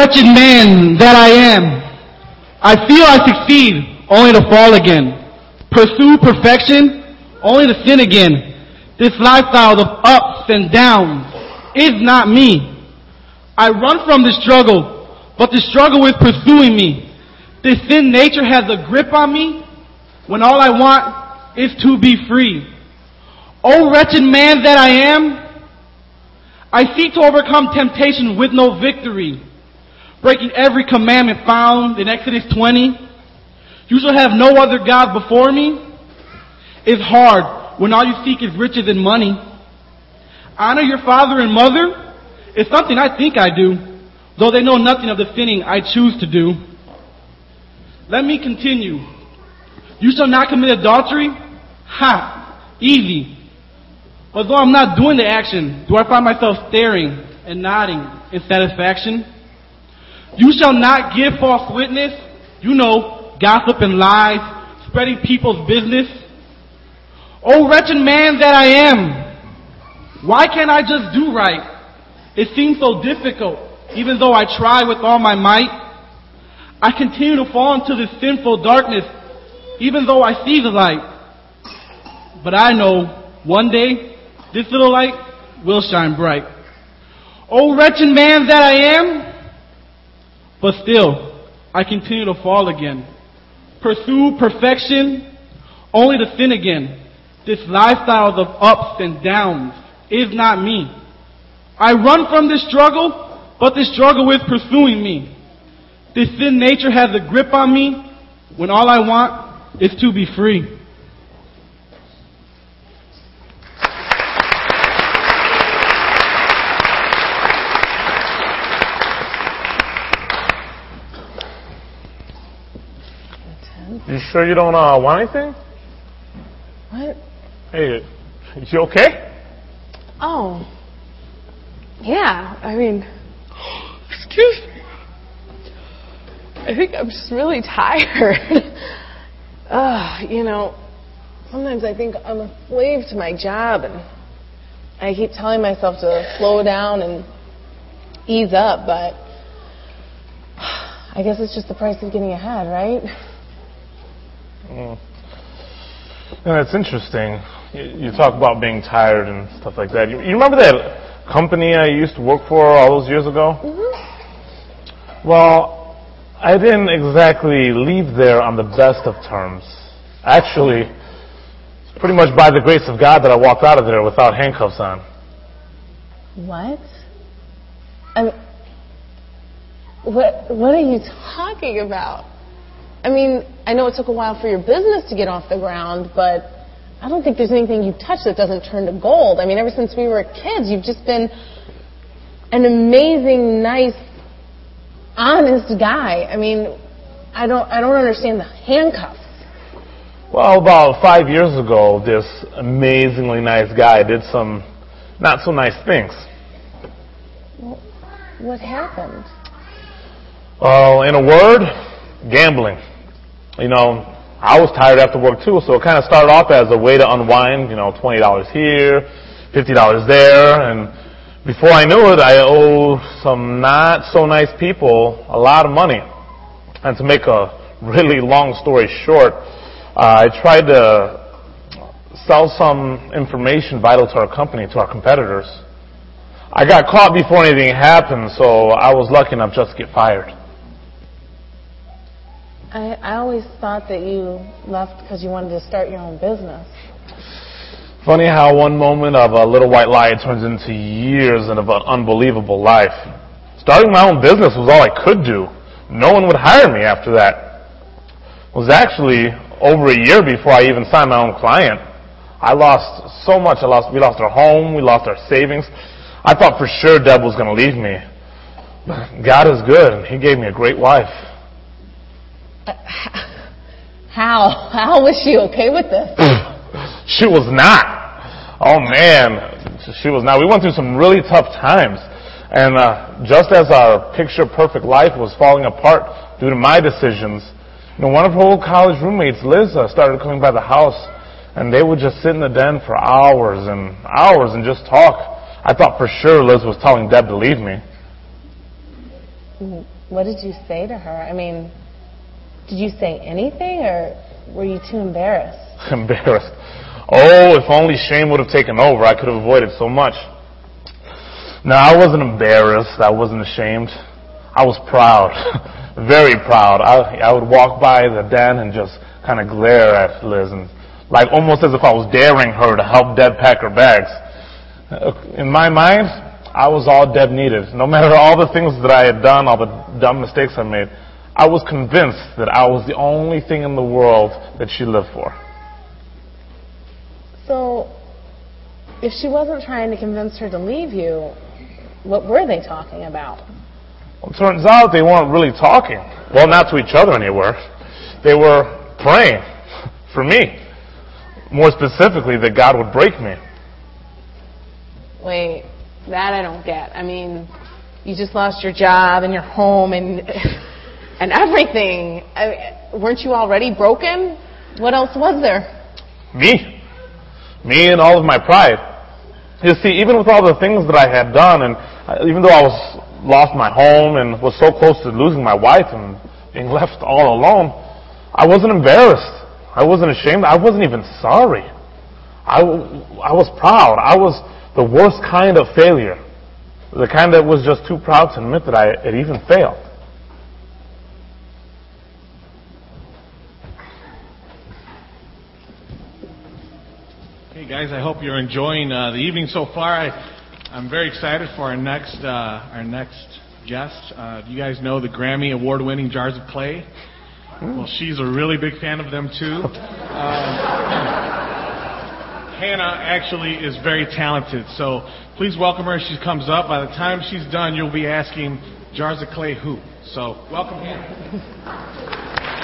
Wretched 0.08 0.26
man 0.26 0.96
that 0.98 1.16
I 1.16 1.28
am. 1.28 1.84
I 2.62 2.88
feel 2.88 3.04
I 3.04 3.20
succeed, 3.28 4.08
only 4.10 4.32
to 4.32 4.42
fall 4.50 4.74
again. 4.74 5.20
Pursue 5.70 6.18
perfection, 6.24 7.04
only 7.44 7.68
to 7.68 7.76
sin 7.86 8.00
again. 8.00 8.56
This 8.98 9.12
lifestyle 9.20 9.80
of 9.80 10.00
ups 10.04 10.48
and 10.48 10.72
downs 10.72 11.28
is 11.76 12.00
not 12.00 12.30
me. 12.30 12.88
I 13.58 13.70
run 13.70 14.08
from 14.08 14.24
the 14.24 14.32
struggle, 14.42 15.12
but 15.38 15.52
the 15.52 15.60
struggle 15.60 16.06
is 16.06 16.16
pursuing 16.20 16.76
me. 16.76 17.14
This 17.64 17.76
sin 17.90 18.12
nature 18.12 18.46
has 18.46 18.64
a 18.70 18.88
grip 18.88 19.12
on 19.12 19.34
me 19.34 19.66
when 20.28 20.42
all 20.42 20.62
I 20.62 20.70
want 20.70 21.60
is 21.60 21.76
to 21.84 22.00
be 22.00 22.16
free. 22.30 22.64
Oh, 23.62 23.92
wretched 23.92 24.24
man 24.24 24.64
that 24.64 24.78
I 24.78 24.90
am, 25.12 25.34
I 26.72 26.96
seek 26.96 27.14
to 27.16 27.22
overcome 27.22 27.70
temptation 27.74 28.38
with 28.38 28.52
no 28.54 28.80
victory, 28.80 29.44
breaking 30.22 30.52
every 30.52 30.86
commandment 30.86 31.46
found 31.46 32.00
in 32.00 32.08
Exodus 32.08 32.44
20. 32.54 32.98
You 33.88 34.00
shall 34.00 34.14
have 34.14 34.32
no 34.34 34.58
other 34.58 34.80
God 34.84 35.18
before 35.18 35.52
me. 35.52 35.84
It's 36.86 37.02
hard 37.02 37.80
when 37.80 37.94
all 37.94 38.06
you 38.06 38.16
seek 38.26 38.42
is 38.42 38.58
riches 38.58 38.88
and 38.88 39.00
money. 39.00 39.36
Honor 40.58 40.82
your 40.82 41.00
father 41.00 41.40
and 41.40 41.54
mother 41.54 42.16
is 42.56 42.68
something 42.70 42.98
I 42.98 43.16
think 43.18 43.38
I 43.38 43.54
do, 43.56 43.76
though 44.40 44.52
they 44.52 44.64
know 44.64 44.78
nothing 44.78 45.10
of 45.10 45.18
the 45.18 45.32
sinning 45.36 45.64
I 45.64 45.80
choose 45.82 46.20
to 46.20 46.26
do. 46.30 46.54
Let 48.10 48.26
me 48.26 48.40
continue. 48.42 48.98
You 50.00 50.12
shall 50.16 50.28
not 50.28 50.50
commit 50.50 50.80
adultery? 50.80 51.30
Ha! 51.86 52.78
Easy. 52.80 53.38
Although 54.34 54.56
I'm 54.56 54.72
not 54.72 54.98
doing 54.98 55.18
the 55.18 55.26
action, 55.26 55.86
do 55.88 55.98
I 55.98 56.08
find 56.08 56.24
myself 56.24 56.70
staring 56.70 57.10
and 57.46 57.62
nodding 57.62 58.00
in 58.32 58.42
satisfaction? 58.48 59.26
You 60.36 60.52
shall 60.60 60.74
not 60.74 61.16
give 61.16 61.40
false 61.40 61.72
witness. 61.74 62.12
You 62.62 62.74
know, 62.74 63.38
gossip 63.40 63.82
and 63.82 63.98
lies, 63.98 64.42
spreading 64.88 65.20
people's 65.24 65.68
business. 65.68 66.08
Oh, 67.44 67.70
wretched 67.70 67.98
man 67.98 68.40
that 68.40 68.54
I 68.54 68.66
am. 68.92 70.28
Why 70.28 70.48
can't 70.48 70.70
I 70.70 70.82
just 70.82 71.14
do 71.14 71.34
right? 71.34 71.76
It 72.36 72.50
seems 72.56 72.80
so 72.80 73.02
difficult, 73.02 73.58
even 73.96 74.20
though 74.20 74.34
I 74.34 74.46
try 74.58 74.84
with 74.84 74.98
all 74.98 75.20
my 75.20 75.36
might. 75.36 75.86
I 76.82 76.92
continue 76.92 77.38
to 77.38 77.52
fall 77.52 77.82
into 77.82 77.96
this 77.96 78.10
sinful 78.20 78.64
darkness, 78.64 79.06
even 79.80 80.06
though 80.06 80.22
I 80.22 80.46
see 80.46 80.62
the 80.62 80.70
light. 80.70 81.02
But 82.44 82.54
I 82.54 82.74
know 82.74 83.32
one 83.44 83.70
day 83.70 84.18
this 84.54 84.66
little 84.72 84.92
light 84.92 85.14
will 85.66 85.82
shine 85.82 86.16
bright. 86.16 86.44
Oh, 87.50 87.76
wretched 87.76 88.10
man 88.10 88.48
that 88.48 88.62
I 88.62 88.98
am! 88.98 89.37
But 90.62 90.76
still, 90.84 91.48
I 91.74 91.84
continue 91.84 92.26
to 92.26 92.34
fall 92.34 92.70
again. 92.70 93.06
Pursue 93.82 94.38
perfection, 94.40 95.38
only 95.94 96.18
to 96.18 96.36
sin 96.38 96.52
again. 96.52 97.06
This 97.46 97.60
lifestyle 97.68 98.40
of 98.40 98.48
ups 98.60 99.02
and 99.02 99.24
downs 99.24 99.74
is 100.10 100.34
not 100.34 100.64
me. 100.64 100.92
I 101.78 101.94
run 101.94 102.28
from 102.30 102.50
this 102.50 102.68
struggle, 102.68 103.56
but 103.60 103.76
this 103.76 103.94
struggle 103.94 104.30
is 104.32 104.42
pursuing 104.48 105.04
me. 105.04 105.36
This 106.16 106.30
sin 106.38 106.60
nature 106.60 106.92
has 106.92 107.14
a 107.14 107.30
grip 107.30 107.54
on 107.54 107.74
me 107.74 108.04
when 108.58 108.70
all 108.72 108.90
I 108.90 109.00
want 109.00 109.82
is 109.82 109.96
to 110.02 110.12
be 110.12 110.26
free. 110.36 110.77
You 124.18 124.24
sure 124.32 124.48
you 124.48 124.56
don't 124.56 124.74
uh, 124.74 125.00
want 125.00 125.22
anything? 125.22 125.54
What? 126.90 127.16
Hey, 127.72 128.04
you 128.66 128.80
okay? 128.80 129.32
Oh. 130.20 130.66
Yeah, 132.02 132.60
I 132.64 132.74
mean, 132.74 133.04
excuse 134.10 134.60
me. 134.66 134.82
I 136.56 136.74
think 136.76 136.96
I'm 136.96 137.06
just 137.06 137.32
really 137.32 137.62
tired. 137.76 138.40
Ugh, 139.70 140.32
you 140.32 140.44
know, 140.44 140.74
sometimes 141.52 141.84
I 141.84 141.94
think 141.94 142.16
I'm 142.26 142.40
a 142.40 142.68
slave 142.68 143.06
to 143.10 143.16
my 143.16 143.38
job 143.40 143.84
and 143.84 144.04
I 145.00 145.14
keep 145.14 145.30
telling 145.32 145.62
myself 145.62 145.98
to 146.02 146.36
slow 146.40 146.64
down 146.64 147.04
and 147.04 147.24
ease 148.26 148.52
up, 148.52 148.88
but 148.88 149.14
I 150.58 151.22
guess 151.24 151.40
it's 151.40 151.54
just 151.54 151.68
the 151.68 151.76
price 151.76 151.98
of 152.02 152.12
getting 152.12 152.32
ahead, 152.32 152.66
right? 152.66 153.27
Mm. 154.70 154.98
Yeah, 156.46 156.62
it's 156.62 156.76
interesting. 156.76 157.40
You, 157.74 158.08
you 158.08 158.12
talk 158.12 158.34
about 158.36 158.60
being 158.62 158.82
tired 158.82 159.28
and 159.28 159.50
stuff 159.62 159.74
like 159.78 159.92
that. 159.92 160.10
You, 160.10 160.20
you 160.22 160.34
remember 160.34 160.58
that 160.58 161.26
company 161.32 161.74
I 161.76 161.88
used 161.88 162.16
to 162.16 162.22
work 162.22 162.48
for 162.48 162.66
all 162.66 163.00
those 163.00 163.10
years 163.10 163.26
ago? 163.26 163.60
Mm-hmm. 163.64 165.28
Well, 165.28 165.98
I 166.40 166.58
didn't 166.58 166.90
exactly 166.90 167.74
leave 167.74 168.16
there 168.16 168.42
on 168.42 168.56
the 168.56 168.64
best 168.64 169.08
of 169.08 169.16
terms. 169.28 169.64
Actually, 170.24 170.82
it's 170.82 172.00
pretty 172.00 172.16
much 172.16 172.36
by 172.38 172.52
the 172.52 172.62
grace 172.64 172.84
of 172.88 173.00
God 173.00 173.24
that 173.24 173.32
I 173.32 173.36
walked 173.36 173.64
out 173.64 173.80
of 173.80 173.86
there 173.86 174.04
without 174.04 174.36
handcuffs 174.36 174.80
on. 174.80 175.00
What? 176.36 176.80
I 178.16 178.24
mean, 178.24 178.34
what 180.04 180.50
what 180.50 180.76
are 180.76 180.80
you 180.80 181.00
talking 181.36 181.80
about? 181.80 182.26
I 183.08 183.10
mean, 183.10 183.48
I 183.66 183.74
know 183.74 183.88
it 183.88 183.96
took 183.96 184.10
a 184.10 184.12
while 184.12 184.38
for 184.38 184.50
your 184.50 184.60
business 184.60 185.10
to 185.10 185.16
get 185.16 185.30
off 185.30 185.48
the 185.48 185.58
ground, 185.58 186.12
but 186.14 186.44
I 187.02 187.08
don't 187.08 187.24
think 187.24 187.38
there's 187.38 187.54
anything 187.54 187.82
you 187.82 187.94
touch 187.94 188.20
that 188.26 188.36
doesn't 188.36 188.70
turn 188.70 188.86
to 188.86 189.00
gold. 189.00 189.40
I 189.40 189.46
mean, 189.46 189.58
ever 189.58 189.70
since 189.70 189.96
we 189.96 190.10
were 190.10 190.26
kids, 190.26 190.68
you've 190.68 190.84
just 190.84 191.06
been 191.06 191.30
an 192.52 192.66
amazing, 192.66 193.64
nice, 193.64 193.96
honest 195.16 195.80
guy. 195.80 196.26
I 196.26 196.36
mean, 196.36 196.78
I 197.34 197.48
don't 197.48 197.66
I 197.72 197.80
don't 197.80 197.96
understand 197.96 198.42
the 198.42 198.44
handcuffs. 198.44 199.24
Well, 200.34 200.60
about 200.60 201.02
five 201.02 201.30
years 201.30 201.58
ago, 201.58 202.04
this 202.06 202.28
amazingly 202.56 203.40
nice 203.40 203.72
guy 203.72 204.04
did 204.04 204.22
some 204.34 204.68
not 205.22 205.46
so 205.46 205.52
nice 205.52 205.80
things. 205.86 206.12
Well, 207.58 207.80
what 208.42 208.60
happened? 208.60 209.24
Well, 210.60 211.04
in 211.04 211.16
a 211.16 211.22
word, 211.24 211.62
gambling. 212.30 212.80
You 213.60 213.70
know, 213.70 214.06
I 214.38 214.62
was 214.62 214.70
tired 214.78 215.00
after 215.00 215.18
work 215.18 215.42
too, 215.42 215.66
so 215.66 215.74
it 215.74 215.82
kind 215.82 215.98
of 215.98 216.06
started 216.06 216.30
off 216.30 216.54
as 216.54 216.70
a 216.70 216.78
way 216.78 216.96
to 217.02 217.06
unwind, 217.10 217.72
you 217.72 217.76
know, 217.76 217.90
$20 217.90 218.22
here, 218.54 219.02
$50 219.50 220.08
there, 220.08 220.62
and 220.62 220.94
before 221.42 221.74
I 221.74 221.86
knew 221.86 222.14
it, 222.14 222.20
I 222.20 222.38
owed 222.46 223.02
some 223.24 223.60
not 223.60 224.14
so 224.14 224.28
nice 224.28 224.54
people 224.60 225.26
a 225.28 225.40
lot 225.40 225.66
of 225.66 225.72
money. 225.72 225.98
And 226.84 226.96
to 226.98 227.04
make 227.04 227.26
a 227.26 227.50
really 227.82 228.22
long 228.22 228.54
story 228.62 228.86
short, 229.06 229.34
uh, 229.34 230.22
I 230.22 230.42
tried 230.42 230.70
to 230.70 231.26
sell 232.28 232.54
some 232.62 233.10
information 233.16 233.82
vital 233.82 234.06
to 234.06 234.22
our 234.22 234.30
company, 234.30 234.68
to 234.68 234.78
our 234.78 234.92
competitors. 234.92 235.50
I 236.54 236.62
got 236.64 236.86
caught 236.86 237.10
before 237.12 237.44
anything 237.44 237.74
happened, 237.74 238.30
so 238.38 238.70
I 238.70 238.94
was 238.94 239.10
lucky 239.10 239.34
enough 239.34 239.56
just 239.56 239.72
to 239.72 239.78
get 239.82 239.92
fired. 239.96 240.30
I, 242.72 243.00
I 243.00 243.16
always 243.16 243.44
thought 243.62 243.88
that 243.88 244.04
you 244.04 244.44
left 244.68 245.02
because 245.02 245.24
you 245.24 245.30
wanted 245.30 245.56
to 245.56 245.62
start 245.68 245.88
your 245.90 246.00
own 246.00 246.20
business. 246.20 246.68
Funny 248.04 248.28
how 248.28 248.56
one 248.56 248.76
moment 248.78 249.16
of 249.16 249.32
a 249.32 249.46
little 249.46 249.70
white 249.70 249.88
lie 249.88 250.12
turns 250.20 250.44
into 250.44 250.76
years 250.76 251.48
and 251.48 251.60
of 251.60 251.70
an 251.70 251.82
unbelievable 251.88 252.62
life. 252.62 252.92
Starting 253.60 253.92
my 253.92 254.04
own 254.04 254.20
business 254.20 254.52
was 254.52 254.68
all 254.68 254.84
I 254.84 254.92
could 254.92 255.24
do. 255.24 255.48
No 255.90 256.12
one 256.12 256.28
would 256.28 256.36
hire 256.36 256.68
me 256.68 256.84
after 256.84 257.16
that. 257.16 257.72
It 258.52 258.56
was 258.56 258.70
actually 258.70 259.32
over 259.64 259.88
a 259.88 260.00
year 260.04 260.20
before 260.20 260.52
I 260.52 260.68
even 260.68 260.84
signed 260.92 261.10
my 261.10 261.24
own 261.24 261.40
client. 261.40 261.80
I 262.40 262.52
lost 262.52 263.24
so 263.24 263.40
much. 263.40 263.60
I 263.64 263.68
lost, 263.68 263.94
we 263.94 264.00
lost 264.00 264.20
our 264.20 264.30
home. 264.30 264.76
We 264.76 264.82
lost 264.82 265.08
our 265.08 265.18
savings. 265.30 265.64
I 266.24 266.36
thought 266.36 266.60
for 266.60 266.68
sure 266.68 267.00
Deb 267.00 267.24
was 267.24 267.40
going 267.40 267.48
to 267.48 267.56
leave 267.56 267.80
me. 267.80 267.96
But 268.84 269.24
God 269.24 269.48
is 269.48 269.64
good, 269.64 269.94
and 269.94 270.06
He 270.06 270.20
gave 270.20 270.38
me 270.38 270.48
a 270.48 270.52
great 270.52 270.78
wife. 270.78 271.12
How? 274.10 274.70
How 274.74 275.02
was 275.04 275.20
she 275.24 275.38
okay 275.38 275.70
with 275.70 275.90
this? 275.94 276.10
she 277.08 277.26
was 277.26 277.46
not. 277.54 277.86
Oh 278.60 278.82
man, 278.82 279.78
she 280.02 280.10
was 280.10 280.24
not. 280.24 280.40
We 280.40 280.50
went 280.50 280.64
through 280.64 280.74
some 280.74 280.98
really 280.98 281.22
tough 281.22 281.54
times. 281.54 282.00
And 282.50 282.78
uh, 282.78 283.22
just 283.28 283.52
as 283.52 283.70
our 283.70 284.16
picture 284.16 284.48
perfect 284.48 284.86
life 284.86 285.12
was 285.20 285.36
falling 285.38 285.66
apart 285.66 286.40
due 286.40 286.50
to 286.50 286.56
my 286.56 286.80
decisions, 286.80 287.44
you 287.98 288.06
know, 288.06 288.10
one 288.10 288.26
of 288.26 288.34
her 288.34 288.40
old 288.40 288.64
college 288.64 289.02
roommates, 289.04 289.44
Liz, 289.44 289.76
uh, 289.76 289.88
started 289.88 290.22
coming 290.22 290.40
by 290.40 290.52
the 290.52 290.62
house, 290.62 290.96
and 291.56 291.74
they 291.74 291.84
would 291.84 292.00
just 292.00 292.24
sit 292.24 292.32
in 292.32 292.40
the 292.40 292.48
den 292.48 292.80
for 292.86 292.96
hours 292.96 293.68
and 293.68 293.94
hours 294.06 294.54
and 294.54 294.64
just 294.64 294.86
talk. 294.88 295.18
I 295.64 295.74
thought 295.74 295.98
for 295.98 296.08
sure 296.08 296.44
Liz 296.44 296.64
was 296.64 296.78
telling 296.82 297.10
Deb 297.10 297.28
to 297.28 297.36
leave 297.36 297.60
me. 297.60 297.84
what 300.10 300.24
did 300.24 300.40
you 300.42 300.54
say 300.68 300.88
to 300.88 300.98
her? 300.98 301.18
I 301.22 301.34
mean, 301.34 301.70
did 302.68 302.78
you 302.78 302.90
say 303.00 303.20
anything 303.20 303.80
or 303.86 304.16
were 304.54 304.66
you 304.66 304.80
too 304.90 304.98
embarrassed? 304.98 305.60
Embarrassed. 305.92 306.52
Oh, 307.10 307.56
if 307.56 307.64
only 307.70 307.96
shame 308.10 308.30
would 308.32 308.40
have 308.40 308.50
taken 308.50 308.80
over, 308.80 309.04
I 309.06 309.14
could 309.16 309.30
have 309.30 309.42
avoided 309.42 309.70
so 309.78 309.88
much. 309.88 310.14
No, 311.64 311.76
I 311.76 311.96
wasn't 311.96 312.22
embarrassed. 312.24 313.00
I 313.00 313.12
wasn't 313.12 313.42
ashamed. 313.42 313.90
I 314.56 314.66
was 314.66 314.76
proud. 314.90 315.32
Very 316.08 316.36
proud. 316.46 316.82
I, 316.82 317.18
I 317.24 317.34
would 317.34 317.48
walk 317.48 317.82
by 317.82 318.04
the 318.08 318.28
den 318.30 318.60
and 318.60 318.74
just 318.74 318.98
kind 319.26 319.40
of 319.40 319.48
glare 319.48 319.96
at 319.96 320.24
Liz 320.24 320.52
and 320.52 320.70
like 321.10 321.28
almost 321.32 321.64
as 321.64 321.74
if 321.74 321.84
I 321.84 321.94
was 321.94 322.12
daring 322.12 322.52
her 322.52 322.76
to 322.76 322.84
help 322.84 323.16
Deb 323.16 323.38
pack 323.40 323.60
her 323.62 323.70
bags. 323.70 324.12
Uh, 324.92 325.16
In 325.38 325.50
my 325.52 325.70
mind, 325.70 326.08
I 326.52 326.68
was 326.68 326.88
all 326.88 327.12
Deb 327.14 327.32
needed. 327.32 327.74
No 327.74 327.88
matter 327.88 328.14
all 328.16 328.36
the 328.36 328.52
things 328.52 328.76
that 328.82 328.92
I 328.92 329.06
had 329.06 329.22
done, 329.24 329.48
all 329.48 329.58
the 329.58 330.00
dumb 330.00 330.20
mistakes 330.20 330.54
I 330.58 330.64
made, 330.64 330.90
I 331.38 331.48
was 331.48 331.64
convinced 331.70 332.36
that 332.40 332.50
I 332.50 332.66
was 332.66 332.88
the 332.88 332.96
only 332.96 333.42
thing 333.42 333.62
in 333.62 333.76
the 333.76 333.84
world 333.84 334.32
that 334.58 334.70
she 334.76 334.86
lived 334.86 335.14
for. 335.14 335.30
So, 337.46 337.94
if 339.04 339.14
she 339.14 339.30
wasn't 339.30 339.64
trying 339.64 339.92
to 339.92 339.98
convince 339.98 340.40
her 340.40 340.50
to 340.50 340.58
leave 340.58 340.94
you, 340.94 341.32
what 342.04 342.26
were 342.26 342.48
they 342.48 342.60
talking 342.66 343.04
about? 343.04 343.38
Well, 344.20 344.34
it 344.34 344.38
turns 344.40 344.66
out 344.66 344.90
they 344.92 345.04
weren't 345.04 345.32
really 345.32 345.52
talking. 345.52 346.02
Well, 346.34 346.48
not 346.48 346.72
to 346.72 346.78
each 346.78 346.96
other 346.98 347.14
anywhere. 347.14 347.54
They 348.24 348.34
were 348.34 348.66
praying 348.98 349.44
for 350.16 350.24
me. 350.24 350.58
More 351.52 351.70
specifically, 351.70 352.38
that 352.38 352.58
God 352.58 352.76
would 352.78 352.92
break 352.92 353.14
me. 353.22 353.36
Wait, 355.24 355.66
that 356.10 356.34
I 356.34 356.42
don't 356.42 356.66
get. 356.66 356.96
I 356.96 357.04
mean, 357.04 357.48
you 358.04 358.16
just 358.16 358.34
lost 358.34 358.64
your 358.64 358.74
job 358.74 359.22
and 359.22 359.32
your 359.32 359.44
home 359.44 359.94
and 359.94 360.28
and 361.20 361.32
everything. 361.32 362.24
I, 362.36 362.90
weren't 362.94 363.20
you 363.20 363.34
already 363.34 363.74
broken? 363.74 364.38
What 364.80 364.94
else 364.94 365.12
was 365.16 365.42
there? 365.42 365.74
Me. 366.34 366.82
Me 367.66 367.90
and 367.90 368.00
all 368.00 368.18
of 368.18 368.26
my 368.26 368.38
pride. 368.38 368.78
You 369.64 369.74
see, 369.82 369.90
even 370.00 370.18
with 370.18 370.28
all 370.28 370.46
the 370.46 370.60
things 370.60 370.86
that 370.86 370.96
I 370.96 371.10
had 371.10 371.34
done, 371.34 371.64
and 371.64 371.76
uh, 371.76 372.28
even 372.28 372.42
though 372.42 372.54
I 372.54 372.62
was 372.62 372.78
lost 373.24 373.58
my 373.58 373.74
home 373.74 374.18
and 374.18 374.40
was 374.42 374.54
so 374.60 374.72
close 374.72 375.02
to 375.02 375.10
losing 375.10 375.44
my 375.44 375.56
wife 375.56 375.88
and 375.90 376.16
being 376.54 376.70
left 376.80 377.02
all 377.02 377.34
alone, 377.34 377.74
I 378.34 378.46
wasn't 378.46 378.72
embarrassed. 378.72 379.34
I 379.74 379.84
wasn't 379.84 380.12
ashamed. 380.12 380.46
I 380.46 380.58
wasn't 380.58 380.84
even 380.84 381.02
sorry. 381.22 381.66
I, 382.46 382.62
I 382.62 383.34
was 383.34 383.50
proud. 383.60 383.98
I 383.98 384.16
was 384.16 384.38
the 384.76 384.86
worst 384.86 385.18
kind 385.26 385.58
of 385.58 385.68
failure. 385.76 386.22
The 386.94 387.10
kind 387.10 387.34
that 387.34 387.44
was 387.44 387.66
just 387.66 387.86
too 387.88 387.98
proud 387.98 388.34
to 388.34 388.42
admit 388.42 388.64
that 388.66 388.76
I 388.76 388.96
had 389.04 389.14
even 389.14 389.42
failed. 389.50 389.78
Guys, 397.68 397.92
I 397.92 398.00
hope 398.00 398.24
you're 398.24 398.40
enjoying 398.40 398.94
uh, 398.94 399.12
the 399.12 399.18
evening 399.18 399.48
so 399.48 399.66
far. 399.74 399.92
I, 399.92 400.08
I'm 400.72 400.90
very 400.90 401.10
excited 401.10 401.50
for 401.58 401.64
our 401.64 401.76
next 401.76 402.16
uh, 402.24 402.72
our 402.72 402.84
next 402.84 403.28
guest. 403.68 404.14
Uh, 404.16 404.42
do 404.42 404.52
you 404.52 404.58
guys 404.58 404.82
know 404.82 405.02
the 405.02 405.10
Grammy 405.10 405.54
award-winning 405.54 406.10
Jars 406.10 406.38
of 406.38 406.48
Clay? 406.48 406.88
Well, 407.62 407.86
she's 408.00 408.20
a 408.20 408.26
really 408.26 408.56
big 408.56 408.80
fan 408.80 409.02
of 409.02 409.12
them 409.12 409.30
too. 409.38 409.64
Um, 410.18 410.58
Hannah 412.58 412.98
actually 413.04 413.54
is 413.54 413.78
very 413.84 414.06
talented, 414.06 414.66
so 414.78 415.08
please 415.36 415.56
welcome 415.60 415.86
her. 415.86 415.98
as 415.98 416.02
She 416.02 416.18
comes 416.24 416.50
up. 416.50 416.68
By 416.68 416.80
the 416.86 416.92
time 416.94 417.22
she's 417.30 417.46
done, 417.52 417.76
you'll 417.76 417.94
be 417.94 418.08
asking 418.08 418.60
Jars 418.96 419.22
of 419.22 419.28
Clay 419.28 419.54
who. 419.54 419.78
So 420.16 420.48
welcome 420.52 420.80
Hannah. 420.80 422.54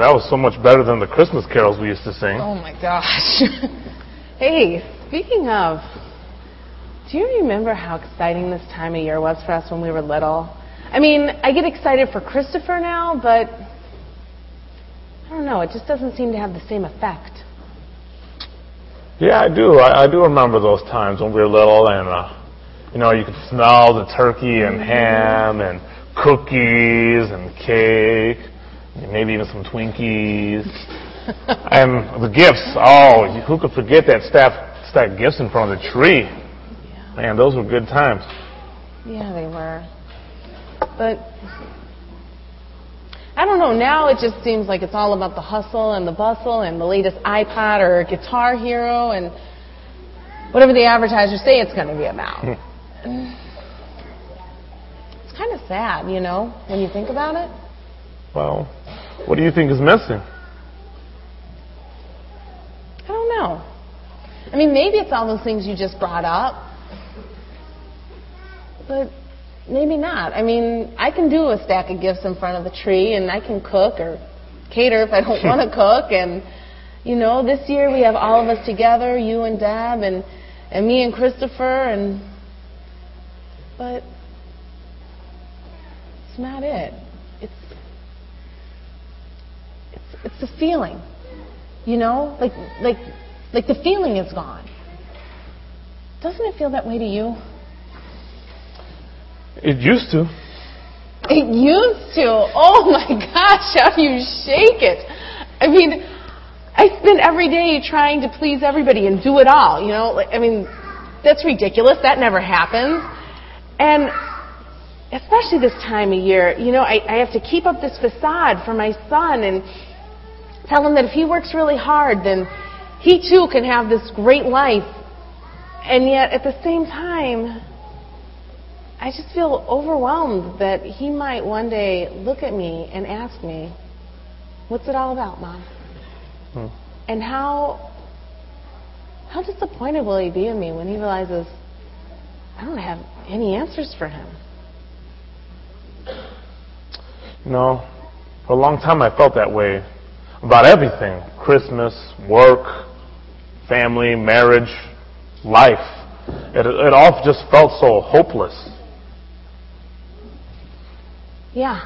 that 0.00 0.14
was 0.14 0.26
so 0.30 0.36
much 0.36 0.56
better 0.62 0.82
than 0.82 0.98
the 0.98 1.06
Christmas 1.06 1.44
carols 1.44 1.78
we 1.78 1.88
used 1.88 2.04
to 2.04 2.14
sing. 2.14 2.40
Oh 2.40 2.54
my 2.54 2.72
gosh. 2.80 3.04
hey, 4.38 4.80
speaking 5.06 5.48
of, 5.48 5.80
do 7.12 7.18
you 7.18 7.40
remember 7.42 7.74
how 7.74 7.96
exciting 7.96 8.50
this 8.50 8.64
time 8.72 8.94
of 8.94 9.02
year 9.02 9.20
was 9.20 9.36
for 9.44 9.52
us 9.52 9.70
when 9.70 9.82
we 9.82 9.90
were 9.90 10.00
little? 10.00 10.56
I 10.90 11.00
mean, 11.00 11.28
I 11.44 11.52
get 11.52 11.66
excited 11.66 12.08
for 12.12 12.20
Christopher 12.20 12.80
now, 12.80 13.14
but 13.14 13.52
I 15.26 15.28
don't 15.28 15.44
know, 15.44 15.60
it 15.60 15.68
just 15.70 15.86
doesn't 15.86 16.16
seem 16.16 16.32
to 16.32 16.38
have 16.38 16.54
the 16.54 16.66
same 16.66 16.84
effect. 16.84 17.44
Yeah, 19.20 19.38
I 19.42 19.54
do. 19.54 19.78
I, 19.80 20.04
I 20.04 20.10
do 20.10 20.22
remember 20.22 20.60
those 20.60 20.80
times 20.84 21.20
when 21.20 21.34
we 21.34 21.40
were 21.42 21.46
little, 21.46 21.88
and 21.88 22.08
uh, 22.08 22.40
you 22.94 22.98
know, 22.98 23.12
you 23.12 23.24
could 23.24 23.36
smell 23.50 23.92
the 23.92 24.06
turkey 24.16 24.62
and 24.62 24.80
ham 24.80 25.60
and 25.60 25.78
cookies 26.16 27.30
and 27.30 27.54
cake, 27.54 28.38
maybe 29.08 29.32
even 29.34 29.46
some 29.46 29.64
Twinkies, 29.64 30.66
and 31.70 32.22
the 32.22 32.28
gifts. 32.28 32.62
Oh, 32.76 33.42
who 33.46 33.58
could 33.58 33.72
forget 33.72 34.06
that 34.06 34.22
staff 34.22 34.52
stacked 34.90 35.18
gifts 35.18 35.40
in 35.40 35.50
front 35.50 35.72
of 35.72 35.78
the 35.78 35.88
tree? 35.90 36.24
Man, 37.16 37.36
those 37.36 37.54
were 37.54 37.64
good 37.64 37.86
times. 37.86 38.22
Yeah, 39.06 39.32
they 39.32 39.46
were. 39.46 39.86
But 40.96 41.18
I 43.36 43.44
don't 43.44 43.58
know. 43.58 43.72
Now 43.72 44.08
it 44.08 44.18
just 44.20 44.42
seems 44.44 44.66
like 44.66 44.82
it's 44.82 44.94
all 44.94 45.14
about 45.14 45.34
the 45.34 45.40
hustle 45.40 45.94
and 45.94 46.06
the 46.06 46.12
bustle 46.12 46.60
and 46.60 46.80
the 46.80 46.84
latest 46.84 47.16
iPod 47.24 47.80
or 47.80 48.04
Guitar 48.04 48.56
Hero 48.56 49.12
and 49.12 49.32
whatever 50.52 50.72
the 50.72 50.84
advertisers 50.84 51.40
say 51.40 51.60
it's 51.60 51.72
going 51.72 51.88
to 51.88 51.96
be 51.96 52.06
about. 52.06 52.44
Hmm. 53.02 53.32
it's 55.24 55.36
kind 55.38 55.52
of 55.52 55.60
sad, 55.66 56.10
you 56.10 56.20
know, 56.20 56.52
when 56.68 56.80
you 56.80 56.88
think 56.92 57.08
about 57.08 57.34
it. 57.34 57.50
Well, 58.34 58.68
what 59.26 59.36
do 59.36 59.42
you 59.42 59.50
think 59.50 59.70
is 59.70 59.80
missing? 59.80 60.20
I 62.98 63.08
don't 63.08 63.28
know. 63.28 63.64
I 64.52 64.56
mean, 64.56 64.72
maybe 64.72 64.98
it's 64.98 65.12
all 65.12 65.26
those 65.26 65.44
things 65.44 65.66
you 65.66 65.76
just 65.76 65.98
brought 65.98 66.24
up. 66.24 66.66
But 68.88 69.10
maybe 69.68 69.96
not. 69.96 70.32
I 70.32 70.42
mean, 70.42 70.94
I 70.98 71.10
can 71.10 71.28
do 71.28 71.50
a 71.50 71.62
stack 71.64 71.90
of 71.90 72.00
gifts 72.00 72.24
in 72.24 72.34
front 72.34 72.56
of 72.56 72.64
the 72.70 72.76
tree 72.76 73.14
and 73.14 73.30
I 73.30 73.40
can 73.40 73.60
cook 73.60 74.00
or 74.00 74.18
cater 74.74 75.02
if 75.02 75.12
I 75.12 75.20
don't 75.20 75.44
want 75.44 75.68
to 75.68 75.74
cook 75.74 76.12
and 76.12 76.42
you 77.04 77.16
know, 77.16 77.42
this 77.42 77.68
year 77.68 77.90
we 77.90 78.02
have 78.02 78.14
all 78.14 78.42
of 78.42 78.48
us 78.48 78.66
together, 78.66 79.16
you 79.16 79.42
and 79.42 79.58
Deb 79.58 80.02
and 80.02 80.24
and 80.70 80.86
me 80.86 81.02
and 81.02 81.12
Christopher 81.12 81.64
and 81.64 82.20
but 83.78 84.02
it's 86.28 86.38
not 86.38 86.62
it. 86.62 86.92
It's 90.24 90.40
the 90.40 90.48
feeling. 90.58 91.00
You 91.86 91.96
know? 91.96 92.36
Like 92.40 92.52
like 92.80 92.98
like 93.52 93.66
the 93.66 93.80
feeling 93.82 94.16
is 94.16 94.32
gone. 94.32 94.68
Doesn't 96.22 96.44
it 96.44 96.58
feel 96.58 96.70
that 96.70 96.86
way 96.86 96.98
to 96.98 97.04
you? 97.04 97.36
It 99.62 99.78
used 99.78 100.10
to. 100.12 100.28
It 101.28 101.46
used 101.52 102.14
to. 102.16 102.26
Oh 102.54 102.90
my 102.90 103.08
gosh, 103.08 103.76
how 103.76 103.96
you 103.96 104.20
shake 104.44 104.82
it? 104.82 105.04
I 105.60 105.68
mean, 105.68 106.02
I 106.74 106.88
spend 107.00 107.20
every 107.20 107.48
day 107.48 107.80
trying 107.84 108.22
to 108.22 108.28
please 108.38 108.62
everybody 108.62 109.06
and 109.06 109.22
do 109.22 109.38
it 109.38 109.46
all, 109.46 109.82
you 109.82 109.88
know? 109.88 110.12
Like, 110.12 110.28
I 110.32 110.38
mean, 110.38 110.64
that's 111.22 111.44
ridiculous. 111.44 111.98
That 112.02 112.18
never 112.18 112.40
happens. 112.40 113.04
And 113.78 114.08
especially 115.12 115.58
this 115.60 115.76
time 115.82 116.12
of 116.12 116.18
year, 116.18 116.56
you 116.58 116.72
know, 116.72 116.80
I, 116.80 117.04
I 117.06 117.18
have 117.18 117.32
to 117.32 117.40
keep 117.40 117.66
up 117.66 117.80
this 117.80 117.98
facade 117.98 118.64
for 118.64 118.72
my 118.72 118.92
son 119.08 119.42
and 119.42 119.62
tell 120.70 120.86
him 120.86 120.94
that 120.94 121.04
if 121.04 121.10
he 121.10 121.24
works 121.24 121.52
really 121.52 121.76
hard, 121.76 122.18
then 122.24 122.46
he 123.00 123.28
too 123.28 123.48
can 123.50 123.64
have 123.64 123.90
this 123.90 124.10
great 124.14 124.44
life. 124.44 124.86
And 125.84 126.08
yet, 126.08 126.30
at 126.30 126.44
the 126.44 126.54
same 126.62 126.86
time, 126.86 127.60
I 129.00 129.10
just 129.10 129.34
feel 129.34 129.66
overwhelmed 129.68 130.60
that 130.60 130.82
he 130.82 131.10
might 131.10 131.44
one 131.44 131.68
day 131.68 132.08
look 132.10 132.42
at 132.42 132.54
me 132.54 132.88
and 132.92 133.06
ask 133.06 133.42
me, 133.42 133.74
What's 134.68 134.86
it 134.86 134.94
all 134.94 135.12
about, 135.12 135.40
Mom? 135.40 135.62
Hmm. 136.52 136.66
And 137.08 137.20
how 137.20 137.90
how 139.30 139.42
disappointed 139.42 140.02
will 140.02 140.18
he 140.18 140.30
be 140.30 140.46
in 140.46 140.60
me 140.60 140.70
when 140.72 140.86
he 140.86 140.94
realizes 140.94 141.46
I 142.56 142.64
don't 142.64 142.78
have 142.78 142.98
any 143.28 143.56
answers 143.56 143.94
for 143.98 144.06
him? 144.06 144.28
No, 147.44 147.88
for 148.46 148.52
a 148.52 148.56
long 148.56 148.76
time 148.78 149.02
I 149.02 149.16
felt 149.16 149.34
that 149.34 149.50
way 149.50 149.84
about 150.42 150.66
everything 150.66 151.22
Christmas, 151.38 151.94
work, 152.28 152.86
family, 153.68 154.14
marriage, 154.14 154.70
life. 155.44 155.78
It, 156.54 156.66
it 156.66 156.92
all 156.92 157.22
just 157.24 157.50
felt 157.50 157.80
so 157.80 158.00
hopeless. 158.00 158.68
Yeah, 161.54 161.80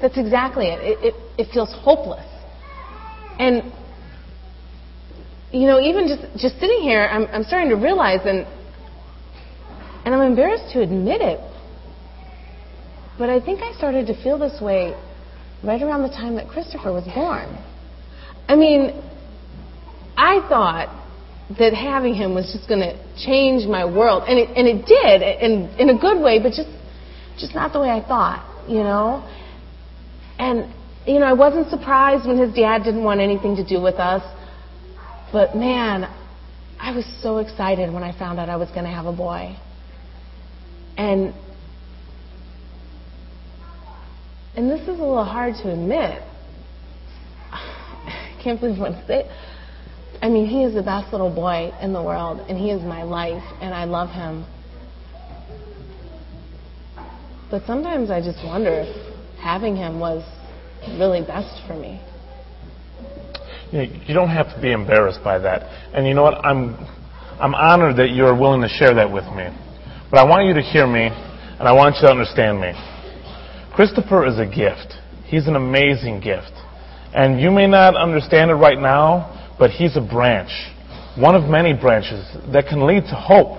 that's 0.00 0.16
exactly 0.16 0.66
it. 0.66 0.80
It, 0.80 1.14
it, 1.14 1.14
it 1.38 1.52
feels 1.52 1.70
hopeless. 1.72 2.26
And, 3.38 3.72
you 5.52 5.66
know, 5.66 5.80
even 5.80 6.08
just, 6.08 6.22
just 6.40 6.58
sitting 6.60 6.80
here, 6.80 7.08
I'm, 7.10 7.26
I'm 7.26 7.44
starting 7.44 7.70
to 7.70 7.76
realize, 7.76 8.20
and, 8.24 8.46
and 10.04 10.14
I'm 10.14 10.22
embarrassed 10.22 10.72
to 10.72 10.80
admit 10.80 11.20
it, 11.20 11.40
but 13.18 13.28
I 13.28 13.40
think 13.40 13.60
I 13.60 13.72
started 13.76 14.06
to 14.06 14.22
feel 14.22 14.38
this 14.38 14.60
way 14.60 14.94
right 15.64 15.80
around 15.82 16.02
the 16.02 16.08
time 16.08 16.36
that 16.36 16.48
Christopher 16.48 16.92
was 16.92 17.04
born. 17.04 17.56
I 18.48 18.56
mean, 18.56 19.02
I 20.16 20.40
thought 20.48 20.88
that 21.58 21.74
having 21.74 22.14
him 22.14 22.34
was 22.34 22.50
just 22.52 22.68
going 22.68 22.80
to 22.80 22.96
change 23.24 23.68
my 23.68 23.84
world, 23.84 24.24
and 24.26 24.38
it, 24.38 24.48
and 24.56 24.66
it 24.66 24.86
did, 24.86 25.22
in, 25.22 25.68
in 25.78 25.88
a 25.90 25.98
good 25.98 26.22
way, 26.22 26.38
but 26.38 26.52
just, 26.52 26.70
just 27.38 27.54
not 27.54 27.72
the 27.72 27.80
way 27.80 27.90
I 27.90 28.00
thought 28.06 28.52
you 28.68 28.82
know? 28.82 29.28
And, 30.38 30.72
you 31.06 31.18
know, 31.18 31.26
I 31.26 31.32
wasn't 31.32 31.68
surprised 31.68 32.26
when 32.26 32.38
his 32.38 32.54
dad 32.54 32.84
didn't 32.84 33.04
want 33.04 33.20
anything 33.20 33.56
to 33.56 33.64
do 33.66 33.80
with 33.80 33.96
us. 33.96 34.22
But 35.32 35.56
man, 35.56 36.04
I 36.78 36.94
was 36.94 37.04
so 37.22 37.38
excited 37.38 37.92
when 37.92 38.02
I 38.02 38.16
found 38.18 38.38
out 38.38 38.48
I 38.48 38.56
was 38.56 38.68
going 38.70 38.84
to 38.84 38.90
have 38.90 39.06
a 39.06 39.12
boy. 39.12 39.56
And, 40.96 41.34
and 44.54 44.70
this 44.70 44.80
is 44.82 44.88
a 44.88 44.92
little 44.92 45.24
hard 45.24 45.54
to 45.62 45.72
admit. 45.72 46.22
I 47.50 48.36
can't 48.42 48.60
believe 48.60 48.78
what 48.78 48.92
I 48.92 49.06
say. 49.06 49.30
I 50.20 50.28
mean, 50.28 50.46
he 50.46 50.62
is 50.62 50.74
the 50.74 50.82
best 50.82 51.10
little 51.12 51.34
boy 51.34 51.72
in 51.80 51.92
the 51.92 52.02
world, 52.02 52.46
and 52.48 52.56
he 52.56 52.70
is 52.70 52.82
my 52.82 53.02
life, 53.02 53.42
and 53.60 53.74
I 53.74 53.84
love 53.84 54.10
him. 54.10 54.46
But 57.50 57.64
sometimes 57.66 58.10
I 58.10 58.20
just 58.20 58.38
wonder 58.44 58.70
if 58.70 59.40
having 59.40 59.74
him 59.74 59.98
was 59.98 60.22
really 60.98 61.22
best 61.22 61.66
for 61.66 61.74
me. 61.74 62.00
You 63.72 64.14
don't 64.14 64.28
have 64.28 64.54
to 64.54 64.60
be 64.60 64.70
embarrassed 64.72 65.20
by 65.24 65.38
that. 65.38 65.62
And 65.94 66.06
you 66.06 66.14
know 66.14 66.22
what? 66.22 66.44
I'm, 66.44 66.76
I'm 67.40 67.54
honored 67.54 67.96
that 67.96 68.10
you're 68.10 68.36
willing 68.38 68.60
to 68.60 68.68
share 68.68 68.94
that 68.94 69.10
with 69.10 69.24
me. 69.34 69.48
But 70.10 70.20
I 70.20 70.24
want 70.24 70.46
you 70.46 70.54
to 70.54 70.62
hear 70.62 70.86
me, 70.86 71.08
and 71.08 71.66
I 71.66 71.72
want 71.72 71.96
you 71.96 72.02
to 72.02 72.10
understand 72.12 72.60
me. 72.60 72.72
Christopher 73.74 74.26
is 74.26 74.38
a 74.38 74.44
gift. 74.44 74.94
He's 75.24 75.46
an 75.46 75.56
amazing 75.56 76.20
gift. 76.20 76.52
And 77.14 77.40
you 77.40 77.50
may 77.50 77.66
not 77.66 77.96
understand 77.96 78.50
it 78.50 78.54
right 78.54 78.78
now, 78.78 79.54
but 79.58 79.70
he's 79.70 79.96
a 79.96 80.00
branch, 80.00 80.50
one 81.16 81.34
of 81.34 81.48
many 81.48 81.72
branches 81.72 82.26
that 82.52 82.66
can 82.68 82.86
lead 82.86 83.04
to 83.04 83.14
hope. 83.14 83.58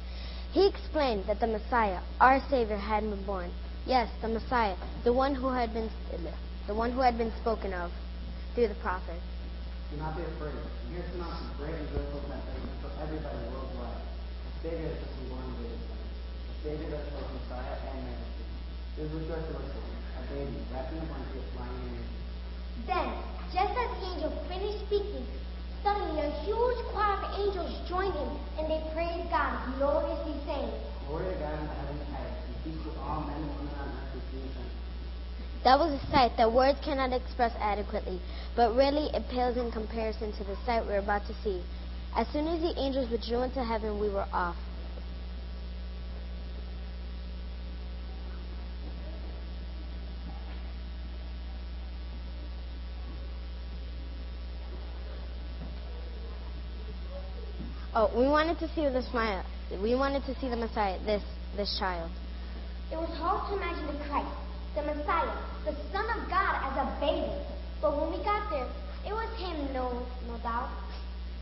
He 0.51 0.67
explained 0.67 1.25
that 1.27 1.39
the 1.39 1.47
Messiah, 1.47 1.99
our 2.19 2.43
Savior, 2.49 2.75
had 2.75 3.09
been 3.09 3.23
born. 3.23 3.51
Yes, 3.85 4.09
the 4.21 4.27
Messiah, 4.27 4.75
the 5.03 5.13
one 5.13 5.33
who 5.33 5.47
had 5.47 5.73
been 5.73 5.89
the 6.67 6.75
one 6.75 6.91
who 6.91 6.99
had 6.99 7.17
been 7.17 7.31
spoken 7.39 7.73
of 7.73 7.91
through 8.53 8.67
the 8.67 8.75
prophets. 8.75 9.23
Do 9.91 9.97
not 9.97 10.15
be 10.15 10.23
afraid. 10.23 10.55
Here's 10.91 11.07
to 11.07 11.15
announce 11.15 11.39
great 11.57 11.75
and 11.75 11.87
joyful 11.87 12.19
message 12.27 12.67
for 12.83 12.91
everybody 13.01 13.39
worldwide. 13.47 14.03
The 14.63 14.69
Savior 14.69 14.87
has 14.91 14.99
just 14.99 15.15
been 15.19 15.29
born 15.31 15.43
in 15.47 15.55
David's 15.55 15.87
son. 15.87 15.99
The 16.47 16.55
Savior 16.67 16.89
that 16.91 17.03
was 17.15 17.27
Messiah 17.31 17.75
and 17.91 17.99
Majesty. 18.11 18.45
It 18.91 19.01
was 19.07 19.11
rejoiced 19.23 19.47
to 19.47 19.53
look 19.55 19.71
a 19.71 20.21
baby 20.35 20.59
wrapped 20.67 20.91
in 20.91 20.99
a 20.99 21.07
blanket 21.07 21.47
lying 21.55 21.79
in 21.79 21.87
a 21.87 21.95
manger. 21.95 22.19
Then, 22.91 23.07
just 23.55 23.71
as 23.71 23.89
the 23.95 24.03
angel 24.03 24.31
finished 24.51 24.83
speaking, 24.83 25.25
suddenly 25.83 26.21
a 26.21 26.31
huge 26.45 26.79
choir 26.93 27.17
of 27.17 27.39
angels 27.39 27.73
joined 27.89 28.13
him, 28.13 28.31
and 28.57 28.69
they 28.69 28.81
praised 28.93 29.29
God 29.29 29.77
gloriously, 29.77 30.35
saying, 30.45 30.71
Glory 31.07 31.33
to 31.33 31.39
God 31.39 31.59
in 31.59 31.67
the 31.67 31.73
heavenly 31.73 32.05
highest, 32.13 32.47
and 32.47 32.55
peace 32.63 32.81
to 32.85 32.91
all 33.01 33.21
men 33.25 33.37
and 33.37 33.51
women 33.57 33.75
on 33.81 33.89
earth 33.89 34.13
who 34.13 34.19
fear 34.31 34.47
him. 34.47 34.69
That 35.63 35.79
was 35.79 35.93
a 35.93 36.11
sight 36.11 36.37
that 36.37 36.51
words 36.51 36.79
cannot 36.83 37.13
express 37.13 37.53
adequately, 37.59 38.21
but 38.55 38.75
really 38.75 39.09
it 39.13 39.27
pales 39.29 39.57
in 39.57 39.71
comparison 39.71 40.31
to 40.33 40.43
the 40.43 40.55
sight 40.65 40.85
we're 40.85 40.99
about 40.99 41.25
to 41.27 41.35
see. 41.43 41.61
As 42.15 42.27
soon 42.29 42.47
as 42.47 42.61
the 42.61 42.77
angels 42.79 43.09
withdrew 43.09 43.43
into 43.43 43.63
heaven, 43.63 43.99
we 43.99 44.09
were 44.09 44.27
off. 44.33 44.57
Oh, 57.93 58.07
we 58.15 58.23
wanted 58.23 58.55
to 58.59 58.71
see 58.71 58.87
the 58.87 59.03
smile. 59.11 59.43
We 59.83 59.95
wanted 59.95 60.23
to 60.23 60.31
see 60.39 60.47
the 60.47 60.55
Messiah, 60.55 60.95
this 61.03 61.23
this 61.59 61.75
child. 61.75 62.07
It 62.87 62.95
was 62.95 63.11
hard 63.19 63.51
to 63.51 63.59
imagine 63.59 63.83
the 63.91 63.99
Christ, 64.07 64.31
the 64.79 64.83
Messiah, 64.87 65.35
the 65.67 65.75
Son 65.91 66.07
of 66.15 66.23
God 66.31 66.55
as 66.71 66.73
a 66.79 66.87
baby. 67.03 67.35
But 67.83 67.99
when 67.99 68.15
we 68.15 68.23
got 68.23 68.47
there, 68.47 68.71
it 69.03 69.11
was 69.11 69.27
him, 69.35 69.75
no, 69.75 70.07
no 70.23 70.39
doubt. 70.39 70.71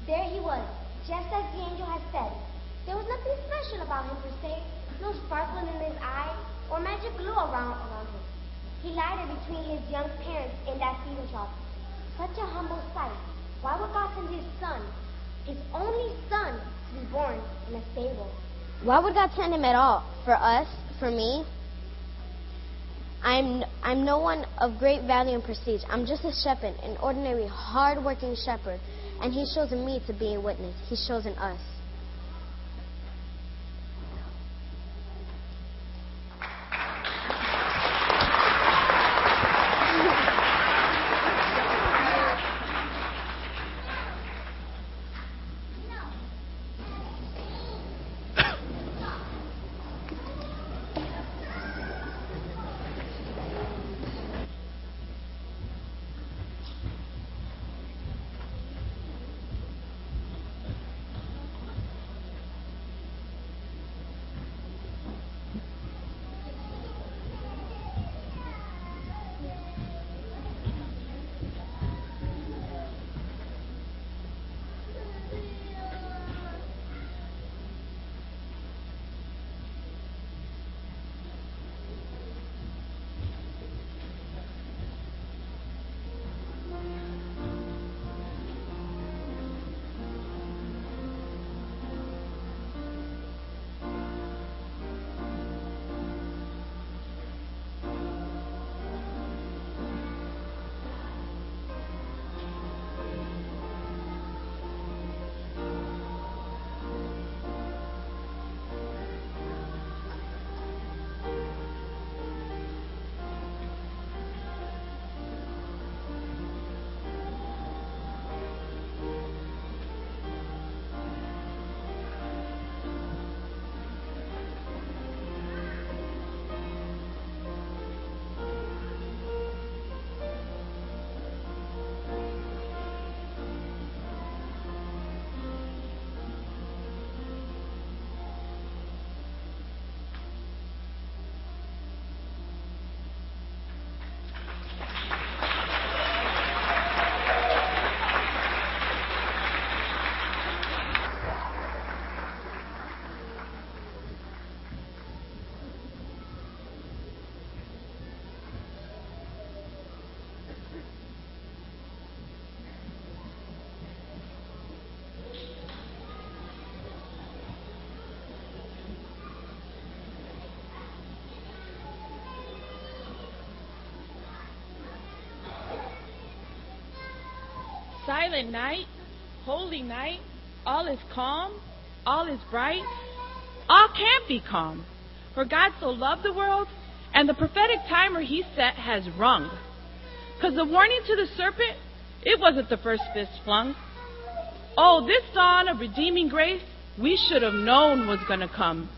There 0.09 0.25
he 0.25 0.41
was, 0.41 0.65
just 1.05 1.29
as 1.29 1.45
the 1.53 1.61
angel 1.69 1.85
had 1.85 2.01
said. 2.09 2.33
There 2.89 2.97
was 2.97 3.05
nothing 3.05 3.37
special 3.45 3.85
about 3.85 4.09
him 4.09 4.17
per 4.25 4.33
se, 4.41 4.57
no 5.05 5.13
sparkling 5.29 5.69
in 5.69 5.77
his 5.85 5.97
eye 6.01 6.33
or 6.73 6.81
magic 6.81 7.13
glue 7.21 7.29
around 7.29 7.77
around 7.77 8.09
him. 8.09 8.25
He 8.81 8.89
in 8.97 9.29
between 9.37 9.77
his 9.77 9.85
young 9.93 10.09
parents 10.25 10.57
in 10.65 10.81
that 10.81 10.97
feeding 11.05 11.29
trough. 11.29 11.53
Such 12.17 12.33
a 12.41 12.47
humble 12.49 12.81
sight. 12.97 13.13
Why 13.61 13.77
would 13.77 13.93
God 13.93 14.09
send 14.17 14.33
his 14.33 14.45
son, 14.57 14.81
his 15.49 15.57
only 15.73 16.15
son, 16.29 16.59
to 16.59 16.99
be 16.99 17.11
born 17.11 17.39
in 17.69 17.75
a 17.75 17.91
stable? 17.91 18.31
Why 18.83 18.99
would 18.99 19.13
God 19.13 19.31
send 19.35 19.53
him 19.53 19.65
at 19.65 19.75
all? 19.75 20.05
For 20.25 20.35
us? 20.35 20.67
For 20.99 21.09
me? 21.09 21.45
I'm 23.21 23.63
I'm 23.83 24.05
no 24.05 24.19
one 24.19 24.45
of 24.59 24.77
great 24.79 25.03
value 25.03 25.35
and 25.35 25.43
prestige. 25.43 25.81
I'm 25.89 26.05
just 26.05 26.23
a 26.23 26.31
shepherd, 26.31 26.75
an 26.83 26.95
ordinary, 27.03 27.47
hard-working 27.47 28.35
shepherd, 28.45 28.79
and 29.21 29.33
He's 29.33 29.53
chosen 29.53 29.85
me 29.85 30.01
to 30.07 30.13
be 30.13 30.35
a 30.35 30.41
witness. 30.41 30.75
He's 30.87 31.05
chosen 31.05 31.33
us. 31.33 31.59
Silent 178.19 178.51
night, 178.51 178.85
holy 179.45 179.81
night, 179.81 180.19
all 180.65 180.87
is 180.87 180.99
calm, 181.13 181.53
all 182.05 182.27
is 182.27 182.39
bright. 182.51 182.83
All 183.69 183.87
can't 183.95 184.27
be 184.27 184.41
calm, 184.41 184.83
for 185.33 185.45
God 185.45 185.71
so 185.79 185.91
loved 185.91 186.23
the 186.23 186.33
world, 186.33 186.67
and 187.13 187.29
the 187.29 187.33
prophetic 187.33 187.77
timer 187.87 188.19
he 188.19 188.43
set 188.57 188.73
has 188.73 189.07
rung. 189.17 189.49
Because 190.35 190.53
the 190.55 190.65
warning 190.65 190.99
to 191.07 191.15
the 191.15 191.27
serpent, 191.37 191.77
it 192.21 192.41
wasn't 192.41 192.67
the 192.67 192.75
first 192.75 193.03
fist 193.13 193.31
flung. 193.45 193.73
Oh, 194.77 195.07
this 195.07 195.23
dawn 195.33 195.69
of 195.69 195.79
redeeming 195.79 196.27
grace, 196.27 196.63
we 197.01 197.15
should 197.15 197.41
have 197.41 197.53
known 197.53 198.05
was 198.05 198.19
going 198.27 198.41
to 198.41 198.49
come. 198.49 198.89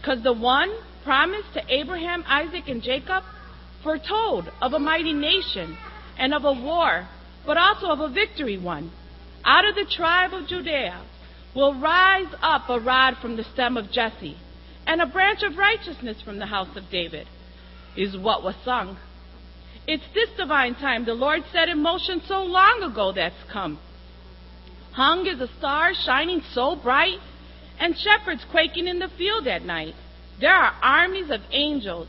Because 0.00 0.22
the 0.22 0.32
one 0.32 0.72
promised 1.04 1.52
to 1.52 1.62
Abraham, 1.68 2.24
Isaac, 2.26 2.66
and 2.66 2.82
Jacob 2.82 3.24
foretold 3.82 4.50
of 4.62 4.72
a 4.72 4.78
mighty 4.78 5.12
nation 5.12 5.76
and 6.18 6.32
of 6.32 6.46
a 6.46 6.52
war 6.54 7.06
but 7.46 7.56
also 7.56 7.86
of 7.86 8.00
a 8.00 8.08
victory 8.08 8.58
one. 8.58 8.90
Out 9.44 9.64
of 9.64 9.74
the 9.74 9.84
tribe 9.84 10.32
of 10.32 10.46
Judea 10.46 11.02
will 11.54 11.74
rise 11.74 12.32
up 12.40 12.68
a 12.68 12.78
rod 12.78 13.16
from 13.20 13.36
the 13.36 13.44
stem 13.44 13.76
of 13.76 13.90
Jesse, 13.90 14.36
and 14.86 15.00
a 15.00 15.06
branch 15.06 15.42
of 15.42 15.56
righteousness 15.56 16.22
from 16.22 16.38
the 16.38 16.46
house 16.46 16.76
of 16.76 16.90
David, 16.90 17.26
is 17.96 18.16
what 18.16 18.42
was 18.42 18.54
sung. 18.64 18.96
It's 19.86 20.04
this 20.14 20.30
divine 20.36 20.74
time 20.76 21.04
the 21.04 21.14
Lord 21.14 21.42
set 21.52 21.68
in 21.68 21.82
motion 21.82 22.22
so 22.26 22.42
long 22.42 22.82
ago 22.82 23.12
that's 23.12 23.34
come. 23.52 23.78
Hung 24.92 25.26
is 25.26 25.40
a 25.40 25.48
star 25.58 25.92
shining 25.94 26.42
so 26.52 26.76
bright, 26.76 27.18
and 27.80 27.96
shepherds 27.98 28.44
quaking 28.50 28.86
in 28.86 29.00
the 29.00 29.08
field 29.08 29.48
at 29.48 29.64
night. 29.64 29.94
There 30.40 30.54
are 30.54 30.74
armies 30.82 31.30
of 31.30 31.40
angels, 31.50 32.08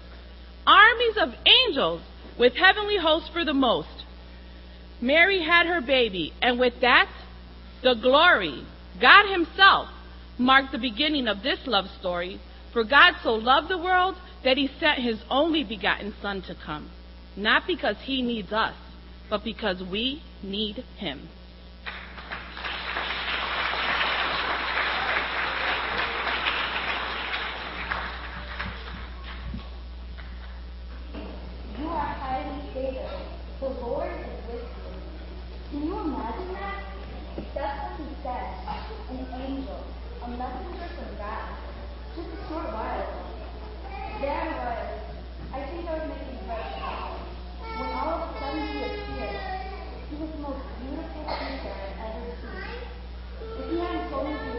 armies 0.68 1.18
of 1.18 1.30
angels 1.46 2.02
with 2.38 2.54
heavenly 2.54 2.98
hosts 2.98 3.30
for 3.30 3.44
the 3.44 3.54
most 3.54 4.03
Mary 5.04 5.44
had 5.44 5.66
her 5.66 5.82
baby, 5.82 6.32
and 6.42 6.58
with 6.58 6.80
that, 6.80 7.10
the 7.82 7.94
glory, 7.94 8.66
God 9.02 9.30
Himself, 9.30 9.90
marked 10.38 10.72
the 10.72 10.78
beginning 10.78 11.28
of 11.28 11.44
this 11.44 11.60
love 11.68 11.90
story. 12.00 12.40
For 12.72 12.86
God 12.86 13.16
so 13.22 13.34
loved 13.36 13.68
the 13.68 13.78
world 13.78 14.16
that 14.46 14.56
He 14.56 14.70
sent 14.80 15.00
His 15.00 15.20
only 15.30 15.66
begotten 15.66 16.14
Son 16.22 16.42
to 16.44 16.56
come, 16.56 16.90
not 17.36 17.68
because 17.68 17.98
He 18.06 18.22
needs 18.22 18.54
us, 18.54 18.76
but 19.30 19.44
because 19.44 19.84
we 19.84 20.24
need 20.42 20.86
Him. 20.98 21.28
Can 35.74 35.88
you 35.88 36.00
imagine 36.02 36.54
that? 36.54 36.86
That's 37.56 37.98
what 37.98 37.98
he 37.98 38.14
said. 38.22 38.46
An 39.10 39.26
angel, 39.42 39.82
a 40.22 40.28
messenger 40.30 40.86
from 40.94 41.18
God. 41.18 41.50
Just 42.14 42.30
a 42.30 42.40
short 42.46 42.70
while 42.78 43.02
ago. 43.02 43.26
There 44.22 44.38
I 44.38 44.54
was. 44.54 45.02
I 45.50 45.60
think 45.66 45.90
I 45.90 45.94
was 45.98 46.14
making 46.14 46.46
breakfast. 46.46 47.26
When 47.58 47.90
all 47.90 48.14
of 48.14 48.22
a 48.22 48.38
sudden 48.38 48.68
he 48.70 48.86
appeared, 48.86 49.42
he 50.14 50.16
was 50.22 50.30
the 50.30 50.42
most 50.46 50.62
beautiful 50.78 51.26
creature 51.26 51.74
I've 51.74 52.22
ever 52.22 52.38
seen. 52.38 52.78
If 53.58 53.66
he 53.72 53.78
hadn't 53.82 54.10
told 54.14 54.30
me 54.30 54.53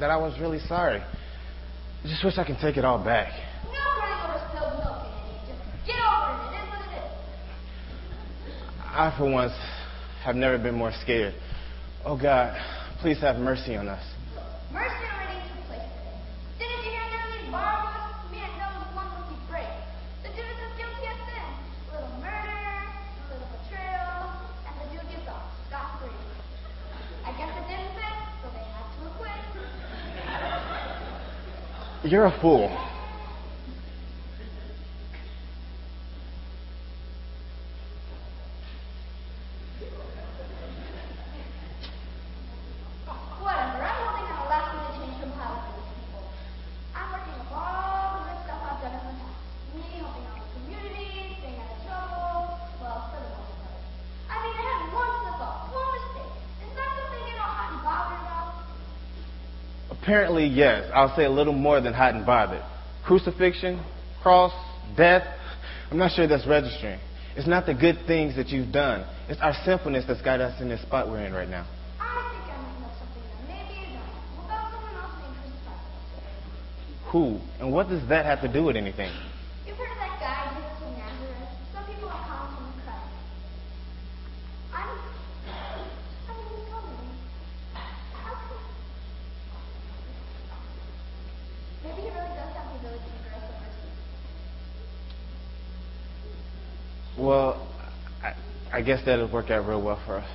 that 0.00 0.10
I 0.10 0.16
was 0.16 0.38
really 0.40 0.60
sorry. 0.60 1.00
I 1.00 2.08
just 2.08 2.24
wish 2.24 2.38
I 2.38 2.44
can 2.44 2.56
take 2.58 2.76
it 2.76 2.84
all 2.84 3.02
back. 3.02 3.32
I, 8.94 9.14
for 9.16 9.30
once, 9.30 9.52
have 10.22 10.36
never 10.36 10.58
been 10.58 10.74
more 10.74 10.92
scared. 11.02 11.34
Oh 12.04 12.16
God, 12.20 12.52
please 13.00 13.18
have 13.20 13.36
mercy 13.36 13.74
on 13.74 13.88
us. 13.88 14.04
Mercy 14.70 14.92
already 14.92 15.40
took 15.48 15.64
place 15.64 15.80
today. 15.80 16.12
Didn't 16.60 16.84
you 16.84 16.92
hear 16.92 17.00
none 17.08 17.24
of 17.24 17.32
these 17.40 17.48
borrowers? 17.48 18.12
Man 18.28 18.52
knows 18.60 18.84
one 18.92 19.08
must 19.16 19.32
be 19.32 19.36
break. 19.48 19.72
The 20.24 20.28
dude 20.36 20.44
is 20.44 20.60
as 20.60 20.76
guilty 20.76 21.08
as 21.08 21.16
sin. 21.24 21.52
A 21.88 22.04
little 22.04 22.20
murder, 22.20 22.52
a 22.52 23.32
little 23.32 23.48
betrayal, 23.64 24.28
and 24.68 24.74
the 24.76 24.86
dude 24.92 25.08
gets 25.08 25.24
off 25.24 25.48
scot 25.72 25.96
free. 25.96 26.12
I 27.24 27.32
guess 27.32 27.48
it 27.48 27.64
didn't 27.72 27.96
fit, 27.96 28.16
so 28.44 28.52
they 28.52 28.64
had 28.76 28.92
to 28.92 29.08
acquit. 29.08 29.40
You're 32.12 32.26
a 32.26 32.40
fool. 32.42 32.68
Whatever. 43.40 43.80
I'm 43.80 43.96
holding 44.04 44.28
out 44.28 44.44
a 44.44 44.52
last 44.52 44.76
minute 44.76 44.92
change 45.00 45.16
from 45.24 45.32
Pilate 45.32 45.64
for 45.64 45.72
these 45.72 45.88
people. 46.04 46.28
I'm 46.92 47.08
working 47.16 47.32
up 47.32 47.48
all 47.48 48.20
the 48.20 48.28
good 48.28 48.44
stuff 48.44 48.60
I've 48.60 48.76
done 48.84 48.92
in 48.92 49.08
the 49.08 49.16
past. 49.16 49.40
Me 49.72 49.80
helping 49.96 50.28
out 50.28 50.36
the 50.36 50.52
community, 50.52 51.40
staying 51.40 51.64
out 51.64 51.72
of 51.72 51.80
trouble. 51.80 52.60
Well, 52.76 53.08
for 53.08 53.24
the 53.24 53.32
most 53.40 53.56
part. 53.56 53.80
I 54.28 54.36
mean, 54.44 54.52
I 54.52 54.64
had 54.68 54.92
one 54.92 55.16
slip 55.16 55.40
up, 55.40 55.72
one 55.72 55.96
mistake. 55.96 56.36
Is 56.60 56.76
that 56.76 56.92
something 56.92 57.24
you're 57.24 57.40
not 57.40 57.56
hot 57.56 57.72
and 57.72 57.80
bothered 57.80 58.20
about? 58.20 58.68
Apparently, 60.12 60.44
yes. 60.44 60.90
I'll 60.92 61.16
say 61.16 61.24
a 61.24 61.30
little 61.30 61.54
more 61.54 61.80
than 61.80 61.94
hot 61.94 62.14
and 62.14 62.26
bothered. 62.26 62.62
Crucifixion, 63.02 63.82
cross, 64.22 64.52
death. 64.94 65.22
I'm 65.90 65.96
not 65.96 66.12
sure 66.14 66.28
that's 66.28 66.46
registering. 66.46 67.00
It's 67.34 67.48
not 67.48 67.64
the 67.64 67.72
good 67.72 67.96
things 68.06 68.36
that 68.36 68.48
you've 68.48 68.70
done. 68.70 69.06
It's 69.30 69.40
our 69.40 69.54
sinfulness 69.64 70.04
that's 70.06 70.20
got 70.20 70.42
us 70.42 70.60
in 70.60 70.68
this 70.68 70.82
spot 70.82 71.08
we're 71.08 71.24
in 71.24 71.32
right 71.32 71.48
now. 71.48 71.66
I 71.98 72.28
think 72.30 72.44
I 72.44 72.60
might 72.60 72.78
know 72.80 72.92
something 73.00 73.22
that 73.24 73.40
maybe 73.48 73.72
you 73.80 73.96
don't. 73.96 74.04
Without 74.42 74.68
someone 74.70 74.96
else 75.00 75.16
being 75.16 75.32
crucified. 75.64 75.80
Who? 77.12 77.40
And 77.58 77.72
what 77.72 77.88
does 77.88 78.06
that 78.10 78.26
have 78.26 78.42
to 78.42 78.52
do 78.52 78.64
with 78.64 78.76
anything? 78.76 79.10
You've 79.66 79.78
heard 79.78 79.92
of 79.92 79.96
that 79.96 80.20
guy, 80.20 80.52
Jesus 80.60 80.76
of 80.76 80.92
Nazareth? 80.92 81.56
Some 81.72 81.86
people 81.88 82.10
are 82.12 82.20
calling 82.28 82.52
him 82.52 82.84
Christ. 82.84 83.16
I'm. 84.76 84.92
I 84.92 86.36
mean, 86.36 86.52
he's 86.52 86.68
coming. 86.68 87.00
How 87.72 88.36
come? 88.36 88.60
Maybe 91.82 92.02
he 92.02 92.14
really 92.14 92.30
does 92.38 92.54
have 92.54 92.70
the 92.70 92.78
ability 92.78 93.10
to 93.10 93.18
grant 93.26 93.42
us 93.42 93.58
mercy. 93.58 93.90
Well, 97.32 97.66
I, 98.22 98.34
I 98.70 98.82
guess 98.82 99.00
that'll 99.06 99.32
work 99.32 99.48
out 99.48 99.66
real 99.66 99.80
well 99.80 99.98
for 100.04 100.18
us. 100.18 100.28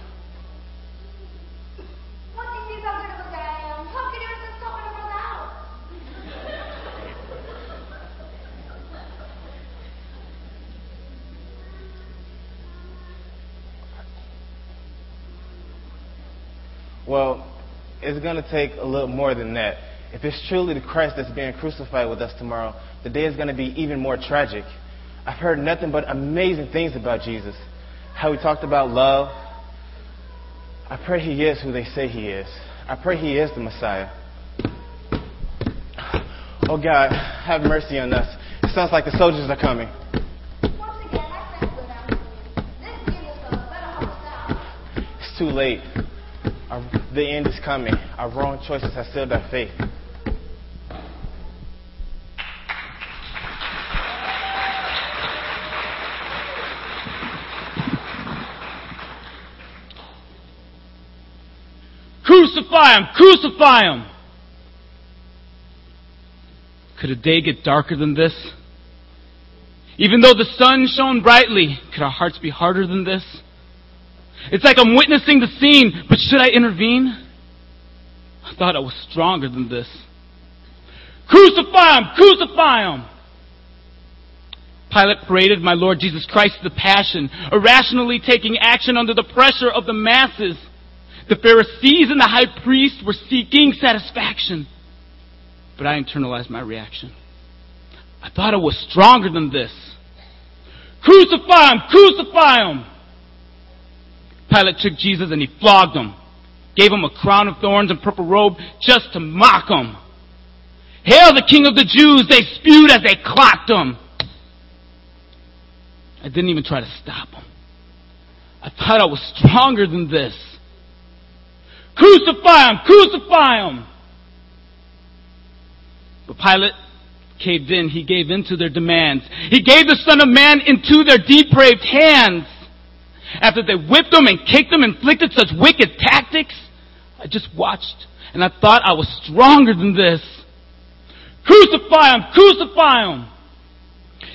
Once 2.35 2.49
he 2.67 2.73
sees 2.73 2.83
how 2.83 3.05
of 3.05 3.27
a 3.27 3.29
guy 3.29 3.37
I 3.37 3.77
am, 3.77 3.85
how 3.85 4.09
could 4.09 4.17
he 4.17 4.25
resist 4.33 4.57
helping 4.65 4.97
a? 5.05 5.53
Well, 17.07 17.45
it's 18.01 18.19
going 18.23 18.37
to 18.41 18.49
take 18.49 18.71
a 18.79 18.83
little 18.83 19.07
more 19.07 19.35
than 19.35 19.53
that. 19.53 19.77
If 20.13 20.23
it's 20.23 20.43
truly 20.49 20.73
the 20.73 20.81
Christ 20.81 21.13
that's 21.15 21.29
being 21.29 21.53
crucified 21.53 22.09
with 22.09 22.23
us 22.23 22.33
tomorrow, 22.39 22.73
the 23.03 23.11
day 23.11 23.25
is 23.25 23.35
going 23.35 23.49
to 23.49 23.53
be 23.53 23.65
even 23.79 23.99
more 23.99 24.17
tragic. 24.17 24.63
I've 25.27 25.39
heard 25.39 25.59
nothing 25.59 25.91
but 25.91 26.05
amazing 26.07 26.71
things 26.71 26.95
about 26.95 27.21
Jesus. 27.21 27.53
How 28.15 28.31
he 28.31 28.37
talked 28.37 28.63
about 28.63 28.89
love. 28.89 29.27
I 30.89 30.97
pray 31.05 31.19
he 31.19 31.43
is 31.43 31.61
who 31.61 31.73
they 31.73 31.83
say 31.83 32.07
he 32.07 32.29
is. 32.29 32.47
I 32.87 32.95
pray 32.95 33.17
he 33.17 33.37
is 33.37 33.51
the 33.53 33.59
Messiah. 33.59 34.09
Oh 36.69 36.81
God, 36.81 37.11
have 37.11 37.61
mercy 37.61 37.99
on 37.99 38.13
us. 38.13 38.33
It 38.63 38.73
sounds 38.73 38.93
like 38.93 39.03
the 39.03 39.17
soldiers 39.17 39.49
are 39.49 39.59
coming. 39.59 39.89
It's 45.19 45.37
too 45.37 45.45
late. 45.45 45.81
Our, 46.69 46.89
the 47.13 47.29
end 47.29 47.47
is 47.47 47.59
coming. 47.65 47.93
Our 48.17 48.29
wrong 48.29 48.63
choices 48.65 48.93
have 48.93 49.07
sealed 49.07 49.33
our 49.33 49.45
faith. 49.51 49.71
Crucify 62.77 62.97
him! 62.97 63.07
Crucify 63.15 63.81
him! 63.81 64.05
Could 66.99 67.09
a 67.11 67.15
day 67.15 67.41
get 67.41 67.63
darker 67.63 67.95
than 67.95 68.13
this? 68.13 68.33
Even 69.97 70.21
though 70.21 70.33
the 70.33 70.45
sun 70.57 70.87
shone 70.87 71.21
brightly, 71.21 71.79
could 71.93 72.03
our 72.03 72.11
hearts 72.11 72.37
be 72.37 72.49
harder 72.49 72.85
than 72.85 73.03
this? 73.03 73.23
It's 74.51 74.63
like 74.63 74.77
I'm 74.79 74.95
witnessing 74.95 75.39
the 75.39 75.47
scene, 75.59 76.05
but 76.09 76.19
should 76.19 76.39
I 76.39 76.49
intervene? 76.49 77.07
I 78.43 78.55
thought 78.57 78.75
I 78.75 78.79
was 78.79 78.93
stronger 79.09 79.49
than 79.49 79.69
this. 79.69 79.87
Crucify 81.27 81.97
him! 81.97 82.03
Crucify 82.15 82.95
him! 82.95 83.05
Pilate 84.91 85.17
paraded 85.27 85.61
my 85.61 85.73
Lord 85.73 85.99
Jesus 85.99 86.25
Christ 86.31 86.57
to 86.61 86.69
the 86.69 86.75
passion, 86.75 87.29
irrationally 87.51 88.21
taking 88.25 88.57
action 88.57 88.97
under 88.97 89.13
the 89.13 89.23
pressure 89.23 89.69
of 89.69 89.85
the 89.85 89.93
masses. 89.93 90.57
The 91.29 91.35
Pharisees 91.35 92.09
and 92.09 92.19
the 92.19 92.27
high 92.27 92.61
priest 92.63 93.03
were 93.05 93.15
seeking 93.29 93.73
satisfaction. 93.73 94.67
But 95.77 95.87
I 95.87 96.01
internalized 96.01 96.49
my 96.49 96.61
reaction. 96.61 97.13
I 98.21 98.29
thought 98.29 98.53
I 98.53 98.57
was 98.57 98.77
stronger 98.89 99.29
than 99.29 99.51
this. 99.51 99.71
Crucify 101.03 101.71
him! 101.71 101.81
Crucify 101.89 102.71
him! 102.71 102.85
Pilate 104.49 104.77
took 104.79 104.97
Jesus 104.97 105.31
and 105.31 105.41
he 105.41 105.49
flogged 105.59 105.95
him. 105.95 106.15
Gave 106.75 106.91
him 106.91 107.03
a 107.03 107.09
crown 107.09 107.47
of 107.47 107.57
thorns 107.57 107.91
and 107.91 108.01
purple 108.01 108.25
robe 108.25 108.53
just 108.81 109.13
to 109.13 109.19
mock 109.19 109.69
him. 109.69 109.95
Hail 111.03 111.33
the 111.33 111.45
King 111.47 111.65
of 111.65 111.75
the 111.75 111.85
Jews! 111.85 112.27
They 112.29 112.41
spewed 112.55 112.91
as 112.91 113.01
they 113.03 113.15
clocked 113.23 113.69
him. 113.69 113.97
I 116.23 116.29
didn't 116.29 116.49
even 116.49 116.63
try 116.63 116.81
to 116.81 116.91
stop 117.01 117.29
him. 117.29 117.43
I 118.61 118.69
thought 118.69 118.99
I 118.99 119.05
was 119.05 119.21
stronger 119.37 119.87
than 119.87 120.09
this. 120.09 120.56
Crucify 121.97 122.71
him! 122.71 122.79
Crucify 122.85 123.67
him! 123.67 123.85
But 126.27 126.37
Pilate 126.37 126.73
caved 127.39 127.71
in. 127.71 127.89
He 127.89 128.03
gave 128.03 128.29
in 128.29 128.43
to 128.45 128.57
their 128.57 128.69
demands. 128.69 129.23
He 129.49 129.61
gave 129.61 129.87
the 129.87 129.97
Son 130.05 130.21
of 130.21 130.27
Man 130.27 130.61
into 130.65 131.03
their 131.03 131.17
depraved 131.17 131.83
hands. 131.83 132.45
After 133.41 133.61
they 133.61 133.75
whipped 133.75 134.13
him 134.13 134.27
and 134.27 134.39
kicked 134.45 134.71
him, 134.71 134.83
inflicted 134.83 135.33
such 135.33 135.49
wicked 135.57 135.97
tactics, 135.99 136.55
I 137.19 137.27
just 137.27 137.49
watched 137.55 138.07
and 138.33 138.43
I 138.43 138.49
thought 138.61 138.83
I 138.85 138.93
was 138.93 139.07
stronger 139.23 139.73
than 139.73 139.95
this. 139.95 140.21
Crucify 141.45 142.15
him! 142.15 142.23
Crucify 142.33 143.11
him! 143.11 143.27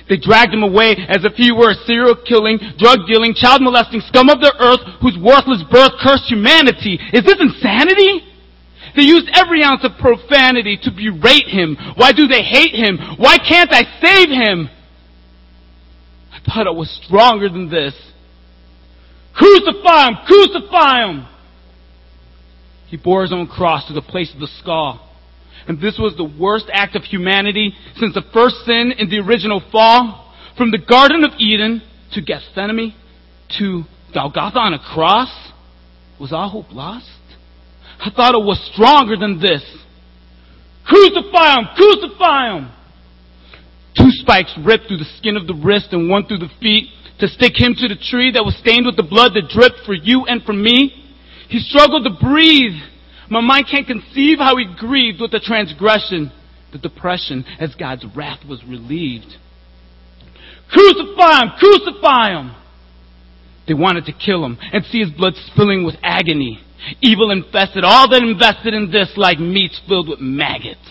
They 0.09 0.17
dragged 0.17 0.53
him 0.53 0.63
away 0.63 0.95
as 1.07 1.23
if 1.23 1.33
he 1.35 1.51
were 1.51 1.71
a 1.71 1.83
serial 1.87 2.15
killing, 2.15 2.59
drug 2.77 3.07
dealing, 3.07 3.33
child 3.33 3.61
molesting 3.61 4.01
scum 4.01 4.29
of 4.29 4.41
the 4.41 4.53
earth 4.59 4.83
whose 5.01 5.17
worthless 5.17 5.63
birth 5.71 5.93
cursed 6.01 6.27
humanity. 6.27 6.99
Is 7.13 7.23
this 7.23 7.39
insanity? 7.39 8.23
They 8.95 9.03
used 9.03 9.29
every 9.33 9.63
ounce 9.63 9.83
of 9.83 9.97
profanity 9.97 10.77
to 10.83 10.91
berate 10.91 11.47
him. 11.47 11.77
Why 11.95 12.11
do 12.11 12.27
they 12.27 12.43
hate 12.43 12.75
him? 12.75 12.99
Why 13.17 13.37
can't 13.37 13.71
I 13.71 13.83
save 14.01 14.29
him? 14.29 14.69
I 16.31 16.39
thought 16.45 16.67
I 16.67 16.71
was 16.71 16.91
stronger 17.05 17.49
than 17.49 17.69
this. 17.69 17.95
Crucify 19.33 20.09
him! 20.09 20.17
Crucify 20.27 21.05
him! 21.05 21.27
He 22.87 22.97
bore 22.97 23.23
his 23.23 23.33
own 23.33 23.47
cross 23.47 23.87
to 23.87 23.93
the 23.93 24.01
place 24.01 24.31
of 24.33 24.39
the 24.39 24.49
skull. 24.59 25.09
And 25.67 25.79
this 25.79 25.97
was 25.97 26.15
the 26.17 26.23
worst 26.23 26.65
act 26.71 26.95
of 26.95 27.03
humanity 27.03 27.73
since 27.97 28.13
the 28.13 28.23
first 28.33 28.55
sin 28.65 28.93
in 28.97 29.09
the 29.09 29.19
original 29.19 29.61
fall. 29.71 30.33
From 30.57 30.71
the 30.71 30.77
Garden 30.77 31.23
of 31.23 31.31
Eden 31.39 31.81
to 32.13 32.21
Gethsemane 32.21 32.93
to 33.59 33.83
Golgotha 34.13 34.59
on 34.59 34.73
a 34.73 34.79
cross. 34.79 35.31
Was 36.19 36.31
all 36.31 36.49
hope 36.49 36.71
lost? 36.71 37.07
I 37.99 38.09
thought 38.09 38.35
it 38.35 38.45
was 38.45 38.59
stronger 38.73 39.17
than 39.17 39.39
this. 39.39 39.63
Crucify 40.85 41.59
him! 41.59 41.67
Crucify 41.75 42.57
him! 42.57 42.71
Two 43.97 44.09
spikes 44.11 44.53
ripped 44.63 44.87
through 44.87 44.97
the 44.97 45.09
skin 45.17 45.37
of 45.37 45.47
the 45.47 45.53
wrist 45.53 45.89
and 45.91 46.09
one 46.09 46.27
through 46.27 46.39
the 46.39 46.51
feet 46.59 46.89
to 47.19 47.27
stick 47.27 47.53
him 47.55 47.75
to 47.75 47.87
the 47.87 47.95
tree 47.95 48.31
that 48.31 48.43
was 48.43 48.55
stained 48.57 48.85
with 48.85 48.97
the 48.97 49.03
blood 49.03 49.33
that 49.35 49.49
dripped 49.49 49.85
for 49.85 49.93
you 49.93 50.25
and 50.25 50.43
for 50.43 50.53
me. 50.53 50.91
He 51.47 51.59
struggled 51.59 52.03
to 52.03 52.11
breathe. 52.19 52.81
My 53.33 53.41
mind 53.41 53.65
can't 53.69 53.87
conceive 53.87 54.37
how 54.37 54.57
he 54.57 54.67
grieved 54.77 55.19
with 55.19 55.31
the 55.31 55.39
transgression, 55.39 56.31
the 56.71 56.77
depression, 56.77 57.43
as 57.59 57.73
God's 57.73 58.05
wrath 58.15 58.45
was 58.47 58.63
relieved. 58.63 59.37
Crucify 60.69 61.41
him! 61.41 61.49
Crucify 61.57 62.39
him! 62.39 62.55
They 63.67 63.73
wanted 63.73 64.05
to 64.05 64.13
kill 64.13 64.45
him 64.45 64.59
and 64.71 64.85
see 64.85 64.99
his 64.99 65.09
blood 65.09 65.33
spilling 65.47 65.83
with 65.83 65.95
agony. 66.03 66.59
Evil 67.01 67.31
infested 67.31 67.83
all 67.83 68.07
that 68.09 68.21
invested 68.21 68.75
in 68.75 68.91
this 68.91 69.13
like 69.17 69.39
meats 69.39 69.81
filled 69.87 70.09
with 70.09 70.19
maggots. 70.19 70.87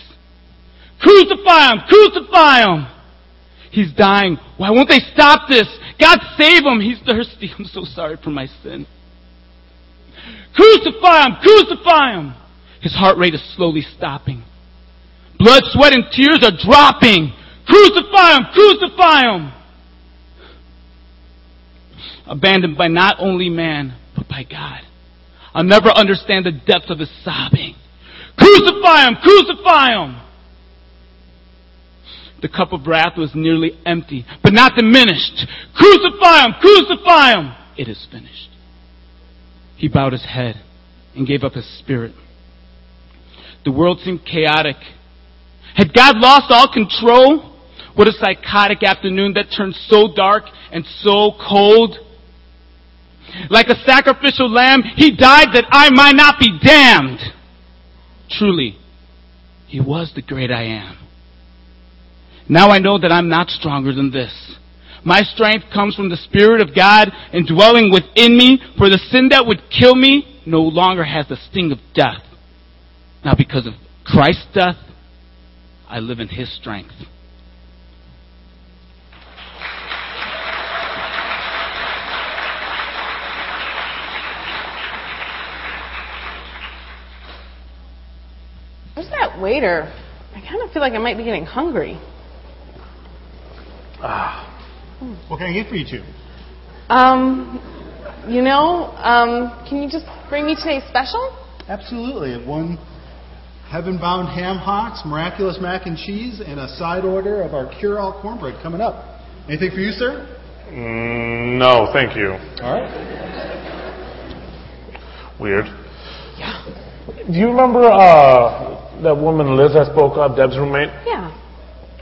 Crucify 0.99 1.71
him! 1.71 1.79
Crucify 1.87 2.63
him! 2.63 2.87
He's 3.71 3.93
dying. 3.93 4.37
Why 4.57 4.71
won't 4.71 4.89
they 4.89 4.99
stop 5.13 5.47
this? 5.47 5.67
God 5.97 6.19
save 6.37 6.65
him! 6.65 6.81
He's 6.81 6.99
thirsty. 7.05 7.51
I'm 7.57 7.63
so 7.63 7.85
sorry 7.85 8.17
for 8.21 8.31
my 8.31 8.47
sin. 8.63 8.85
Crucify 10.55 11.25
him! 11.25 11.35
Crucify 11.41 12.13
him! 12.13 12.33
His 12.81 12.93
heart 12.93 13.17
rate 13.17 13.33
is 13.33 13.55
slowly 13.55 13.81
stopping. 13.81 14.43
Blood, 15.39 15.63
sweat, 15.71 15.93
and 15.93 16.05
tears 16.11 16.43
are 16.43 16.55
dropping. 16.57 17.33
Crucify 17.67 18.37
him! 18.37 18.43
Crucify 18.53 19.21
him! 19.21 19.53
Abandoned 22.25 22.77
by 22.77 22.87
not 22.87 23.17
only 23.19 23.49
man, 23.49 23.97
but 24.15 24.27
by 24.27 24.43
God. 24.49 24.81
I'll 25.53 25.63
never 25.63 25.89
understand 25.89 26.45
the 26.45 26.51
depth 26.51 26.89
of 26.89 26.99
his 26.99 27.11
sobbing. 27.23 27.75
Crucify 28.37 29.07
him! 29.07 29.15
Crucify 29.21 30.03
him! 30.03 30.21
The 32.41 32.49
cup 32.49 32.73
of 32.73 32.87
wrath 32.87 33.17
was 33.17 33.31
nearly 33.33 33.71
empty, 33.85 34.25
but 34.43 34.53
not 34.53 34.75
diminished. 34.75 35.47
Crucify 35.75 36.45
him! 36.45 36.53
Crucify 36.59 37.39
him! 37.39 37.55
It 37.77 37.87
is 37.87 38.05
finished. 38.11 38.49
He 39.75 39.87
bowed 39.87 40.13
his 40.13 40.25
head 40.25 40.61
and 41.15 41.27
gave 41.27 41.43
up 41.43 41.53
his 41.53 41.79
spirit. 41.79 42.13
The 43.65 43.71
world 43.71 43.99
seemed 44.03 44.25
chaotic. 44.25 44.77
Had 45.75 45.93
God 45.93 46.17
lost 46.17 46.47
all 46.49 46.71
control? 46.71 47.53
What 47.95 48.07
a 48.07 48.11
psychotic 48.11 48.83
afternoon 48.83 49.33
that 49.33 49.53
turned 49.55 49.75
so 49.87 50.13
dark 50.15 50.45
and 50.71 50.85
so 51.01 51.31
cold. 51.47 51.97
Like 53.49 53.67
a 53.67 53.75
sacrificial 53.85 54.49
lamb, 54.49 54.81
he 54.95 55.15
died 55.15 55.49
that 55.53 55.65
I 55.71 55.89
might 55.91 56.15
not 56.15 56.39
be 56.39 56.57
damned. 56.63 57.19
Truly, 58.29 58.77
he 59.67 59.79
was 59.79 60.11
the 60.15 60.21
great 60.21 60.51
I 60.51 60.63
am. 60.63 60.97
Now 62.49 62.69
I 62.69 62.79
know 62.79 62.99
that 62.99 63.11
I'm 63.11 63.29
not 63.29 63.49
stronger 63.49 63.93
than 63.93 64.11
this. 64.11 64.55
My 65.05 65.21
strength 65.21 65.65
comes 65.73 65.95
from 65.95 66.09
the 66.09 66.17
Spirit 66.17 66.61
of 66.61 66.73
God 66.73 67.11
indwelling 67.33 67.91
within 67.91 68.37
me, 68.37 68.61
for 68.77 68.89
the 68.89 68.97
sin 68.97 69.29
that 69.29 69.45
would 69.45 69.61
kill 69.69 69.95
me 69.95 70.41
no 70.45 70.61
longer 70.61 71.03
has 71.03 71.27
the 71.27 71.35
sting 71.35 71.71
of 71.71 71.79
death. 71.93 72.23
Now 73.23 73.35
because 73.35 73.67
of 73.67 73.73
Christ's 74.05 74.47
death, 74.53 74.77
I 75.87 75.99
live 75.99 76.19
in 76.19 76.27
His 76.29 76.53
strength. 76.55 76.93
Where's 88.95 89.09
that 89.09 89.39
waiter? 89.41 89.93
I 90.35 90.41
kind 90.41 90.61
of 90.61 90.71
feel 90.71 90.81
like 90.81 90.93
I 90.93 90.97
might 90.97 91.17
be 91.17 91.23
getting 91.23 91.45
hungry. 91.45 91.99
Ah. 94.01 94.52
What 95.27 95.37
can 95.37 95.47
I 95.47 95.53
get 95.53 95.69
for 95.69 95.75
you 95.75 95.85
two? 95.89 96.03
Um, 96.89 97.59
you 98.27 98.41
know, 98.41 98.91
um, 98.97 99.51
can 99.67 99.81
you 99.81 99.89
just 99.89 100.05
bring 100.29 100.45
me 100.45 100.55
today's 100.55 100.83
special? 100.89 101.35
Absolutely. 101.67 102.33
And 102.33 102.47
one 102.47 102.77
heaven 103.69 103.97
bound 103.97 104.27
ham 104.29 104.57
hocks, 104.57 105.01
miraculous 105.05 105.57
mac 105.59 105.85
and 105.85 105.97
cheese, 105.97 106.41
and 106.45 106.59
a 106.59 106.67
side 106.77 107.05
order 107.05 107.41
of 107.41 107.53
our 107.53 107.67
cure 107.79 107.99
all 107.99 108.21
cornbread 108.21 108.61
coming 108.61 108.81
up. 108.81 109.21
Anything 109.47 109.71
for 109.71 109.79
you, 109.79 109.91
sir? 109.91 110.27
Mm, 110.69 111.57
no, 111.57 111.89
thank 111.91 112.15
you. 112.15 112.31
All 112.63 112.79
right. 112.79 112.89
Weird. 115.39 115.65
Yeah. 116.37 116.63
Do 117.29 117.37
you 117.37 117.47
remember 117.47 117.83
uh, 117.83 119.01
that 119.01 119.15
woman 119.15 119.57
Liz 119.57 119.75
I 119.75 119.83
spoke 119.91 120.17
of, 120.17 120.37
Deb's 120.37 120.57
roommate? 120.57 120.89
Yeah. 121.05 121.31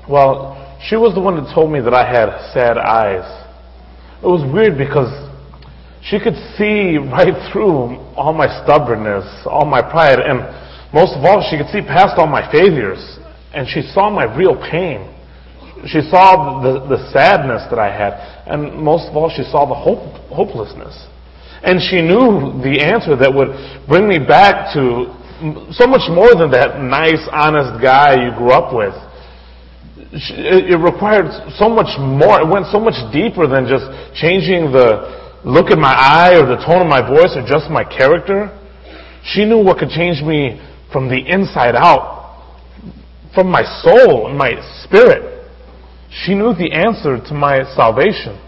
Well, 0.10 0.71
she 0.84 0.96
was 0.96 1.14
the 1.14 1.22
one 1.22 1.36
that 1.36 1.54
told 1.54 1.72
me 1.72 1.80
that 1.82 1.94
I 1.94 2.06
had 2.06 2.30
sad 2.54 2.78
eyes. 2.78 3.26
It 4.22 4.28
was 4.28 4.42
weird 4.52 4.78
because 4.78 5.10
she 6.04 6.20
could 6.20 6.36
see 6.58 6.98
right 7.14 7.38
through 7.52 8.02
all 8.18 8.34
my 8.34 8.50
stubbornness, 8.64 9.26
all 9.46 9.66
my 9.66 9.82
pride, 9.82 10.20
and 10.20 10.42
most 10.94 11.16
of 11.16 11.24
all, 11.24 11.46
she 11.50 11.58
could 11.58 11.72
see 11.72 11.82
past 11.82 12.18
all 12.18 12.28
my 12.28 12.44
failures. 12.52 13.00
And 13.54 13.68
she 13.68 13.82
saw 13.82 14.10
my 14.10 14.28
real 14.36 14.56
pain. 14.56 15.08
She 15.88 16.02
saw 16.10 16.62
the, 16.62 16.88
the 16.88 17.12
sadness 17.12 17.64
that 17.70 17.80
I 17.80 17.88
had. 17.88 18.14
And 18.48 18.82
most 18.82 19.08
of 19.10 19.16
all, 19.16 19.30
she 19.30 19.44
saw 19.44 19.66
the 19.66 19.76
hope, 19.76 20.00
hopelessness. 20.32 20.96
And 21.64 21.80
she 21.80 22.02
knew 22.02 22.60
the 22.64 22.82
answer 22.84 23.16
that 23.16 23.32
would 23.32 23.88
bring 23.88 24.08
me 24.08 24.20
back 24.20 24.74
to 24.74 25.16
so 25.72 25.88
much 25.88 26.06
more 26.12 26.36
than 26.36 26.52
that 26.52 26.80
nice, 26.80 27.24
honest 27.32 27.82
guy 27.82 28.14
you 28.14 28.36
grew 28.38 28.52
up 28.52 28.76
with 28.76 28.94
it 30.14 30.80
required 30.80 31.30
so 31.58 31.70
much 31.70 31.98
more. 32.00 32.42
It 32.42 32.48
went 32.48 32.68
so 32.72 32.80
much 32.80 32.98
deeper 33.14 33.48
than 33.48 33.68
just 33.68 33.86
changing 34.16 34.72
the 34.72 35.22
look 35.44 35.72
in 35.72 35.80
my 35.80 35.94
eye 35.94 36.36
or 36.36 36.46
the 36.46 36.58
tone 36.66 36.82
of 36.82 36.88
my 36.88 37.02
voice 37.02 37.34
or 37.36 37.46
just 37.46 37.70
my 37.70 37.84
character. 37.84 38.50
She 39.24 39.46
knew 39.46 39.64
what 39.64 39.78
could 39.78 39.90
change 39.90 40.22
me 40.22 40.60
from 40.92 41.10
the 41.10 41.18
inside 41.18 41.76
out, 41.76 42.52
from 43.34 43.50
my 43.50 43.64
soul 43.82 44.28
and 44.28 44.38
my 44.38 44.54
spirit. 44.84 45.48
She 46.10 46.36
knew 46.36 46.54
the 46.54 46.72
answer 46.72 47.18
to 47.18 47.34
my 47.34 47.64
salvation. 47.76 48.40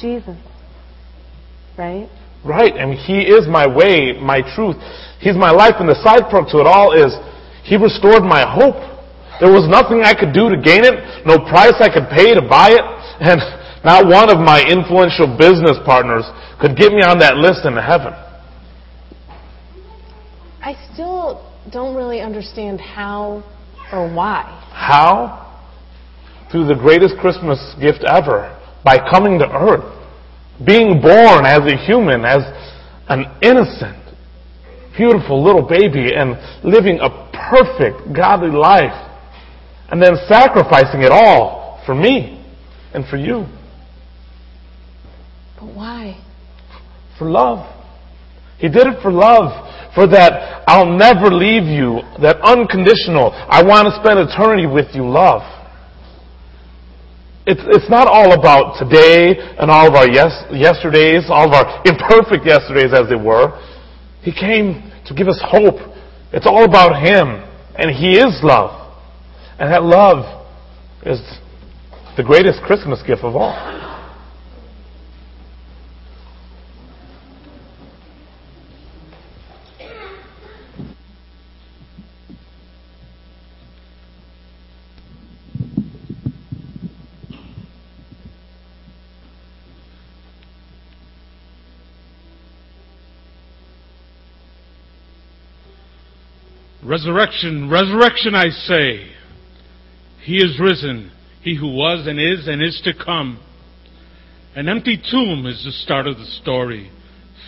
Jesus. 0.00 0.36
Right? 1.78 2.08
Right. 2.44 2.74
Mean, 2.74 2.96
He 2.96 3.20
is 3.20 3.46
my 3.46 3.66
way, 3.66 4.18
my 4.20 4.40
truth. 4.54 4.76
He's 5.20 5.36
my 5.36 5.50
life. 5.50 5.74
And 5.78 5.88
the 5.88 6.00
side 6.02 6.30
part 6.30 6.48
to 6.50 6.58
it 6.58 6.66
all 6.66 6.92
is 6.92 7.14
he 7.70 7.76
restored 7.76 8.26
my 8.26 8.42
hope. 8.42 8.74
There 9.38 9.54
was 9.54 9.70
nothing 9.70 10.02
I 10.02 10.12
could 10.12 10.34
do 10.34 10.50
to 10.50 10.58
gain 10.58 10.82
it, 10.82 11.24
no 11.24 11.38
price 11.38 11.78
I 11.78 11.86
could 11.86 12.10
pay 12.10 12.34
to 12.34 12.42
buy 12.42 12.74
it, 12.74 12.82
and 13.22 13.38
not 13.86 14.10
one 14.10 14.28
of 14.28 14.42
my 14.42 14.60
influential 14.66 15.30
business 15.38 15.78
partners 15.86 16.26
could 16.60 16.76
get 16.76 16.90
me 16.90 17.00
on 17.06 17.20
that 17.20 17.36
list 17.36 17.64
in 17.64 17.78
heaven. 17.78 18.12
I 20.60 20.74
still 20.92 21.46
don't 21.70 21.94
really 21.94 22.20
understand 22.20 22.80
how 22.80 23.44
or 23.92 24.12
why. 24.12 24.42
How? 24.74 25.46
Through 26.50 26.66
the 26.66 26.74
greatest 26.74 27.16
Christmas 27.18 27.58
gift 27.80 28.02
ever, 28.02 28.50
by 28.84 28.98
coming 28.98 29.38
to 29.38 29.46
earth, 29.46 29.86
being 30.66 31.00
born 31.00 31.46
as 31.46 31.60
a 31.60 31.76
human, 31.86 32.24
as 32.24 32.42
an 33.08 33.24
innocent, 33.40 33.99
beautiful 34.96 35.42
little 35.42 35.66
baby, 35.66 36.14
and 36.14 36.36
living 36.64 36.98
a 37.00 37.30
perfect, 37.32 38.14
godly 38.14 38.50
life, 38.50 38.94
and 39.90 40.02
then 40.02 40.14
sacrificing 40.28 41.02
it 41.02 41.10
all 41.12 41.80
for 41.86 41.94
me 41.94 42.44
and 42.94 43.04
for 43.06 43.16
you. 43.16 43.46
But 45.58 45.74
why? 45.74 46.22
For 47.18 47.28
love. 47.28 47.66
He 48.58 48.68
did 48.68 48.86
it 48.86 49.02
for 49.02 49.10
love. 49.10 49.66
For 49.94 50.06
that 50.06 50.62
I'll 50.68 50.86
never 50.86 51.34
leave 51.34 51.66
you, 51.66 51.98
that 52.22 52.38
unconditional, 52.46 53.34
I 53.34 53.58
want 53.66 53.90
to 53.90 53.92
spend 53.98 54.22
eternity 54.22 54.70
with 54.70 54.94
you 54.94 55.02
love. 55.02 55.42
It's, 57.46 57.60
it's 57.74 57.90
not 57.90 58.06
all 58.06 58.30
about 58.30 58.78
today 58.78 59.34
and 59.34 59.66
all 59.66 59.88
of 59.88 59.94
our 59.98 60.06
yes, 60.06 60.30
yesterdays, 60.54 61.26
all 61.26 61.50
of 61.50 61.54
our 61.58 61.82
imperfect 61.82 62.46
yesterdays 62.46 62.94
as 62.94 63.10
they 63.10 63.18
were. 63.18 63.58
He 64.22 64.32
came 64.32 64.92
to 65.06 65.14
give 65.14 65.28
us 65.28 65.40
hope 65.42 65.90
it's 66.32 66.46
all 66.46 66.64
about 66.64 67.02
Him. 67.02 67.44
And 67.76 67.90
He 67.90 68.18
is 68.18 68.40
love. 68.42 68.76
And 69.58 69.72
that 69.72 69.82
love 69.82 70.46
is 71.04 71.20
the 72.16 72.22
greatest 72.22 72.62
Christmas 72.62 73.02
gift 73.06 73.22
of 73.22 73.36
all. 73.36 73.89
Resurrection, 96.90 97.70
resurrection, 97.70 98.34
I 98.34 98.48
say. 98.48 99.12
He 100.24 100.38
is 100.38 100.58
risen, 100.58 101.12
he 101.40 101.54
who 101.54 101.68
was 101.68 102.08
and 102.08 102.18
is 102.18 102.48
and 102.48 102.60
is 102.60 102.80
to 102.82 102.92
come. 102.92 103.38
An 104.56 104.68
empty 104.68 104.96
tomb 104.96 105.46
is 105.46 105.62
the 105.64 105.70
start 105.70 106.08
of 106.08 106.16
the 106.16 106.24
story. 106.42 106.90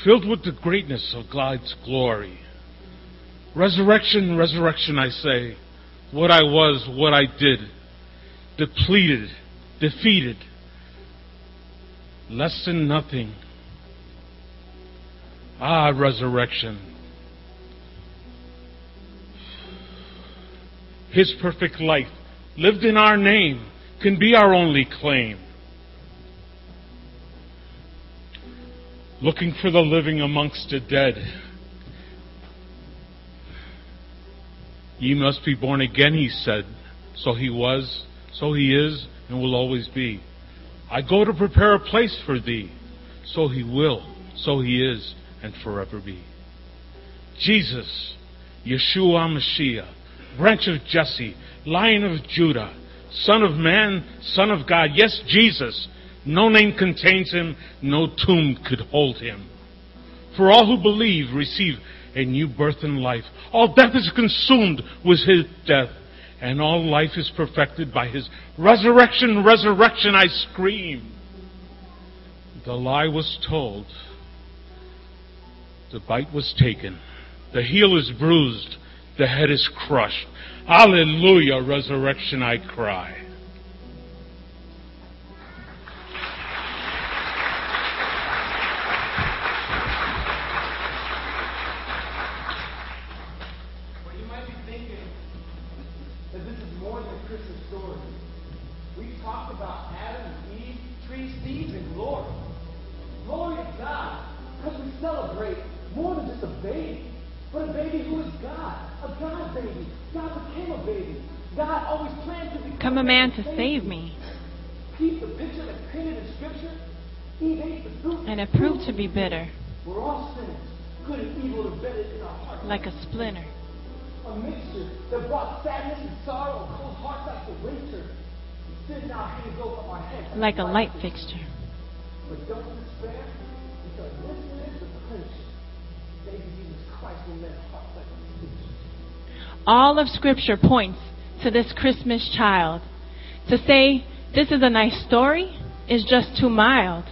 filled 0.05 0.28
with 0.28 0.45
the 0.45 0.57
greatness 0.62 1.12
of 1.16 1.24
God's 1.32 1.74
glory. 1.84 2.38
Resurrection, 3.57 4.36
resurrection, 4.36 4.97
I 4.97 5.09
say, 5.09 5.57
what 6.12 6.30
I 6.30 6.43
was, 6.45 6.88
what 6.88 7.12
I 7.12 7.22
did, 7.26 7.59
depleted, 8.59 9.28
defeated, 9.80 10.36
less 12.30 12.62
than 12.64 12.86
nothing. 12.86 13.34
Ah, 15.61 15.88
resurrection. 15.88 16.78
His 21.13 21.35
perfect 21.43 21.81
life, 21.81 22.09
lived 22.57 22.85
in 22.85 22.97
our 22.97 23.17
name, 23.17 23.71
can 24.03 24.19
be 24.19 24.35
our 24.35 24.55
only 24.55 24.87
claim. 25.01 25.39
Looking 29.21 29.55
for 29.61 29.71
the 29.71 29.81
living 29.81 30.21
amongst 30.21 30.71
the 30.71 30.81
dead. 30.81 31.15
Ye 34.99 35.15
must 35.15 35.45
be 35.45 35.55
born 35.55 35.81
again, 35.81 36.15
he 36.15 36.29
said. 36.29 36.65
So 37.17 37.35
he 37.35 37.51
was, 37.51 38.05
so 38.33 38.53
he 38.53 38.75
is, 38.75 39.07
and 39.29 39.41
will 39.41 39.55
always 39.55 39.89
be. 39.89 40.21
I 40.91 41.03
go 41.03 41.25
to 41.25 41.33
prepare 41.33 41.75
a 41.75 41.81
place 41.81 42.19
for 42.25 42.41
thee. 42.41 42.73
So 43.27 43.49
he 43.49 43.63
will, 43.63 44.15
so 44.37 44.61
he 44.61 44.83
is, 44.83 45.15
and 45.43 45.55
forever 45.63 46.01
be. 46.05 46.23
Jesus, 47.39 48.15
Yeshua 48.67 49.29
Mashiach, 49.29 49.93
branch 50.37 50.68
of 50.68 50.85
Jesse, 50.87 51.35
lion 51.66 52.05
of 52.05 52.26
Judah, 52.28 52.74
son 53.11 53.43
of 53.43 53.53
man, 53.53 54.05
son 54.22 54.51
of 54.51 54.68
God. 54.68 54.91
Yes, 54.95 55.20
Jesus. 55.26 55.89
No 56.24 56.49
name 56.49 56.76
contains 56.78 57.33
him, 57.33 57.57
no 57.80 58.07
tomb 58.07 58.59
could 58.68 58.80
hold 58.91 59.16
him. 59.16 59.49
For 60.37 60.51
all 60.51 60.66
who 60.66 60.83
believe 60.83 61.35
receive 61.35 61.74
a 62.14 62.24
new 62.24 62.49
birth 62.49 62.83
in 62.83 62.97
life. 62.99 63.24
All 63.53 63.74
death 63.74 63.95
is 63.95 64.11
consumed 64.14 64.83
with 65.05 65.18
his 65.26 65.45
death, 65.66 65.91
and 66.41 66.61
all 66.61 66.85
life 66.89 67.12
is 67.16 67.30
perfected 67.37 67.93
by 67.93 68.09
his 68.09 68.28
resurrection, 68.59 69.45
resurrection, 69.45 70.14
I 70.14 70.26
scream. 70.26 71.12
The 72.64 72.74
lie 72.74 73.09
was 73.09 73.39
told, 73.49 73.87
the 75.93 76.01
bite 76.01 76.33
was 76.33 76.55
taken, 76.59 76.99
the 77.53 77.62
heel 77.62 77.97
is 77.99 78.11
bruised, 78.18 78.76
the 79.19 79.27
head 79.27 79.51
is 79.51 79.69
crushed. 79.87 80.27
Hallelujah, 80.67 81.63
resurrection, 81.63 82.43
I 82.43 82.59
cry. 82.59 83.22
Man 113.29 113.37
to 113.37 113.57
save 113.57 113.85
me. 113.85 114.16
Keep 114.99 115.20
the 115.20 115.27
picture 115.39 115.66
that's 115.66 115.79
painted 115.93 116.25
Scripture. 116.37 116.75
Eve 117.41 117.61
ate 117.62 117.85
the 117.85 118.03
fruit. 118.03 118.27
And 118.29 118.41
it 118.41 118.49
proved 118.55 118.87
to 118.87 118.93
be 118.93 119.07
bitter, 119.07 119.49
We're 119.87 120.01
all 120.01 120.35
sinners, 120.35 120.57
good 121.07 121.20
and 121.20 121.45
evil 121.45 121.73
embedded 121.73 122.16
in 122.16 122.23
our 122.23 122.29
hearts. 122.29 122.64
like 122.64 122.87
a 122.87 122.93
splinter. 123.03 123.45
A 124.27 124.37
mixture 124.37 124.91
that 125.11 125.27
brought 125.29 125.64
sadness 125.64 125.99
and 126.01 126.16
sorrow 126.25 126.66
and 126.66 126.77
cold 126.79 126.95
hearts 126.97 127.27
like 127.27 127.47
the 127.47 127.66
winter. 127.66 128.07
Sin 128.87 129.09
now 129.09 129.27
hangs 129.27 129.59
over 129.61 129.83
our 129.83 130.03
heads. 130.03 130.37
like 130.37 130.59
a 130.59 130.64
light 130.64 130.91
fixture. 131.01 131.43
But 132.29 132.47
don't 132.49 132.62
despair, 132.62 133.25
because 133.91 134.12
this 134.23 134.39
is 134.39 134.81
the 134.81 134.87
Prince. 135.11 135.35
Baby 136.27 136.43
Jesus 136.57 136.83
Christ 136.99 137.18
will 137.29 137.37
mend 137.37 137.55
hearts 137.70 137.91
like 137.97 138.07
a. 138.07 139.70
All 139.70 139.99
of 139.99 140.09
Scripture 140.09 140.57
points 140.57 140.99
to 141.43 141.51
this 141.51 141.73
Christmas 141.77 142.33
child. 142.37 142.83
To 143.49 143.59
say 143.59 144.05
this 144.34 144.51
is 144.51 144.62
a 144.62 144.70
nice 144.70 145.05
story 145.07 145.57
is 145.88 146.05
just 146.05 146.38
too 146.40 146.49
mild. 146.49 147.05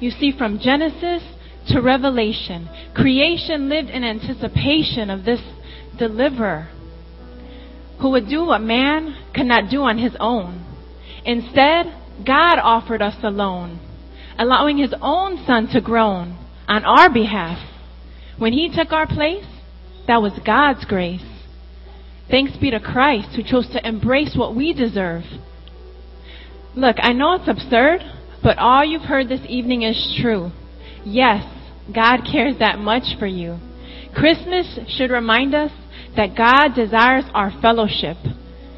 You 0.00 0.10
see, 0.10 0.32
from 0.36 0.58
Genesis 0.58 1.22
to 1.68 1.80
Revelation, 1.80 2.68
creation 2.94 3.68
lived 3.68 3.90
in 3.90 4.04
anticipation 4.04 5.10
of 5.10 5.24
this 5.24 5.40
deliverer 5.98 6.68
who 8.00 8.10
would 8.10 8.28
do 8.28 8.44
what 8.44 8.60
man 8.60 9.16
could 9.34 9.46
not 9.46 9.70
do 9.70 9.82
on 9.82 9.98
his 9.98 10.14
own. 10.20 10.64
Instead, 11.24 11.86
God 12.24 12.58
offered 12.58 13.02
us 13.02 13.16
alone, 13.22 13.80
allowing 14.38 14.78
his 14.78 14.94
own 15.00 15.44
son 15.46 15.68
to 15.72 15.80
groan 15.80 16.38
on 16.68 16.84
our 16.84 17.12
behalf. 17.12 17.58
When 18.38 18.52
he 18.52 18.70
took 18.74 18.92
our 18.92 19.06
place, 19.06 19.44
that 20.06 20.22
was 20.22 20.32
God's 20.46 20.84
grace. 20.84 21.24
Thanks 22.30 22.56
be 22.56 22.70
to 22.70 22.80
Christ 22.80 23.30
who 23.34 23.42
chose 23.42 23.68
to 23.72 23.86
embrace 23.86 24.36
what 24.36 24.54
we 24.54 24.72
deserve. 24.72 25.24
Look, 26.78 26.94
I 27.00 27.12
know 27.12 27.32
it's 27.32 27.48
absurd, 27.48 28.02
but 28.40 28.56
all 28.56 28.84
you've 28.84 29.02
heard 29.02 29.28
this 29.28 29.40
evening 29.48 29.82
is 29.82 30.16
true. 30.22 30.52
Yes, 31.04 31.42
God 31.92 32.20
cares 32.22 32.60
that 32.60 32.78
much 32.78 33.18
for 33.18 33.26
you. 33.26 33.58
Christmas 34.14 34.78
should 34.86 35.10
remind 35.10 35.56
us 35.56 35.72
that 36.14 36.36
God 36.36 36.76
desires 36.76 37.24
our 37.34 37.50
fellowship 37.60 38.16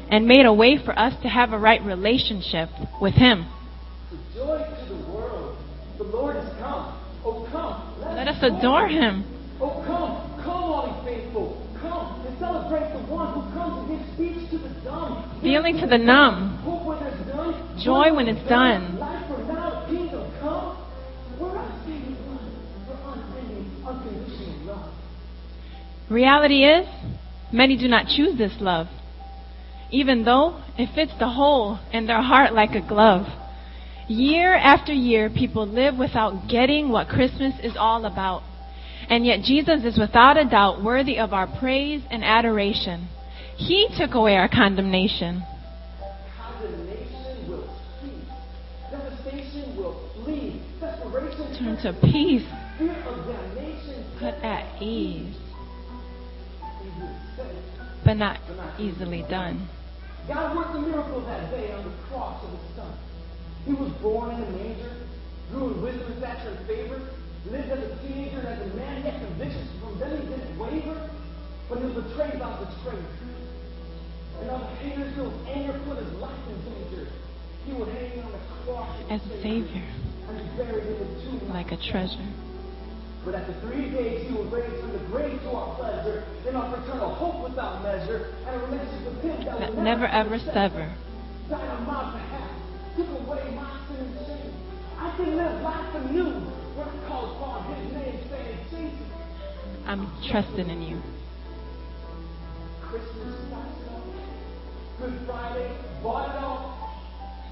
and 0.09 0.25
made 0.25 0.47
a 0.47 0.53
way 0.53 0.79
for 0.83 0.97
us 0.97 1.13
to 1.21 1.29
have 1.29 1.53
a 1.53 1.59
right 1.59 1.79
relationship 1.83 2.69
with 2.99 3.13
Him. 3.13 3.45
Joy 4.33 4.57
to 4.57 4.95
the 4.95 5.11
world. 5.11 5.59
The 5.99 6.05
Lord 6.05 6.37
is 6.37 6.49
come. 6.57 6.97
Oh, 7.23 7.47
come. 7.51 8.15
Let 8.15 8.27
us 8.27 8.41
adore 8.41 8.87
Him. 8.87 9.23
Oh, 9.61 9.83
come. 9.85 10.41
Come, 10.43 10.63
all 10.63 11.03
ye 11.05 11.21
faithful. 11.21 11.69
Come 11.79 12.25
and 12.25 12.39
celebrate 12.39 12.91
the 12.93 13.13
one 13.13 13.31
who 13.31 13.41
comes 13.53 13.91
and 13.91 13.99
gives 13.99 14.13
speech 14.15 14.49
to 14.49 14.57
the 14.57 14.73
dumb. 14.83 15.39
Feeling 15.43 15.77
to 15.77 15.85
the 15.85 15.99
numb. 15.99 16.61
Joy 17.83 18.13
when 18.13 18.27
it's 18.27 18.47
done. 18.47 18.99
Reality 26.09 26.65
is, 26.65 26.87
many 27.53 27.77
do 27.77 27.87
not 27.87 28.07
choose 28.07 28.37
this 28.37 28.53
love, 28.59 28.87
even 29.89 30.25
though 30.25 30.61
it 30.77 30.93
fits 30.93 31.13
the 31.19 31.29
hole 31.29 31.79
in 31.93 32.05
their 32.05 32.21
heart 32.21 32.53
like 32.53 32.71
a 32.71 32.85
glove. 32.85 33.25
Year 34.07 34.53
after 34.53 34.91
year, 34.91 35.29
people 35.29 35.65
live 35.65 35.97
without 35.97 36.49
getting 36.49 36.89
what 36.89 37.07
Christmas 37.07 37.53
is 37.63 37.73
all 37.79 38.05
about. 38.05 38.43
And 39.09 39.25
yet, 39.25 39.41
Jesus 39.43 39.83
is 39.83 39.97
without 39.97 40.37
a 40.37 40.43
doubt 40.43 40.83
worthy 40.83 41.17
of 41.17 41.33
our 41.33 41.47
praise 41.59 42.01
and 42.11 42.23
adoration. 42.23 43.07
He 43.55 43.87
took 43.97 44.13
away 44.13 44.35
our. 44.35 44.49
Condemnation 44.49 45.43
Turn 51.61 51.77
to 51.77 51.93
peace, 51.93 52.47
put 54.17 54.33
at 54.41 54.81
ease, 54.81 55.35
but 58.03 58.15
not 58.17 58.39
easily 58.79 59.23
done. 59.29 59.69
God 60.27 60.57
worked 60.57 60.75
a 60.75 60.81
miracle 60.81 61.21
that 61.21 61.51
day 61.51 61.71
on 61.71 61.83
the 61.83 61.91
cross 62.09 62.43
of 62.43 62.49
his 62.49 62.75
son. 62.75 62.97
He 63.65 63.73
was 63.73 63.91
born 64.01 64.31
in 64.31 64.41
a 64.41 64.51
manger, 64.57 64.91
grew 65.51 65.73
in 65.73 65.81
wisdom, 65.83 66.17
stature, 66.17 66.49
and 66.49 66.67
favor, 66.67 66.99
lived 67.45 67.69
as 67.69 67.91
a 67.91 68.07
teenager 68.07 68.41
as 68.41 68.61
a 68.61 68.75
man, 68.75 69.03
yet 69.03 69.21
convictions 69.21 69.69
from 69.79 69.99
them 69.99 70.19
he 70.19 70.27
didn't 70.29 70.57
waver. 70.57 71.09
but 71.69 71.77
he 71.77 71.85
was 71.85 72.03
betrayed, 72.03 72.39
God 72.39 72.57
betrayed. 72.57 73.05
And 74.41 74.49
all 74.49 74.59
the 74.59 74.75
haters 74.81 75.13
whose 75.15 75.33
anger 75.47 75.79
put 75.85 75.97
his 75.99 76.11
life 76.13 76.41
in 76.49 76.57
danger. 76.73 77.07
He 77.65 77.73
would 77.73 77.87
hang 77.89 78.23
on 78.23 78.31
the 78.31 78.39
cross 78.65 78.89
As 79.09 79.21
a 79.21 79.41
Savior, 79.41 79.83
and 80.27 80.37
be 80.37 80.63
buried 80.63 80.85
in 80.85 80.97
the 80.99 81.21
tomb 81.23 81.49
like 81.53 81.71
a 81.71 81.77
treasure. 81.77 82.27
But 83.23 83.35
after 83.35 83.53
three 83.61 83.89
days, 83.91 84.27
he 84.27 84.33
was 84.33 84.51
raised 84.51 84.81
from 84.81 84.93
the 84.93 84.99
grave 85.13 85.39
to 85.41 85.51
our 85.51 85.75
pleasure, 85.75 86.23
in 86.47 86.55
our 86.55 86.73
eternal 86.73 87.13
hope 87.13 87.49
without 87.49 87.83
measure, 87.83 88.33
and 88.47 88.55
a 88.55 88.65
relationship 88.65 89.05
with 89.05 89.21
him 89.21 89.45
that 89.45 89.59
That 89.59 89.75
will 89.75 89.83
never 89.83 90.07
ever 90.07 90.39
sever. 90.39 90.91
died 91.49 91.69
on 91.69 91.85
my 91.85 92.17
behalf, 92.17 92.49
took 92.97 93.09
away 93.09 93.53
my 93.53 93.77
sin 93.87 94.05
and 94.09 94.25
shame. 94.25 94.53
I 94.97 95.15
can 95.17 95.35
live 95.35 95.61
life 95.61 95.95
anew 95.95 96.33
when 96.73 96.87
I 96.87 97.07
call 97.07 97.35
upon 97.35 97.75
his 97.75 97.93
name, 97.93 98.19
saying, 98.29 98.57
Jesus, 98.71 99.07
I'm 99.85 100.09
trusting 100.29 100.69
in 100.69 100.81
you. 100.81 101.01
Christmas 102.81 103.35
Good 104.99 105.19
Friday, 105.25 105.71
bought 106.03 106.29
it 106.29 106.43
all, 106.43 106.80